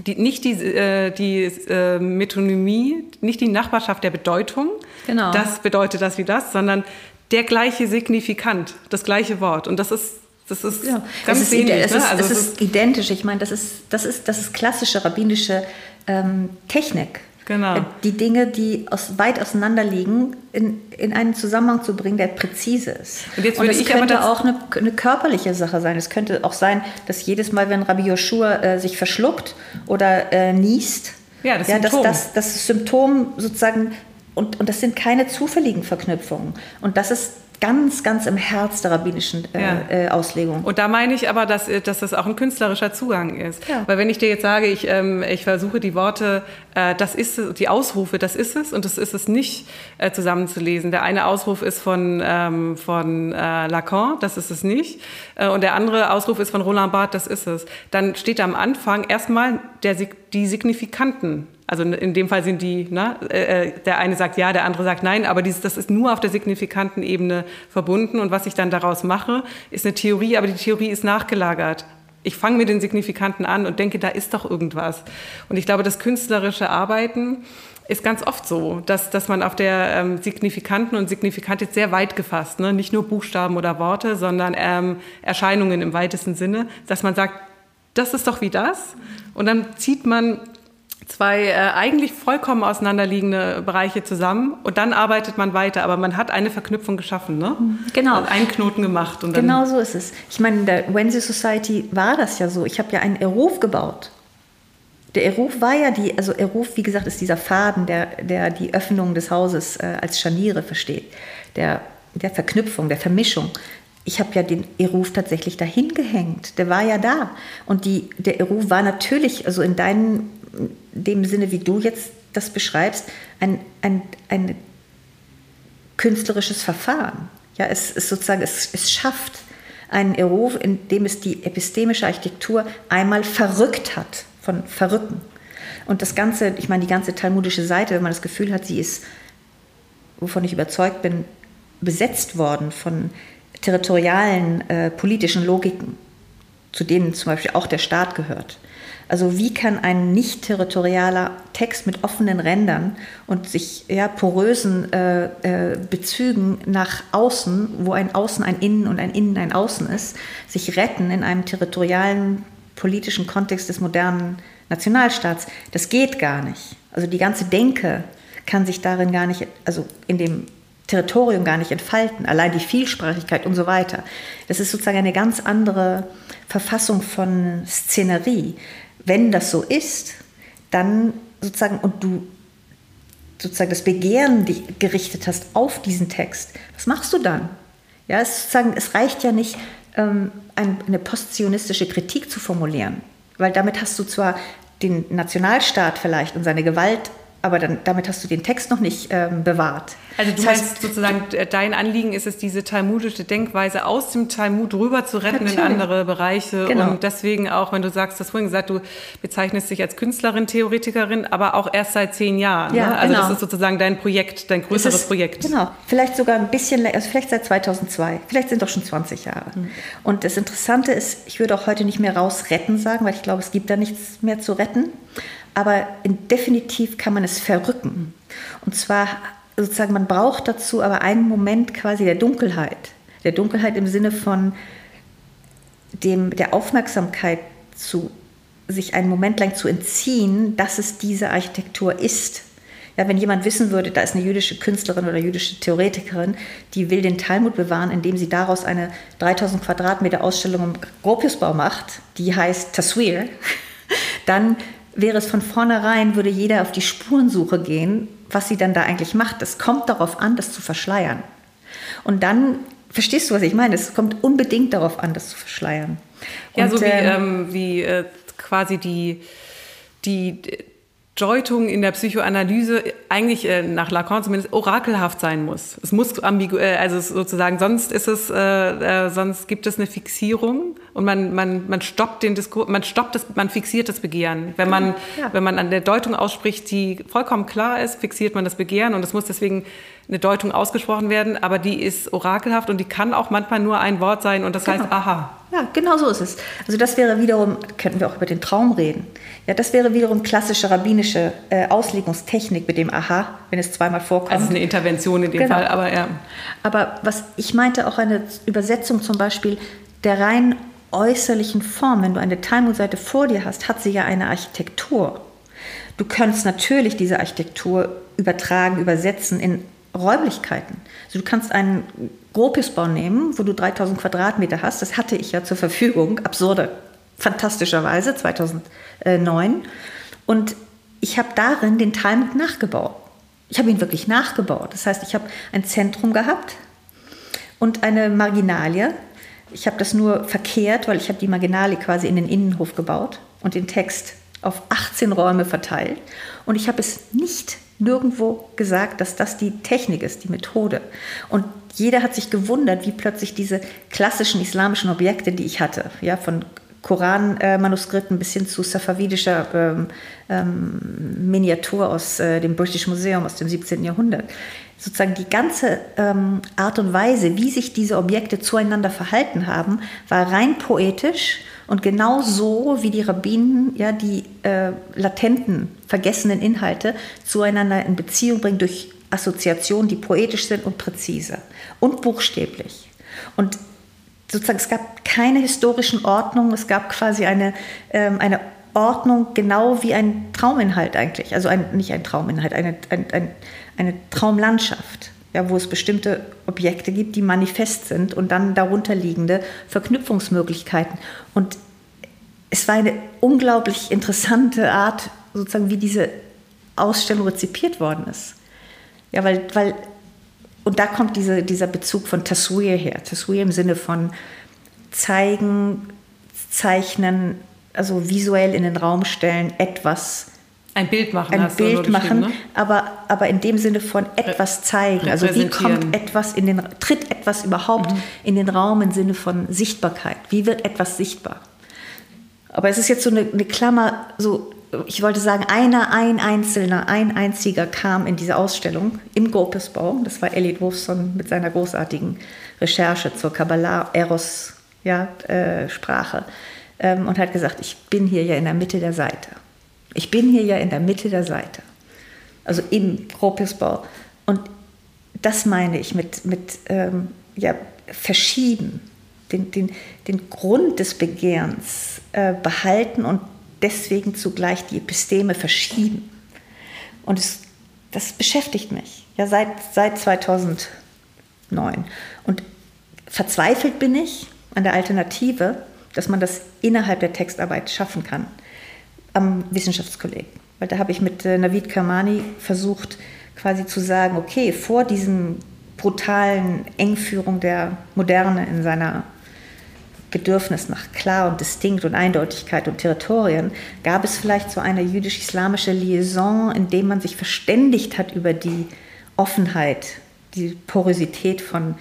[0.06, 4.68] Die, nicht die, äh, die äh, Metonymie, nicht die Nachbarschaft der Bedeutung,
[5.06, 5.32] genau.
[5.32, 6.84] das bedeutet das wie das, sondern
[7.30, 9.66] der gleiche Signifikant, das gleiche Wort.
[9.66, 11.02] Und das ist das ist ja.
[11.24, 11.76] ganz es ist, ähnlich.
[11.76, 11.98] Es, ne?
[11.98, 13.10] ist, also es ist, identisch.
[13.10, 15.64] Ich meine, das ist, das ist, das ist klassische rabbinische
[16.06, 17.20] ähm, Technik.
[17.46, 17.76] Genau.
[17.76, 22.28] Äh, die Dinge, die aus, weit auseinander liegen, in, in einen Zusammenhang zu bringen, der
[22.28, 23.24] präzise ist.
[23.36, 25.96] Und jetzt würde Und es ich könnte aber auch eine, eine, körperliche Sache sein.
[25.96, 29.54] Es könnte auch sein, dass jedes Mal, wenn Rabbi Joshua äh, sich verschluckt
[29.86, 32.02] oder äh, niest, ja, das, ja, Symptom.
[32.02, 33.92] Das, das, das Symptom sozusagen,
[34.34, 36.54] und, und das sind keine zufälligen Verknüpfungen.
[36.80, 39.80] Und das ist ganz, ganz im Herz der rabbinischen äh, ja.
[39.88, 40.64] äh, Auslegung.
[40.64, 43.66] Und da meine ich aber, dass, äh, dass das auch ein künstlerischer Zugang ist.
[43.68, 43.84] Ja.
[43.86, 46.42] Weil wenn ich dir jetzt sage, ich, ähm, ich versuche die Worte,
[46.74, 49.66] äh, das ist es, die Ausrufe, das ist es und das ist es nicht
[49.98, 50.90] äh, zusammenzulesen.
[50.90, 55.00] Der eine Ausruf ist von, ähm, von äh, Lacan, das ist es nicht.
[55.52, 57.66] und der andere Ausruf ist von Roland Barthes, das ist es.
[57.90, 59.94] Dann steht am Anfang erstmal der,
[60.32, 64.64] die Signifikanten Also in dem Fall sind die, ne, äh, der eine sagt ja, der
[64.64, 68.20] andere sagt nein, aber dieses, das ist nur auf der signifikanten Ebene verbunden.
[68.20, 71.86] Und was ich dann daraus mache, ist eine Theorie, aber die Theorie ist nachgelagert.
[72.22, 75.02] Ich fange mit den Signifikanten an und denke, da ist doch irgendwas.
[75.48, 77.44] Und ich glaube, das künstlerische Arbeiten
[77.88, 81.92] ist ganz oft so, dass, dass man auf der ähm, Signifikanten und Signifikant jetzt sehr
[81.92, 82.72] weit gefasst, ne?
[82.72, 87.34] nicht nur Buchstaben oder Worte, sondern ähm, Erscheinungen im weitesten Sinne, dass man sagt,
[87.92, 88.94] das ist doch wie das.
[89.34, 90.40] Und dann zieht man
[91.06, 95.84] zwei äh, eigentlich vollkommen auseinanderliegende Bereiche zusammen und dann arbeitet man weiter.
[95.84, 97.56] Aber man hat eine Verknüpfung geschaffen, ne?
[97.92, 98.18] Genau.
[98.18, 99.24] Und einen Knoten gemacht.
[99.24, 100.12] Und genau so ist es.
[100.30, 102.64] Ich meine, in der Wednesday Society war das ja so.
[102.64, 104.10] Ich habe ja einen Eruf gebaut.
[105.14, 108.74] Der Eruf war ja die, also Eruf, wie gesagt, ist dieser Faden, der, der die
[108.74, 111.04] Öffnung des Hauses äh, als Scharniere versteht,
[111.54, 111.82] der,
[112.14, 113.50] der Verknüpfung, der Vermischung.
[114.04, 116.58] Ich habe ja den Eruf tatsächlich dahin gehängt.
[116.58, 117.30] Der war ja da.
[117.64, 120.30] Und die, der Eruf war natürlich, also in deinem
[120.92, 123.06] dem Sinne, wie du jetzt das beschreibst,
[123.40, 124.54] ein, ein, ein
[125.96, 127.28] künstlerisches Verfahren.
[127.56, 129.40] Ja, es ist sozusagen, es, es schafft
[129.88, 135.20] einen Eruf, in dem es die epistemische Architektur einmal verrückt hat von Verrücken.
[135.86, 138.80] Und das Ganze, ich meine, die ganze talmudische Seite, wenn man das Gefühl hat, sie
[138.80, 139.04] ist,
[140.18, 141.24] wovon ich überzeugt bin,
[141.80, 143.10] besetzt worden von
[143.64, 145.96] territorialen äh, politischen Logiken,
[146.72, 148.58] zu denen zum Beispiel auch der Staat gehört.
[149.08, 152.96] Also wie kann ein nicht territorialer Text mit offenen Rändern
[153.26, 155.24] und sich ja, porösen äh,
[155.72, 160.16] äh, Bezügen nach außen, wo ein Außen ein Innen und ein Innen ein Außen ist,
[160.48, 162.44] sich retten in einem territorialen
[162.76, 164.38] politischen Kontext des modernen
[164.68, 165.46] Nationalstaats?
[165.72, 166.76] Das geht gar nicht.
[166.92, 168.04] Also die ganze Denke
[168.46, 170.46] kann sich darin gar nicht, also in dem
[170.96, 174.02] Territorium gar nicht entfalten, allein die Vielsprachigkeit und so weiter.
[174.48, 176.06] Das ist sozusagen eine ganz andere
[176.48, 178.56] Verfassung von Szenerie
[179.04, 180.14] wenn das so ist,
[180.70, 182.26] dann sozusagen, und du
[183.38, 184.46] sozusagen das Begehren
[184.78, 187.48] gerichtet hast auf diesen Text, was machst du dann?
[188.08, 189.56] Ja, es, sozusagen, es reicht ja nicht,
[189.96, 193.02] ähm, eine postzionistische Kritik zu formulieren,
[193.38, 194.38] weil damit hast du zwar
[194.82, 197.10] den Nationalstaat vielleicht und seine Gewalt
[197.44, 199.96] aber dann, damit hast du den Text noch nicht ähm, bewahrt.
[200.16, 204.30] Also du das meinst heißt, sozusagen, dein Anliegen ist es, diese talmudische Denkweise aus dem
[204.30, 205.58] Talmud rüber zu retten natürlich.
[205.58, 206.64] in andere Bereiche.
[206.66, 206.92] Genau.
[206.92, 208.80] Und deswegen auch, wenn du sagst, das vorhin gesagt, du
[209.20, 212.74] bezeichnest dich als Künstlerin, Theoretikerin, aber auch erst seit zehn Jahren.
[212.74, 212.98] Ja, ne?
[212.98, 213.22] Also genau.
[213.24, 215.42] das ist sozusagen dein Projekt, dein größeres ist, Projekt.
[215.42, 219.50] Genau, vielleicht sogar ein bisschen, also vielleicht seit 2002, vielleicht sind doch schon 20 Jahre.
[219.54, 219.70] Mhm.
[220.02, 223.42] Und das Interessante ist, ich würde auch heute nicht mehr rausretten sagen, weil ich glaube,
[223.42, 224.92] es gibt da nichts mehr zu retten
[225.54, 228.12] aber definitiv kann man es verrücken.
[228.66, 229.08] Und zwar
[229.56, 232.90] sozusagen, man braucht dazu aber einen Moment quasi der Dunkelheit.
[233.22, 234.52] Der Dunkelheit im Sinne von
[235.92, 237.38] dem, der Aufmerksamkeit
[237.74, 238.10] zu
[238.66, 242.42] sich einen Moment lang zu entziehen, dass es diese Architektur ist.
[242.96, 246.36] Ja, wenn jemand wissen würde, da ist eine jüdische Künstlerin oder jüdische Theoretikerin,
[246.74, 252.00] die will den Talmud bewahren, indem sie daraus eine 3000 Quadratmeter Ausstellung im Gropiusbau macht,
[252.18, 253.28] die heißt Taswir,
[254.26, 254.56] dann
[254.96, 259.14] wäre es von vornherein, würde jeder auf die Spurensuche gehen, was sie dann da eigentlich
[259.14, 259.42] macht.
[259.42, 261.22] Es kommt darauf an, das zu verschleiern.
[262.04, 263.74] Und dann, verstehst du, was ich meine?
[263.74, 265.98] Es kommt unbedingt darauf an, das zu verschleiern.
[266.56, 268.04] Ja, so wie, ähm, ähm, wie äh,
[268.36, 269.20] quasi die,
[270.04, 270.40] die
[271.16, 275.76] Deutung in der Psychoanalyse eigentlich äh, nach Lacan zumindest orakelhaft sein muss.
[275.80, 279.86] Es muss ambigu äh, also sozusagen sonst ist es äh, äh, sonst gibt es eine
[279.86, 284.54] Fixierung und man man man stoppt den Diskurs, man stoppt das, man fixiert das Begehren.
[284.56, 285.32] Wenn man ja.
[285.32, 289.04] wenn man an der Deutung ausspricht, die vollkommen klar ist, fixiert man das Begehren und
[289.04, 289.64] es muss deswegen
[290.08, 294.00] eine Deutung ausgesprochen werden, aber die ist orakelhaft und die kann auch manchmal nur ein
[294.00, 294.80] Wort sein und das genau.
[294.80, 295.30] heißt aha.
[295.50, 296.36] Ja, genau so ist es.
[296.66, 299.06] Also das wäre wiederum, könnten wir auch über den Traum reden.
[299.46, 304.32] Ja, das wäre wiederum klassische rabbinische äh, Auslegungstechnik mit dem Aha, wenn es zweimal vorkommt.
[304.32, 305.54] Also eine Intervention in dem genau.
[305.54, 306.08] Fall, aber ja.
[306.62, 309.56] Aber was ich meinte, auch eine Übersetzung zum Beispiel
[310.02, 310.56] der rein
[310.92, 315.20] äußerlichen Form, wenn du eine Talmud-Seite vor dir hast, hat sie ja eine Architektur.
[315.96, 319.64] Du könntest natürlich diese Architektur übertragen, übersetzen in
[319.94, 320.80] Räumlichkeiten.
[321.06, 321.84] Also du kannst einen
[322.32, 324.82] Gropiusbau nehmen, wo du 3000 Quadratmeter hast.
[324.82, 326.70] Das hatte ich ja zur Verfügung, absurde,
[327.18, 329.62] fantastischerweise 2009.
[330.26, 330.56] Und
[331.00, 332.96] ich habe darin den Talmud nachgebaut.
[333.48, 334.72] Ich habe ihn wirklich nachgebaut.
[334.72, 336.56] Das heißt, ich habe ein Zentrum gehabt
[337.58, 338.94] und eine Marginalie.
[339.52, 343.20] Ich habe das nur verkehrt, weil ich habe die Marginalie quasi in den Innenhof gebaut
[343.42, 345.98] und den Text auf 18 Räume verteilt.
[346.46, 350.80] Und ich habe es nicht nirgendwo gesagt, dass das die Technik ist, die Methode.
[351.28, 351.44] Und
[351.74, 353.60] jeder hat sich gewundert, wie plötzlich diese
[353.90, 356.44] klassischen islamischen Objekte, die ich hatte, ja, von
[356.84, 359.86] Koran-Manuskripten bis hin zu safavidischer ähm,
[360.28, 363.82] ähm, Miniatur aus äh, dem British Museum aus dem 17.
[363.82, 364.24] Jahrhundert.
[364.76, 370.30] Sozusagen die ganze ähm, Art und Weise, wie sich diese Objekte zueinander verhalten haben, war
[370.30, 377.84] rein poetisch und genau so, wie die Rabbinen ja die äh, latenten, vergessenen Inhalte zueinander
[377.84, 381.38] in Beziehung bringen durch Assoziationen, die poetisch sind und präzise
[381.80, 382.88] und buchstäblich.
[383.36, 383.58] Und
[384.30, 387.54] sozusagen, es gab keine historischen Ordnungen, es gab quasi eine,
[387.90, 388.40] ähm, eine
[388.74, 391.34] Ordnung genau wie ein Trauminhalt eigentlich.
[391.34, 393.30] Also ein, nicht ein Trauminhalt, eine, ein, ein,
[393.76, 399.42] eine Traumlandschaft, ja, wo es bestimmte Objekte gibt, die manifest sind und dann darunter liegende
[399.68, 400.98] Verknüpfungsmöglichkeiten.
[401.34, 401.58] Und
[402.50, 406.08] es war eine unglaublich interessante Art, sozusagen, wie diese
[406.76, 408.36] Ausstellung rezipiert worden ist.
[409.10, 409.74] Ja, weil, weil
[410.62, 413.02] und da kommt diese, dieser Bezug von Taswir her.
[413.02, 414.12] Taswir im Sinne von
[414.92, 415.88] zeigen,
[416.50, 417.40] zeichnen,
[417.72, 420.28] also visuell in den Raum stellen, etwas.
[420.74, 421.40] Ein Bild machen.
[421.40, 422.32] Ein Bild machen, ne?
[422.52, 425.08] aber, aber in dem Sinne von etwas zeigen.
[425.08, 428.02] Also wie kommt etwas in den, tritt etwas überhaupt mhm.
[428.24, 430.16] in den Raum im Sinne von Sichtbarkeit?
[430.30, 431.40] Wie wird etwas sichtbar?
[432.48, 434.50] Aber es ist jetzt so eine, eine Klammer, so
[434.86, 440.00] ich wollte sagen, einer, ein einzelner, ein einziger kam in diese Ausstellung im Gopesbau.
[440.02, 442.18] Das war Elliot Wolfson mit seiner großartigen
[442.60, 446.24] Recherche zur Kabbalah-Eros-Sprache ja,
[446.78, 449.28] äh, ähm, und hat gesagt, ich bin hier ja in der Mitte der Seite.
[449.94, 451.62] Ich bin hier ja in der Mitte der Seite.
[452.44, 453.84] Also im Gopesbau.
[454.26, 454.40] Und
[455.22, 457.54] das meine ich mit, mit ähm, ja,
[457.86, 458.80] verschieben,
[459.32, 459.70] den, den,
[460.06, 463.20] den Grund des Begehrens äh, behalten und
[463.62, 466.10] deswegen zugleich die Episteme verschieben.
[467.06, 467.40] Und es,
[467.90, 470.66] das beschäftigt mich ja seit, seit 2009.
[472.24, 472.42] Und
[473.06, 475.62] verzweifelt bin ich an der Alternative,
[475.94, 478.26] dass man das innerhalb der Textarbeit schaffen kann,
[479.14, 480.26] am Wissenschaftskolleg.
[480.58, 482.98] Weil da habe ich mit äh, Navid Kamani versucht,
[483.36, 485.36] quasi zu sagen, okay, vor diesem
[485.76, 489.04] brutalen Engführung der Moderne in seiner
[490.10, 493.50] Bedürfnis nach klar und distinkt und Eindeutigkeit und Territorien,
[493.82, 498.66] gab es vielleicht so eine jüdisch-islamische Liaison, in dem man sich verständigt hat über die
[499.16, 499.88] Offenheit,
[500.34, 501.74] die Porosität von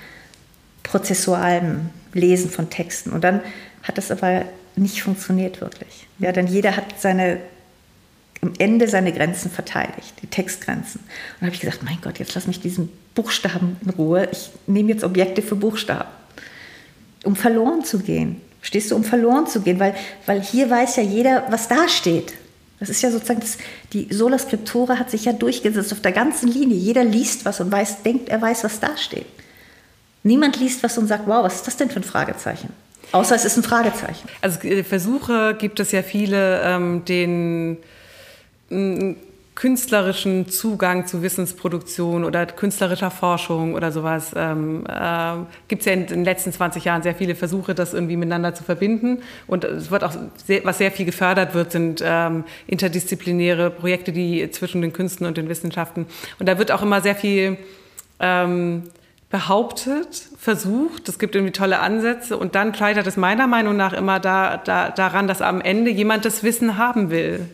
[0.81, 3.11] prozessualem Lesen von Texten.
[3.11, 3.41] Und dann
[3.83, 6.07] hat das aber nicht funktioniert wirklich.
[6.19, 7.39] Ja, denn jeder hat seine
[8.41, 10.99] am Ende seine Grenzen verteidigt, die Textgrenzen.
[10.99, 11.09] Und
[11.39, 14.27] dann habe ich gesagt, mein Gott, jetzt lass mich diesen Buchstaben in Ruhe.
[14.33, 16.09] Ich nehme jetzt Objekte für Buchstaben
[17.23, 18.41] um verloren zu gehen.
[18.61, 19.79] Stehst du, um verloren zu gehen?
[19.79, 19.95] Weil,
[20.25, 22.33] weil hier weiß ja jeder, was da steht.
[22.79, 23.57] Das ist ja sozusagen, das,
[23.93, 26.77] die Sola Scriptura hat sich ja durchgesetzt auf der ganzen Linie.
[26.77, 29.25] Jeder liest was und weiß, denkt, er weiß, was da steht.
[30.23, 32.69] Niemand liest was und sagt, wow, was ist das denn für ein Fragezeichen?
[33.13, 34.27] Außer es ist ein Fragezeichen.
[34.41, 37.77] Also äh, Versuche gibt es ja viele, ähm, den
[39.55, 45.35] künstlerischen Zugang zu Wissensproduktion oder künstlerischer Forschung oder sowas ähm, äh,
[45.67, 48.63] gibt es ja in den letzten 20 Jahren sehr viele Versuche, das irgendwie miteinander zu
[48.63, 49.21] verbinden.
[49.45, 50.13] Und es wird auch
[50.43, 55.37] sehr, was sehr viel gefördert wird, sind ähm, interdisziplinäre Projekte, die zwischen den Künsten und
[55.37, 56.07] den Wissenschaften.
[56.39, 57.57] Und da wird auch immer sehr viel
[58.19, 58.83] ähm,
[59.33, 64.19] behauptet, versucht, es gibt irgendwie tolle Ansätze und dann scheitert es meiner Meinung nach immer
[64.19, 67.49] da, da, daran, dass am Ende jemand das Wissen haben will.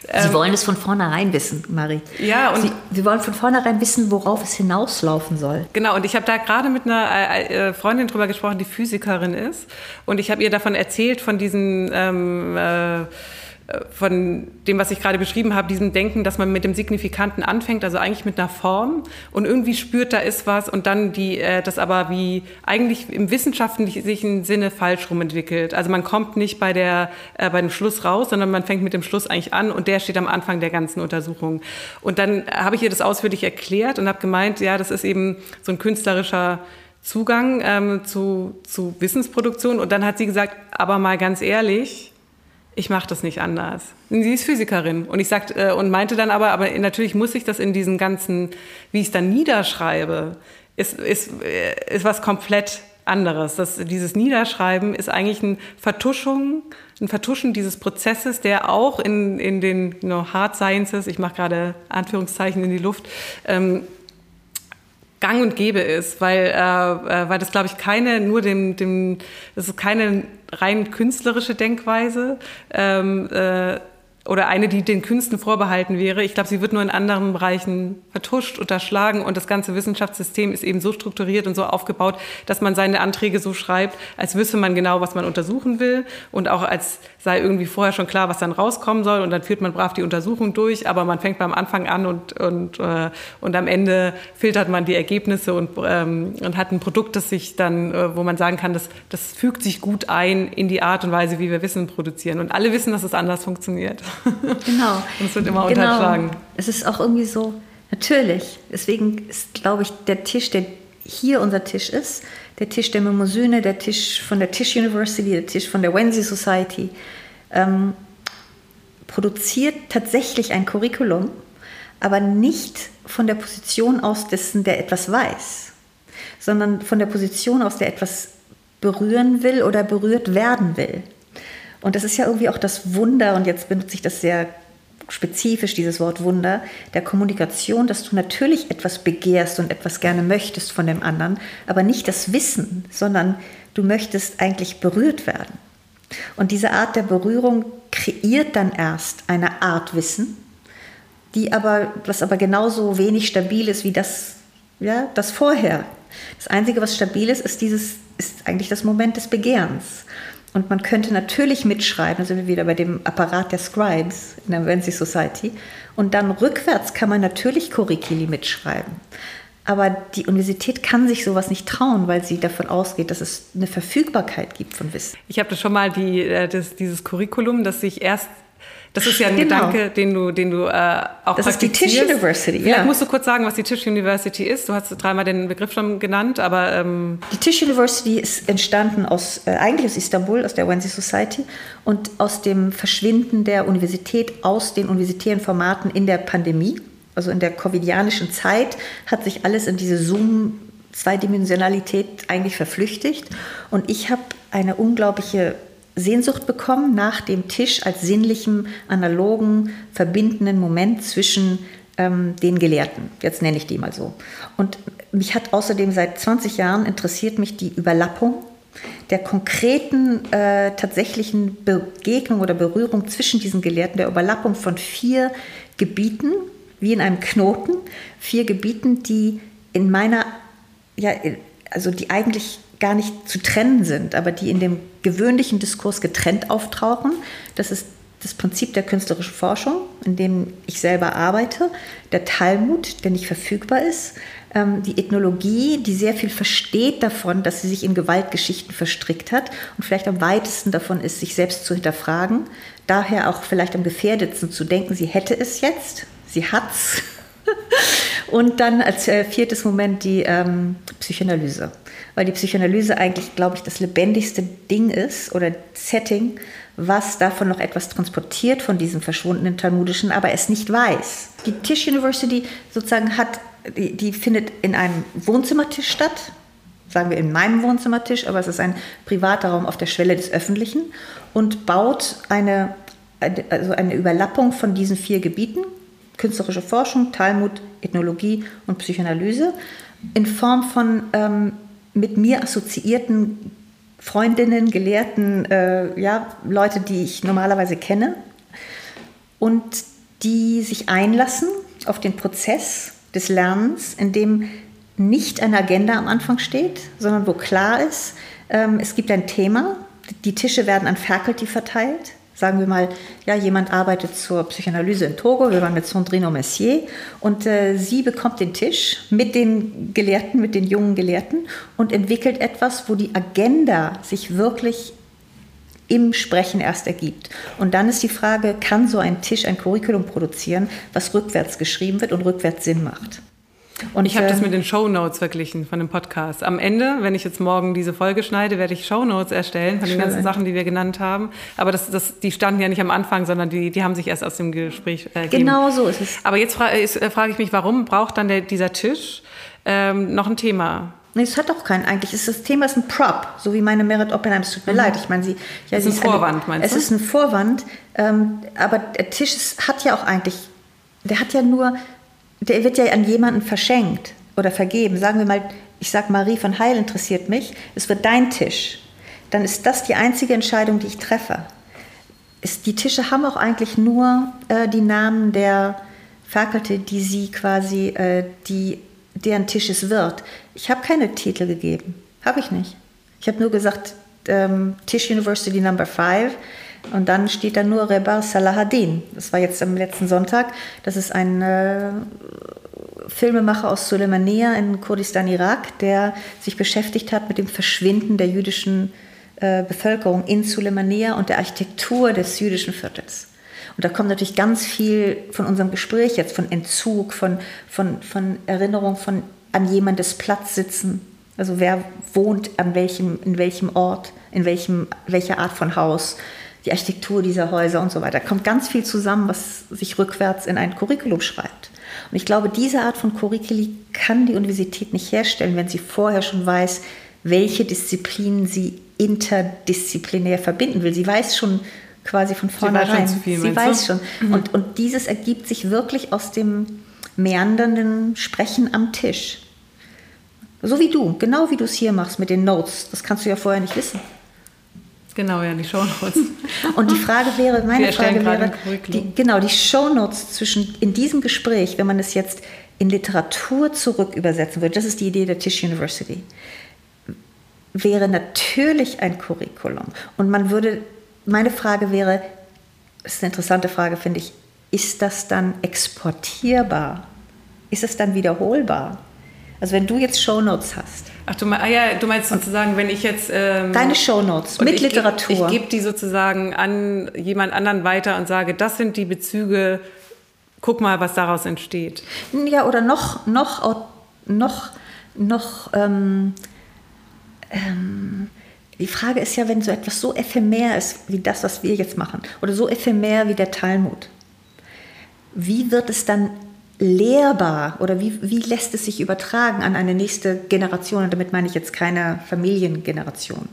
[0.00, 2.00] Sie ähm, wollen es von vornherein wissen, Marie.
[2.18, 5.66] Ja, und Sie, Sie, wollen von vornherein wissen, worauf es hinauslaufen soll.
[5.74, 9.34] Genau, und ich habe da gerade mit einer äh, äh, Freundin drüber gesprochen, die Physikerin
[9.34, 9.66] ist.
[10.06, 13.00] Und ich habe ihr davon erzählt, von diesen ähm, äh,
[13.90, 17.82] von dem, was ich gerade beschrieben habe, diesem Denken, dass man mit dem Signifikanten anfängt,
[17.82, 19.02] also eigentlich mit einer Form
[19.32, 23.30] und irgendwie spürt, da ist was und dann die, äh, das aber wie eigentlich im
[23.32, 25.74] wissenschaftlichen Sinne falsch rum entwickelt.
[25.74, 28.92] Also man kommt nicht bei, der, äh, bei dem Schluss raus, sondern man fängt mit
[28.92, 31.60] dem Schluss eigentlich an und der steht am Anfang der ganzen Untersuchung.
[32.02, 35.38] Und dann habe ich ihr das ausführlich erklärt und habe gemeint, ja, das ist eben
[35.62, 36.60] so ein künstlerischer
[37.02, 39.80] Zugang ähm, zu, zu Wissensproduktion.
[39.80, 42.12] Und dann hat sie gesagt, aber mal ganz ehrlich,
[42.76, 43.82] ich mache das nicht anders.
[44.10, 47.42] Sie ist Physikerin und ich sagte äh, und meinte dann aber, aber natürlich muss ich
[47.42, 48.50] das in diesen ganzen,
[48.92, 50.36] wie ich es dann niederschreibe,
[50.76, 53.56] ist, ist, äh, ist was komplett anderes.
[53.56, 56.62] Das, dieses Niederschreiben ist eigentlich eine Vertuschung,
[57.00, 61.36] ein Vertuschen dieses Prozesses, der auch in, in den you know, Hard Sciences, ich mache
[61.36, 63.08] gerade Anführungszeichen in die Luft,
[63.46, 63.84] ähm,
[65.20, 69.16] gang und gäbe ist, weil, äh, äh weil das, glaube ich, keine, nur dem, dem,
[69.54, 72.38] das ist keine rein künstlerische Denkweise,
[72.72, 73.80] ähm, äh,
[74.26, 76.22] oder eine, die den Künsten vorbehalten wäre.
[76.22, 80.64] Ich glaube, sie wird nur in anderen Bereichen vertuscht, unterschlagen und das ganze Wissenschaftssystem ist
[80.64, 82.16] eben so strukturiert und so aufgebaut,
[82.46, 86.48] dass man seine Anträge so schreibt, als wüsste man genau, was man untersuchen will und
[86.48, 89.72] auch als sei irgendwie vorher schon klar, was dann rauskommen soll und dann führt man
[89.72, 93.66] brav die Untersuchung durch, aber man fängt beim Anfang an und, und, äh, und am
[93.66, 98.16] Ende filtert man die Ergebnisse und, ähm, und hat ein Produkt, das sich dann, äh,
[98.16, 101.38] wo man sagen kann, das, das fügt sich gut ein in die Art und Weise,
[101.38, 102.38] wie wir Wissen produzieren.
[102.38, 104.02] Und alle wissen, dass es anders funktioniert.
[104.64, 105.02] Genau.
[105.20, 105.82] Und es wird immer genau.
[105.82, 106.30] unterschlagen.
[106.56, 107.54] Es ist auch irgendwie so,
[107.90, 108.58] natürlich.
[108.70, 110.66] Deswegen ist, glaube ich, der Tisch, der
[111.04, 112.22] hier unser Tisch ist,
[112.58, 116.22] der Tisch der Mimosine, der Tisch von der Tisch University, der Tisch von der Wensi
[116.22, 116.90] Society,
[117.50, 117.92] ähm,
[119.06, 121.30] produziert tatsächlich ein Curriculum,
[122.00, 125.72] aber nicht von der Position aus dessen, der etwas weiß,
[126.40, 128.28] sondern von der Position aus, der etwas
[128.80, 131.02] berühren will oder berührt werden will.
[131.86, 134.48] Und das ist ja irgendwie auch das Wunder, und jetzt benutze ich das sehr
[135.08, 136.60] spezifisch, dieses Wort Wunder,
[136.94, 141.38] der Kommunikation, dass du natürlich etwas begehrst und etwas gerne möchtest von dem anderen,
[141.68, 143.36] aber nicht das Wissen, sondern
[143.74, 145.58] du möchtest eigentlich berührt werden.
[146.36, 150.36] Und diese Art der Berührung kreiert dann erst eine Art Wissen,
[151.36, 154.34] die aber, was aber genauso wenig stabil ist wie das,
[154.80, 155.84] ja, das vorher.
[156.36, 160.04] Das Einzige, was stabil ist, ist dieses, ist eigentlich das Moment des Begehrens.
[160.56, 164.52] Und man könnte natürlich mitschreiben, da sind wir wieder bei dem Apparat der Scribes in
[164.52, 165.52] der Vinci Society.
[165.96, 168.90] Und dann rückwärts kann man natürlich Curriculi mitschreiben.
[169.66, 173.66] Aber die Universität kann sich sowas nicht trauen, weil sie davon ausgeht, dass es eine
[173.66, 175.18] Verfügbarkeit gibt von Wissen.
[175.28, 178.30] Ich habe das schon mal die, äh, das, dieses Curriculum, das sich erst
[178.96, 179.66] das ist ja ein genau.
[179.66, 182.84] Gedanke, den du, den du äh, auch Das ist die Tisch University, Vielleicht ja.
[182.84, 184.70] musst du kurz sagen, was die Tisch University ist.
[184.70, 186.72] Du hast dreimal den Begriff schon genannt, aber...
[186.72, 191.44] Ähm die Tisch University ist entstanden aus, äh, eigentlich aus Istanbul, aus der Wensi Society
[191.84, 196.80] und aus dem Verschwinden der Universität aus den universitären Formaten in der Pandemie.
[197.14, 200.58] Also in der covidianischen Zeit hat sich alles in diese Zoom
[200.92, 203.26] Zweidimensionalität eigentlich verflüchtigt.
[203.70, 205.54] Und ich habe eine unglaubliche
[205.96, 211.58] Sehnsucht bekommen nach dem Tisch als sinnlichem, analogen, verbindenden Moment zwischen
[211.96, 213.10] ähm, den Gelehrten.
[213.22, 214.12] Jetzt nenne ich die mal so.
[214.58, 214.78] Und
[215.10, 218.44] mich hat außerdem seit 20 Jahren interessiert mich die Überlappung
[219.10, 225.30] der konkreten äh, tatsächlichen Begegnung oder Berührung zwischen diesen Gelehrten, der Überlappung von vier
[225.76, 226.32] Gebieten,
[226.80, 227.76] wie in einem Knoten,
[228.18, 229.40] vier Gebieten, die
[229.72, 230.26] in meiner,
[230.96, 231.12] ja,
[231.70, 236.50] also die eigentlich gar nicht zu trennen sind, aber die in dem gewöhnlichen Diskurs getrennt
[236.50, 237.12] auftauchen.
[237.54, 237.86] Das ist
[238.22, 241.70] das Prinzip der künstlerischen Forschung, in dem ich selber arbeite,
[242.12, 244.14] der Talmud, der nicht verfügbar ist,
[244.54, 249.50] ähm, die Ethnologie, die sehr viel versteht davon, dass sie sich in Gewaltgeschichten verstrickt hat
[249.76, 252.44] und vielleicht am weitesten davon ist, sich selbst zu hinterfragen,
[252.86, 257.02] daher auch vielleicht am gefährdetsten zu denken, sie hätte es jetzt, sie hat's.
[258.28, 261.70] und dann als äh, viertes Moment die ähm, Psychoanalyse
[262.16, 266.40] weil die Psychoanalyse eigentlich, glaube ich, das lebendigste Ding ist oder Setting,
[266.76, 271.28] was davon noch etwas transportiert von diesem verschwundenen Talmudischen, aber es nicht weiß.
[271.44, 273.38] Die Tisch University sozusagen hat,
[273.76, 276.32] die, die findet in einem Wohnzimmertisch statt,
[276.88, 278.74] sagen wir in meinem Wohnzimmertisch, aber es ist ein
[279.04, 280.84] privater Raum auf der Schwelle des Öffentlichen
[281.34, 282.74] und baut eine,
[283.50, 285.60] also eine Überlappung von diesen vier Gebieten,
[286.16, 289.52] künstlerische Forschung, Talmud, Ethnologie und Psychoanalyse,
[290.14, 291.52] in Form von ähm,
[291.96, 293.50] mit mir assoziierten
[293.98, 298.14] Freundinnen, Gelehrten, äh, ja, Leute, die ich normalerweise kenne
[299.38, 299.64] und
[300.22, 301.48] die sich einlassen
[301.86, 304.48] auf den Prozess des Lernens, in dem
[304.98, 308.14] nicht eine Agenda am Anfang steht, sondern wo klar ist,
[308.50, 309.76] ähm, es gibt ein Thema,
[310.24, 312.90] die Tische werden an Faculty verteilt, Sagen wir mal,
[313.24, 316.82] ja, jemand arbeitet zur Psychoanalyse in Togo, wir waren mit Sandrine Messier
[317.20, 321.48] und äh, sie bekommt den Tisch mit den Gelehrten, mit den jungen Gelehrten
[321.78, 324.92] und entwickelt etwas, wo die Agenda sich wirklich
[325.88, 327.30] im Sprechen erst ergibt.
[327.56, 332.02] Und dann ist die Frage, kann so ein Tisch ein Curriculum produzieren, was rückwärts geschrieben
[332.02, 333.22] wird und rückwärts Sinn macht?
[333.92, 336.42] Und ich habe das mit den Show Notes verglichen von dem Podcast.
[336.42, 339.88] Am Ende, wenn ich jetzt morgen diese Folge schneide, werde ich Show Notes erstellen von
[339.88, 341.30] den ganzen Sachen, die wir genannt haben.
[341.56, 344.24] Aber das, das, die standen ja nicht am Anfang, sondern die, die haben sich erst
[344.24, 345.44] aus dem Gespräch äh, ergeben.
[345.44, 346.18] Genau so ist es.
[346.24, 349.22] Aber jetzt fra äh, frage ich mich, warum braucht dann der, dieser Tisch
[349.66, 350.94] ähm, noch ein Thema?
[351.12, 352.12] Nee, es hat auch keinen eigentlich.
[352.14, 354.42] Ist das Thema ist ein Prop, so wie meine Merit Oppenheim.
[354.42, 354.78] Es tut mir mhm.
[354.78, 354.96] leid.
[354.96, 355.36] Ich meine, sie.
[355.70, 356.78] Ja, es ist ein Vorwand, eine, meinst du?
[356.78, 357.64] Es ist ein Vorwand.
[357.94, 360.36] Ähm, aber der Tisch ist, hat ja auch eigentlich.
[361.04, 361.76] Der hat ja nur
[362.48, 364.98] der wird ja an jemanden verschenkt oder vergeben.
[364.98, 365.42] Sagen wir mal,
[365.80, 368.78] ich sage Marie von Heil interessiert mich, es wird dein Tisch.
[369.30, 371.44] Dann ist das die einzige Entscheidung, die ich treffe.
[372.42, 375.80] ist, die Tische haben auch eigentlich nur äh, die Namen der
[376.28, 378.78] Faculty, die sie quasi, äh, die,
[379.14, 380.22] deren Tisch es wird.
[380.54, 381.94] Ich habe keine Titel gegeben.
[382.24, 382.76] Habe ich nicht.
[383.20, 383.94] Ich habe nur gesagt,
[384.28, 386.34] ähm, Tisch University Number 5
[386.92, 389.02] und dann steht da nur Reba Salahaddin.
[389.14, 390.52] Das war jetzt am letzten Sonntag.
[390.82, 391.90] Das ist ein äh,
[393.08, 398.92] Filmemacher aus Suleimania in Kurdistan, Irak, der sich beschäftigt hat mit dem Verschwinden der jüdischen
[399.36, 403.28] äh, Bevölkerung in Suleimania und der Architektur des jüdischen Viertels.
[403.76, 407.38] Und da kommt natürlich ganz viel von unserem Gespräch jetzt, von Entzug, von,
[407.68, 409.22] von, von Erinnerung von
[409.52, 411.00] an jemandes Platz sitzen.
[411.36, 411.84] Also wer
[412.14, 416.16] wohnt an welchem, in welchem Ort, in welchem, welcher Art von Haus,
[416.66, 418.18] die Architektur dieser Häuser und so weiter.
[418.20, 421.70] Kommt ganz viel zusammen, was sich rückwärts in ein Curriculum schreibt.
[422.10, 426.22] Und ich glaube, diese Art von Curriculi kann die Universität nicht herstellen, wenn sie vorher
[426.22, 426.82] schon weiß,
[427.22, 430.92] welche Disziplinen sie interdisziplinär verbinden will.
[430.92, 431.60] Sie weiß schon
[432.04, 433.06] quasi von vornherein.
[433.06, 434.00] Sie weiß, viel, sie weiß schon.
[434.20, 434.32] Mhm.
[434.32, 436.80] Und, und dieses ergibt sich wirklich aus dem
[437.16, 439.38] meandernden Sprechen am Tisch.
[440.62, 442.88] So wie du, genau wie du es hier machst mit den Notes.
[442.90, 444.00] Das kannst du ja vorher nicht wissen.
[445.16, 446.18] Genau, ja, die Shownotes.
[446.76, 448.52] Und die Frage wäre, meine Frage wäre,
[448.86, 452.42] die, genau, die Shownotes zwischen, in diesem Gespräch, wenn man es jetzt
[452.78, 456.22] in Literatur zurück übersetzen würde, das ist die Idee der Tisch University,
[457.72, 459.86] wäre natürlich ein Curriculum.
[460.18, 460.82] Und man würde,
[461.24, 462.20] meine Frage wäre,
[463.02, 464.34] das ist eine interessante Frage, finde ich,
[464.70, 467.06] ist das dann exportierbar?
[467.70, 468.98] Ist es dann wiederholbar?
[469.60, 471.06] Also wenn du jetzt Shownotes hast.
[471.28, 473.30] Ach, du, ah ja, du meinst sozusagen, wenn ich jetzt...
[473.32, 475.30] Ähm, Deine Shownotes mit ich, Literatur.
[475.30, 479.80] Ich, ich gebe die sozusagen an jemand anderen weiter und sage, das sind die Bezüge,
[480.60, 482.04] guck mal, was daraus entsteht.
[482.46, 483.82] Ja, oder noch, noch,
[484.26, 484.70] noch,
[485.16, 485.72] noch...
[485.72, 486.34] Ähm,
[487.50, 488.30] ähm,
[488.78, 491.96] die Frage ist ja, wenn so etwas so ephemer ist wie das, was wir jetzt
[491.96, 494.10] machen, oder so ephemer wie der Talmud,
[495.34, 496.30] wie wird es dann
[496.78, 501.04] lehrbar oder wie, wie lässt es sich übertragen an eine nächste Generation?
[501.04, 503.48] Und damit meine ich jetzt keine Familiengeneration.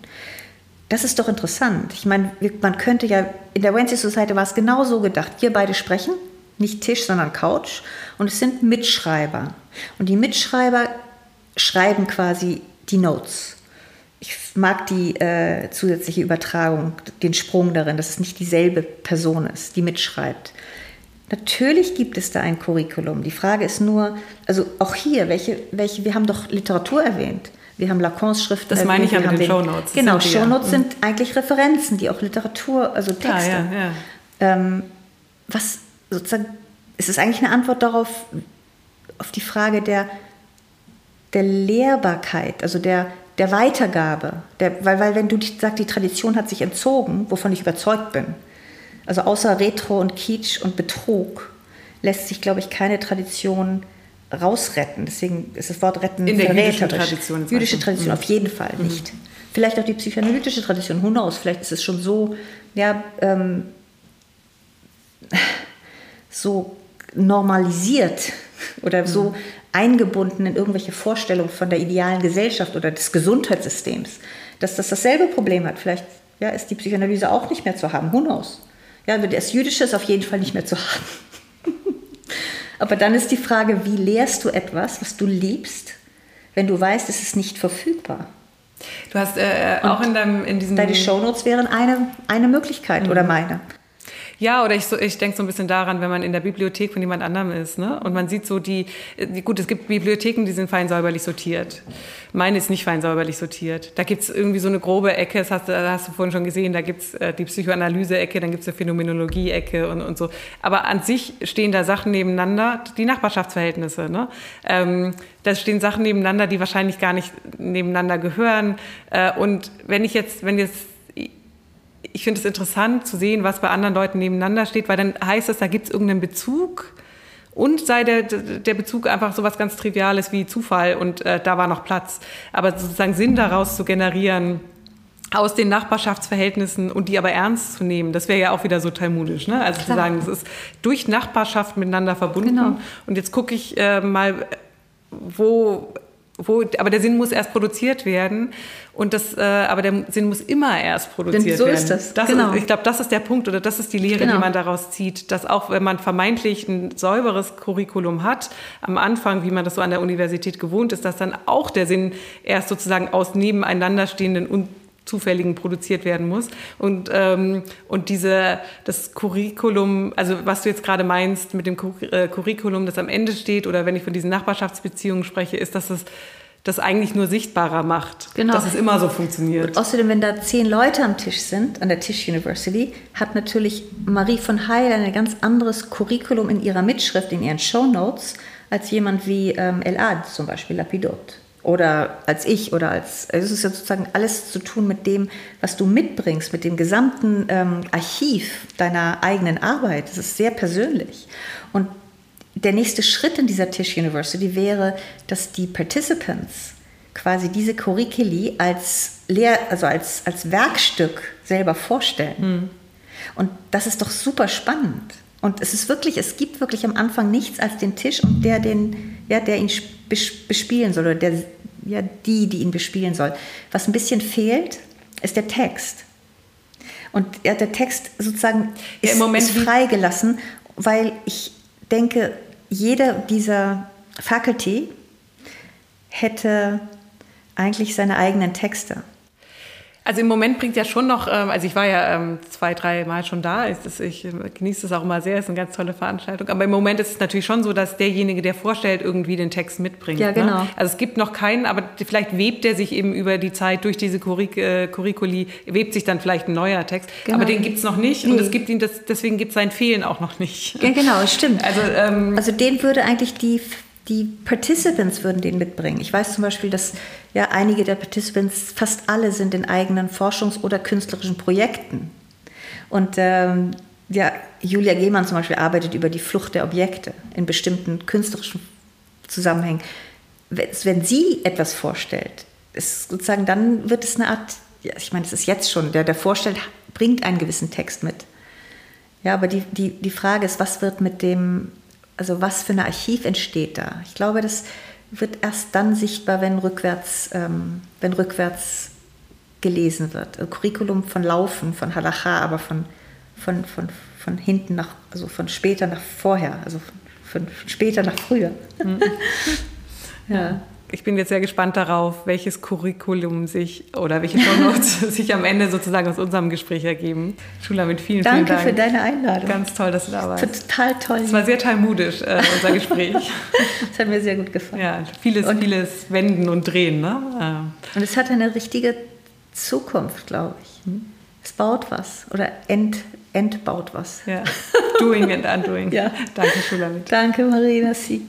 [0.89, 1.93] Das ist doch interessant.
[1.93, 2.31] Ich meine,
[2.61, 5.31] man könnte ja, in der Wednesday Society war es genau so gedacht.
[5.39, 6.13] Wir beide sprechen,
[6.57, 7.81] nicht Tisch, sondern Couch.
[8.17, 9.53] Und es sind Mitschreiber.
[9.97, 10.89] Und die Mitschreiber
[11.57, 13.55] schreiben quasi die Notes.
[14.19, 19.75] Ich mag die äh, zusätzliche Übertragung, den Sprung darin, dass es nicht dieselbe Person ist,
[19.75, 20.53] die mitschreibt.
[21.33, 23.23] Natürlich gibt es da ein Curriculum.
[23.23, 24.15] Die Frage ist nur,
[24.45, 27.49] also auch hier, welche, welche, wir haben doch Literatur erwähnt.
[27.75, 28.69] Wir haben Lacans Schriften.
[28.69, 29.93] Das meine ich ja mit den Shownotes.
[29.93, 30.77] Genau, Shownotes ja.
[30.77, 33.49] sind eigentlich Referenzen, die auch Literatur, also Texte.
[33.49, 33.91] Ja, ja,
[34.41, 34.83] ähm,
[35.47, 35.79] was
[36.11, 36.45] sozusagen,
[36.97, 38.09] ist es eigentlich eine Antwort darauf,
[39.17, 40.07] auf die Frage der,
[41.33, 43.07] der Lehrbarkeit, also der,
[43.39, 44.33] der Weitergabe.
[44.59, 48.35] Der, weil, weil wenn du sagst, die Tradition hat sich entzogen, wovon ich überzeugt bin,
[49.05, 51.51] also außer Retro und Kitsch und Betrug
[52.01, 53.83] lässt sich, glaube ich, keine Tradition
[54.31, 55.05] rausretten.
[55.05, 57.47] Deswegen ist das Wort retten In der jüdischen Tradition.
[57.47, 58.19] Jüdische Tradition mhm.
[58.19, 58.85] auf jeden Fall mhm.
[58.85, 59.13] nicht.
[59.53, 62.35] Vielleicht auch die psychoanalytische Tradition, who knows, vielleicht ist es schon so,
[62.73, 63.65] ja, ähm,
[66.31, 66.75] so
[67.13, 68.31] normalisiert
[68.81, 69.35] oder so mhm.
[69.71, 74.19] eingebunden in irgendwelche Vorstellungen von der idealen Gesellschaft oder des Gesundheitssystems,
[74.59, 75.77] dass das dasselbe Problem hat.
[75.77, 76.05] Vielleicht
[76.39, 78.59] ja, ist die Psychoanalyse auch nicht mehr zu haben, who knows.
[79.05, 81.05] Ja, das Jüdische ist auf jeden Fall nicht mehr zu haben.
[82.79, 85.93] Aber dann ist die Frage, wie lehrst du etwas, was du liebst,
[86.55, 88.27] wenn du weißt, es ist nicht verfügbar?
[89.11, 90.75] Du hast äh, auch in, deinem, in diesem...
[90.75, 93.11] Deine Shownotes wären eine, eine Möglichkeit mhm.
[93.11, 93.61] oder meine.
[94.39, 96.93] Ja, oder ich, so, ich denke so ein bisschen daran, wenn man in der Bibliothek
[96.93, 97.77] von jemand anderem ist.
[97.77, 97.99] Ne?
[98.03, 98.87] Und man sieht so die,
[99.17, 101.81] die, gut, es gibt Bibliotheken, die sind fein säuberlich sortiert.
[102.33, 103.91] Meine ist nicht fein säuberlich sortiert.
[103.95, 106.43] Da gibt es irgendwie so eine grobe Ecke, das hast, das hast du vorhin schon
[106.43, 110.29] gesehen, da gibt es äh, die Psychoanalyse-Ecke, dann gibt es eine Phänomenologie-Ecke und, und so.
[110.61, 114.09] Aber an sich stehen da Sachen nebeneinander, die Nachbarschaftsverhältnisse.
[114.09, 114.29] Ne?
[114.67, 115.11] Ähm,
[115.43, 118.75] da stehen Sachen nebeneinander, die wahrscheinlich gar nicht nebeneinander gehören.
[119.11, 120.92] Äh, und wenn ich jetzt, wenn jetzt
[122.11, 125.49] ich finde es interessant zu sehen, was bei anderen Leuten nebeneinander steht, weil dann heißt
[125.49, 126.93] das, da gibt es irgendeinen Bezug
[127.51, 131.57] und sei der, der Bezug einfach so was ganz Triviales wie Zufall und äh, da
[131.57, 132.19] war noch Platz.
[132.51, 134.59] Aber sozusagen Sinn daraus zu generieren,
[135.31, 138.91] aus den Nachbarschaftsverhältnissen und die aber ernst zu nehmen, das wäre ja auch wieder so
[138.91, 139.47] talmudisch.
[139.47, 139.63] Ne?
[139.63, 139.97] Also Klar.
[139.97, 140.47] zu sagen, es ist
[140.81, 142.49] durch Nachbarschaft miteinander verbunden.
[142.49, 142.77] Genau.
[143.07, 144.45] Und jetzt gucke ich äh, mal,
[145.09, 145.93] wo
[146.37, 148.53] wo, aber der Sinn muss erst produziert werden
[148.93, 151.75] und das, äh, aber der Sinn muss immer erst produziert Denn so werden.
[151.75, 152.13] ist das.
[152.15, 152.51] das genau.
[152.51, 154.33] Ist, ich glaube, das ist der Punkt oder das ist die Lehre, genau.
[154.33, 158.49] die man daraus zieht, dass auch wenn man vermeintlich ein säuberes Curriculum hat,
[158.81, 161.85] am Anfang, wie man das so an der Universität gewohnt ist, dass dann auch der
[161.85, 164.69] Sinn erst sozusagen aus nebeneinander stehenden und
[165.05, 166.47] Zufälligen produziert werden muss.
[166.79, 171.77] Und, ähm, und diese, das Curriculum, also was du jetzt gerade meinst mit dem
[172.11, 175.89] äh, Curriculum, das am Ende steht, oder wenn ich von diesen Nachbarschaftsbeziehungen spreche, ist, dass
[175.89, 176.05] es
[176.63, 178.53] das eigentlich nur sichtbarer macht, genau.
[178.53, 179.67] dass es immer so funktioniert.
[179.67, 183.83] Und außerdem, wenn da zehn Leute am Tisch sind, an der Tisch University, hat natürlich
[184.05, 188.35] Marie von Heil ein ganz anderes Curriculum in ihrer Mitschrift, in ihren Show Notes,
[188.69, 193.51] als jemand wie ähm, Elad, zum Beispiel Lapidot oder als ich oder als, also es
[193.51, 195.29] ist ja sozusagen alles zu tun mit dem,
[195.61, 200.09] was du mitbringst, mit dem gesamten ähm, Archiv deiner eigenen Arbeit.
[200.09, 201.27] Das ist sehr persönlich.
[201.71, 201.87] Und
[202.55, 204.95] der nächste Schritt in dieser Tisch University wäre,
[205.27, 206.73] dass die Participants
[207.13, 212.37] quasi diese Curriculi als Lehr also als, als Werkstück selber vorstellen.
[212.37, 212.69] Hm.
[213.35, 215.13] Und das ist doch super spannend.
[215.43, 218.59] Und es ist wirklich, es gibt wirklich am Anfang nichts als den Tisch und der,
[218.59, 219.69] den, ja, der ihn
[220.07, 221.43] bespielen soll oder der,
[221.85, 223.35] ja, die, die ihn bespielen soll.
[223.73, 224.79] Was ein bisschen fehlt,
[225.21, 226.05] ist der Text.
[227.11, 228.69] Und ja, der Text sozusagen
[229.01, 230.39] ist, ja, im Moment ist freigelassen,
[230.77, 231.51] weil ich
[231.91, 232.31] denke,
[232.69, 233.91] jeder dieser
[234.21, 234.87] Faculty
[236.07, 236.79] hätte
[237.55, 239.03] eigentlich seine eigenen Texte.
[240.05, 243.05] Also im Moment bringt ja schon noch, ähm, also ich war ja ähm, zwei, drei
[243.05, 246.49] Mal schon da, ich genieße es auch immer sehr, ist eine ganz tolle Veranstaltung.
[246.49, 249.79] Aber im Moment ist es natürlich schon so, dass derjenige, der vorstellt, irgendwie den Text
[249.79, 250.19] mitbringt.
[250.19, 250.33] Ja, ne?
[250.33, 250.63] genau.
[250.63, 250.67] Ne?
[250.75, 253.95] Also es gibt noch keinen, aber vielleicht webt er sich eben über die Zeit durch
[253.95, 257.09] diese äh, Curriculi, webt sich dann vielleicht ein neuer Text.
[257.23, 257.37] Genau.
[257.37, 258.33] Aber den gibt es noch nicht nee.
[258.33, 260.81] und es gibt ihn, das, deswegen gibt es sein Fehlen auch noch nicht.
[260.83, 261.63] Ja, genau, stimmt.
[261.63, 263.61] Also, ähm, also den würde eigentlich die
[264.09, 266.01] die Participants würden den mitbringen.
[266.01, 266.93] Ich weiß zum Beispiel, dass
[267.33, 272.11] ja einige der Participants, fast alle sind in eigenen Forschungs- oder künstlerischen Projekten.
[272.89, 273.71] Und ähm,
[274.09, 278.61] ja, Julia Gehmann zum Beispiel arbeitet über die Flucht der Objekte in bestimmten künstlerischen
[279.27, 279.81] Zusammenhängen.
[280.49, 284.53] Wenn sie etwas vorstellt, ist sozusagen, dann wird es eine Art,
[284.83, 286.57] ja, ich meine, es ist jetzt schon, der, der vorstellt,
[286.93, 288.25] bringt einen gewissen Text mit.
[289.23, 291.71] Ja, aber die, die, die Frage ist, was wird mit dem
[292.17, 294.01] also was für ein Archiv entsteht da?
[294.05, 294.65] Ich glaube, das
[295.11, 298.91] wird erst dann sichtbar, wenn rückwärts, ähm, wenn rückwärts
[299.61, 300.39] gelesen wird.
[300.39, 302.85] Ein Curriculum von Laufen, von Halacha, aber von,
[303.35, 306.79] von, von, von hinten nach, also von später nach vorher, also
[307.23, 308.51] von, von später nach früher.
[308.83, 308.99] Mhm.
[310.27, 310.61] ja
[310.93, 315.67] ich bin jetzt sehr gespannt darauf, welches Curriculum sich oder welche Shownotes sich am Ende
[315.67, 317.35] sozusagen aus unserem Gespräch ergeben.
[317.63, 318.61] Schula, mit vielen, Danke vielen Dank.
[318.69, 319.49] für deine Einladung.
[319.49, 320.43] Ganz toll, dass du da warst.
[320.43, 321.21] Total toll.
[321.25, 323.15] Es war sehr talmudisch, äh, unser Gespräch.
[323.91, 324.83] Es hat mir sehr gut gefallen.
[324.83, 327.01] Ja, vieles, und, vieles Wenden und Drehen.
[327.01, 327.71] Ne?
[327.95, 328.95] Und es hat eine richtige
[329.51, 330.85] Zukunft, glaube ich.
[330.85, 331.07] Hm?
[331.43, 332.97] Es baut was oder ent,
[333.33, 334.21] entbaut was.
[334.27, 334.43] Ja.
[334.99, 335.91] Doing and undoing.
[335.91, 336.11] ja.
[336.35, 337.11] Danke, Schulamit.
[337.11, 337.95] Danke, Marina.
[337.95, 338.21] Sie.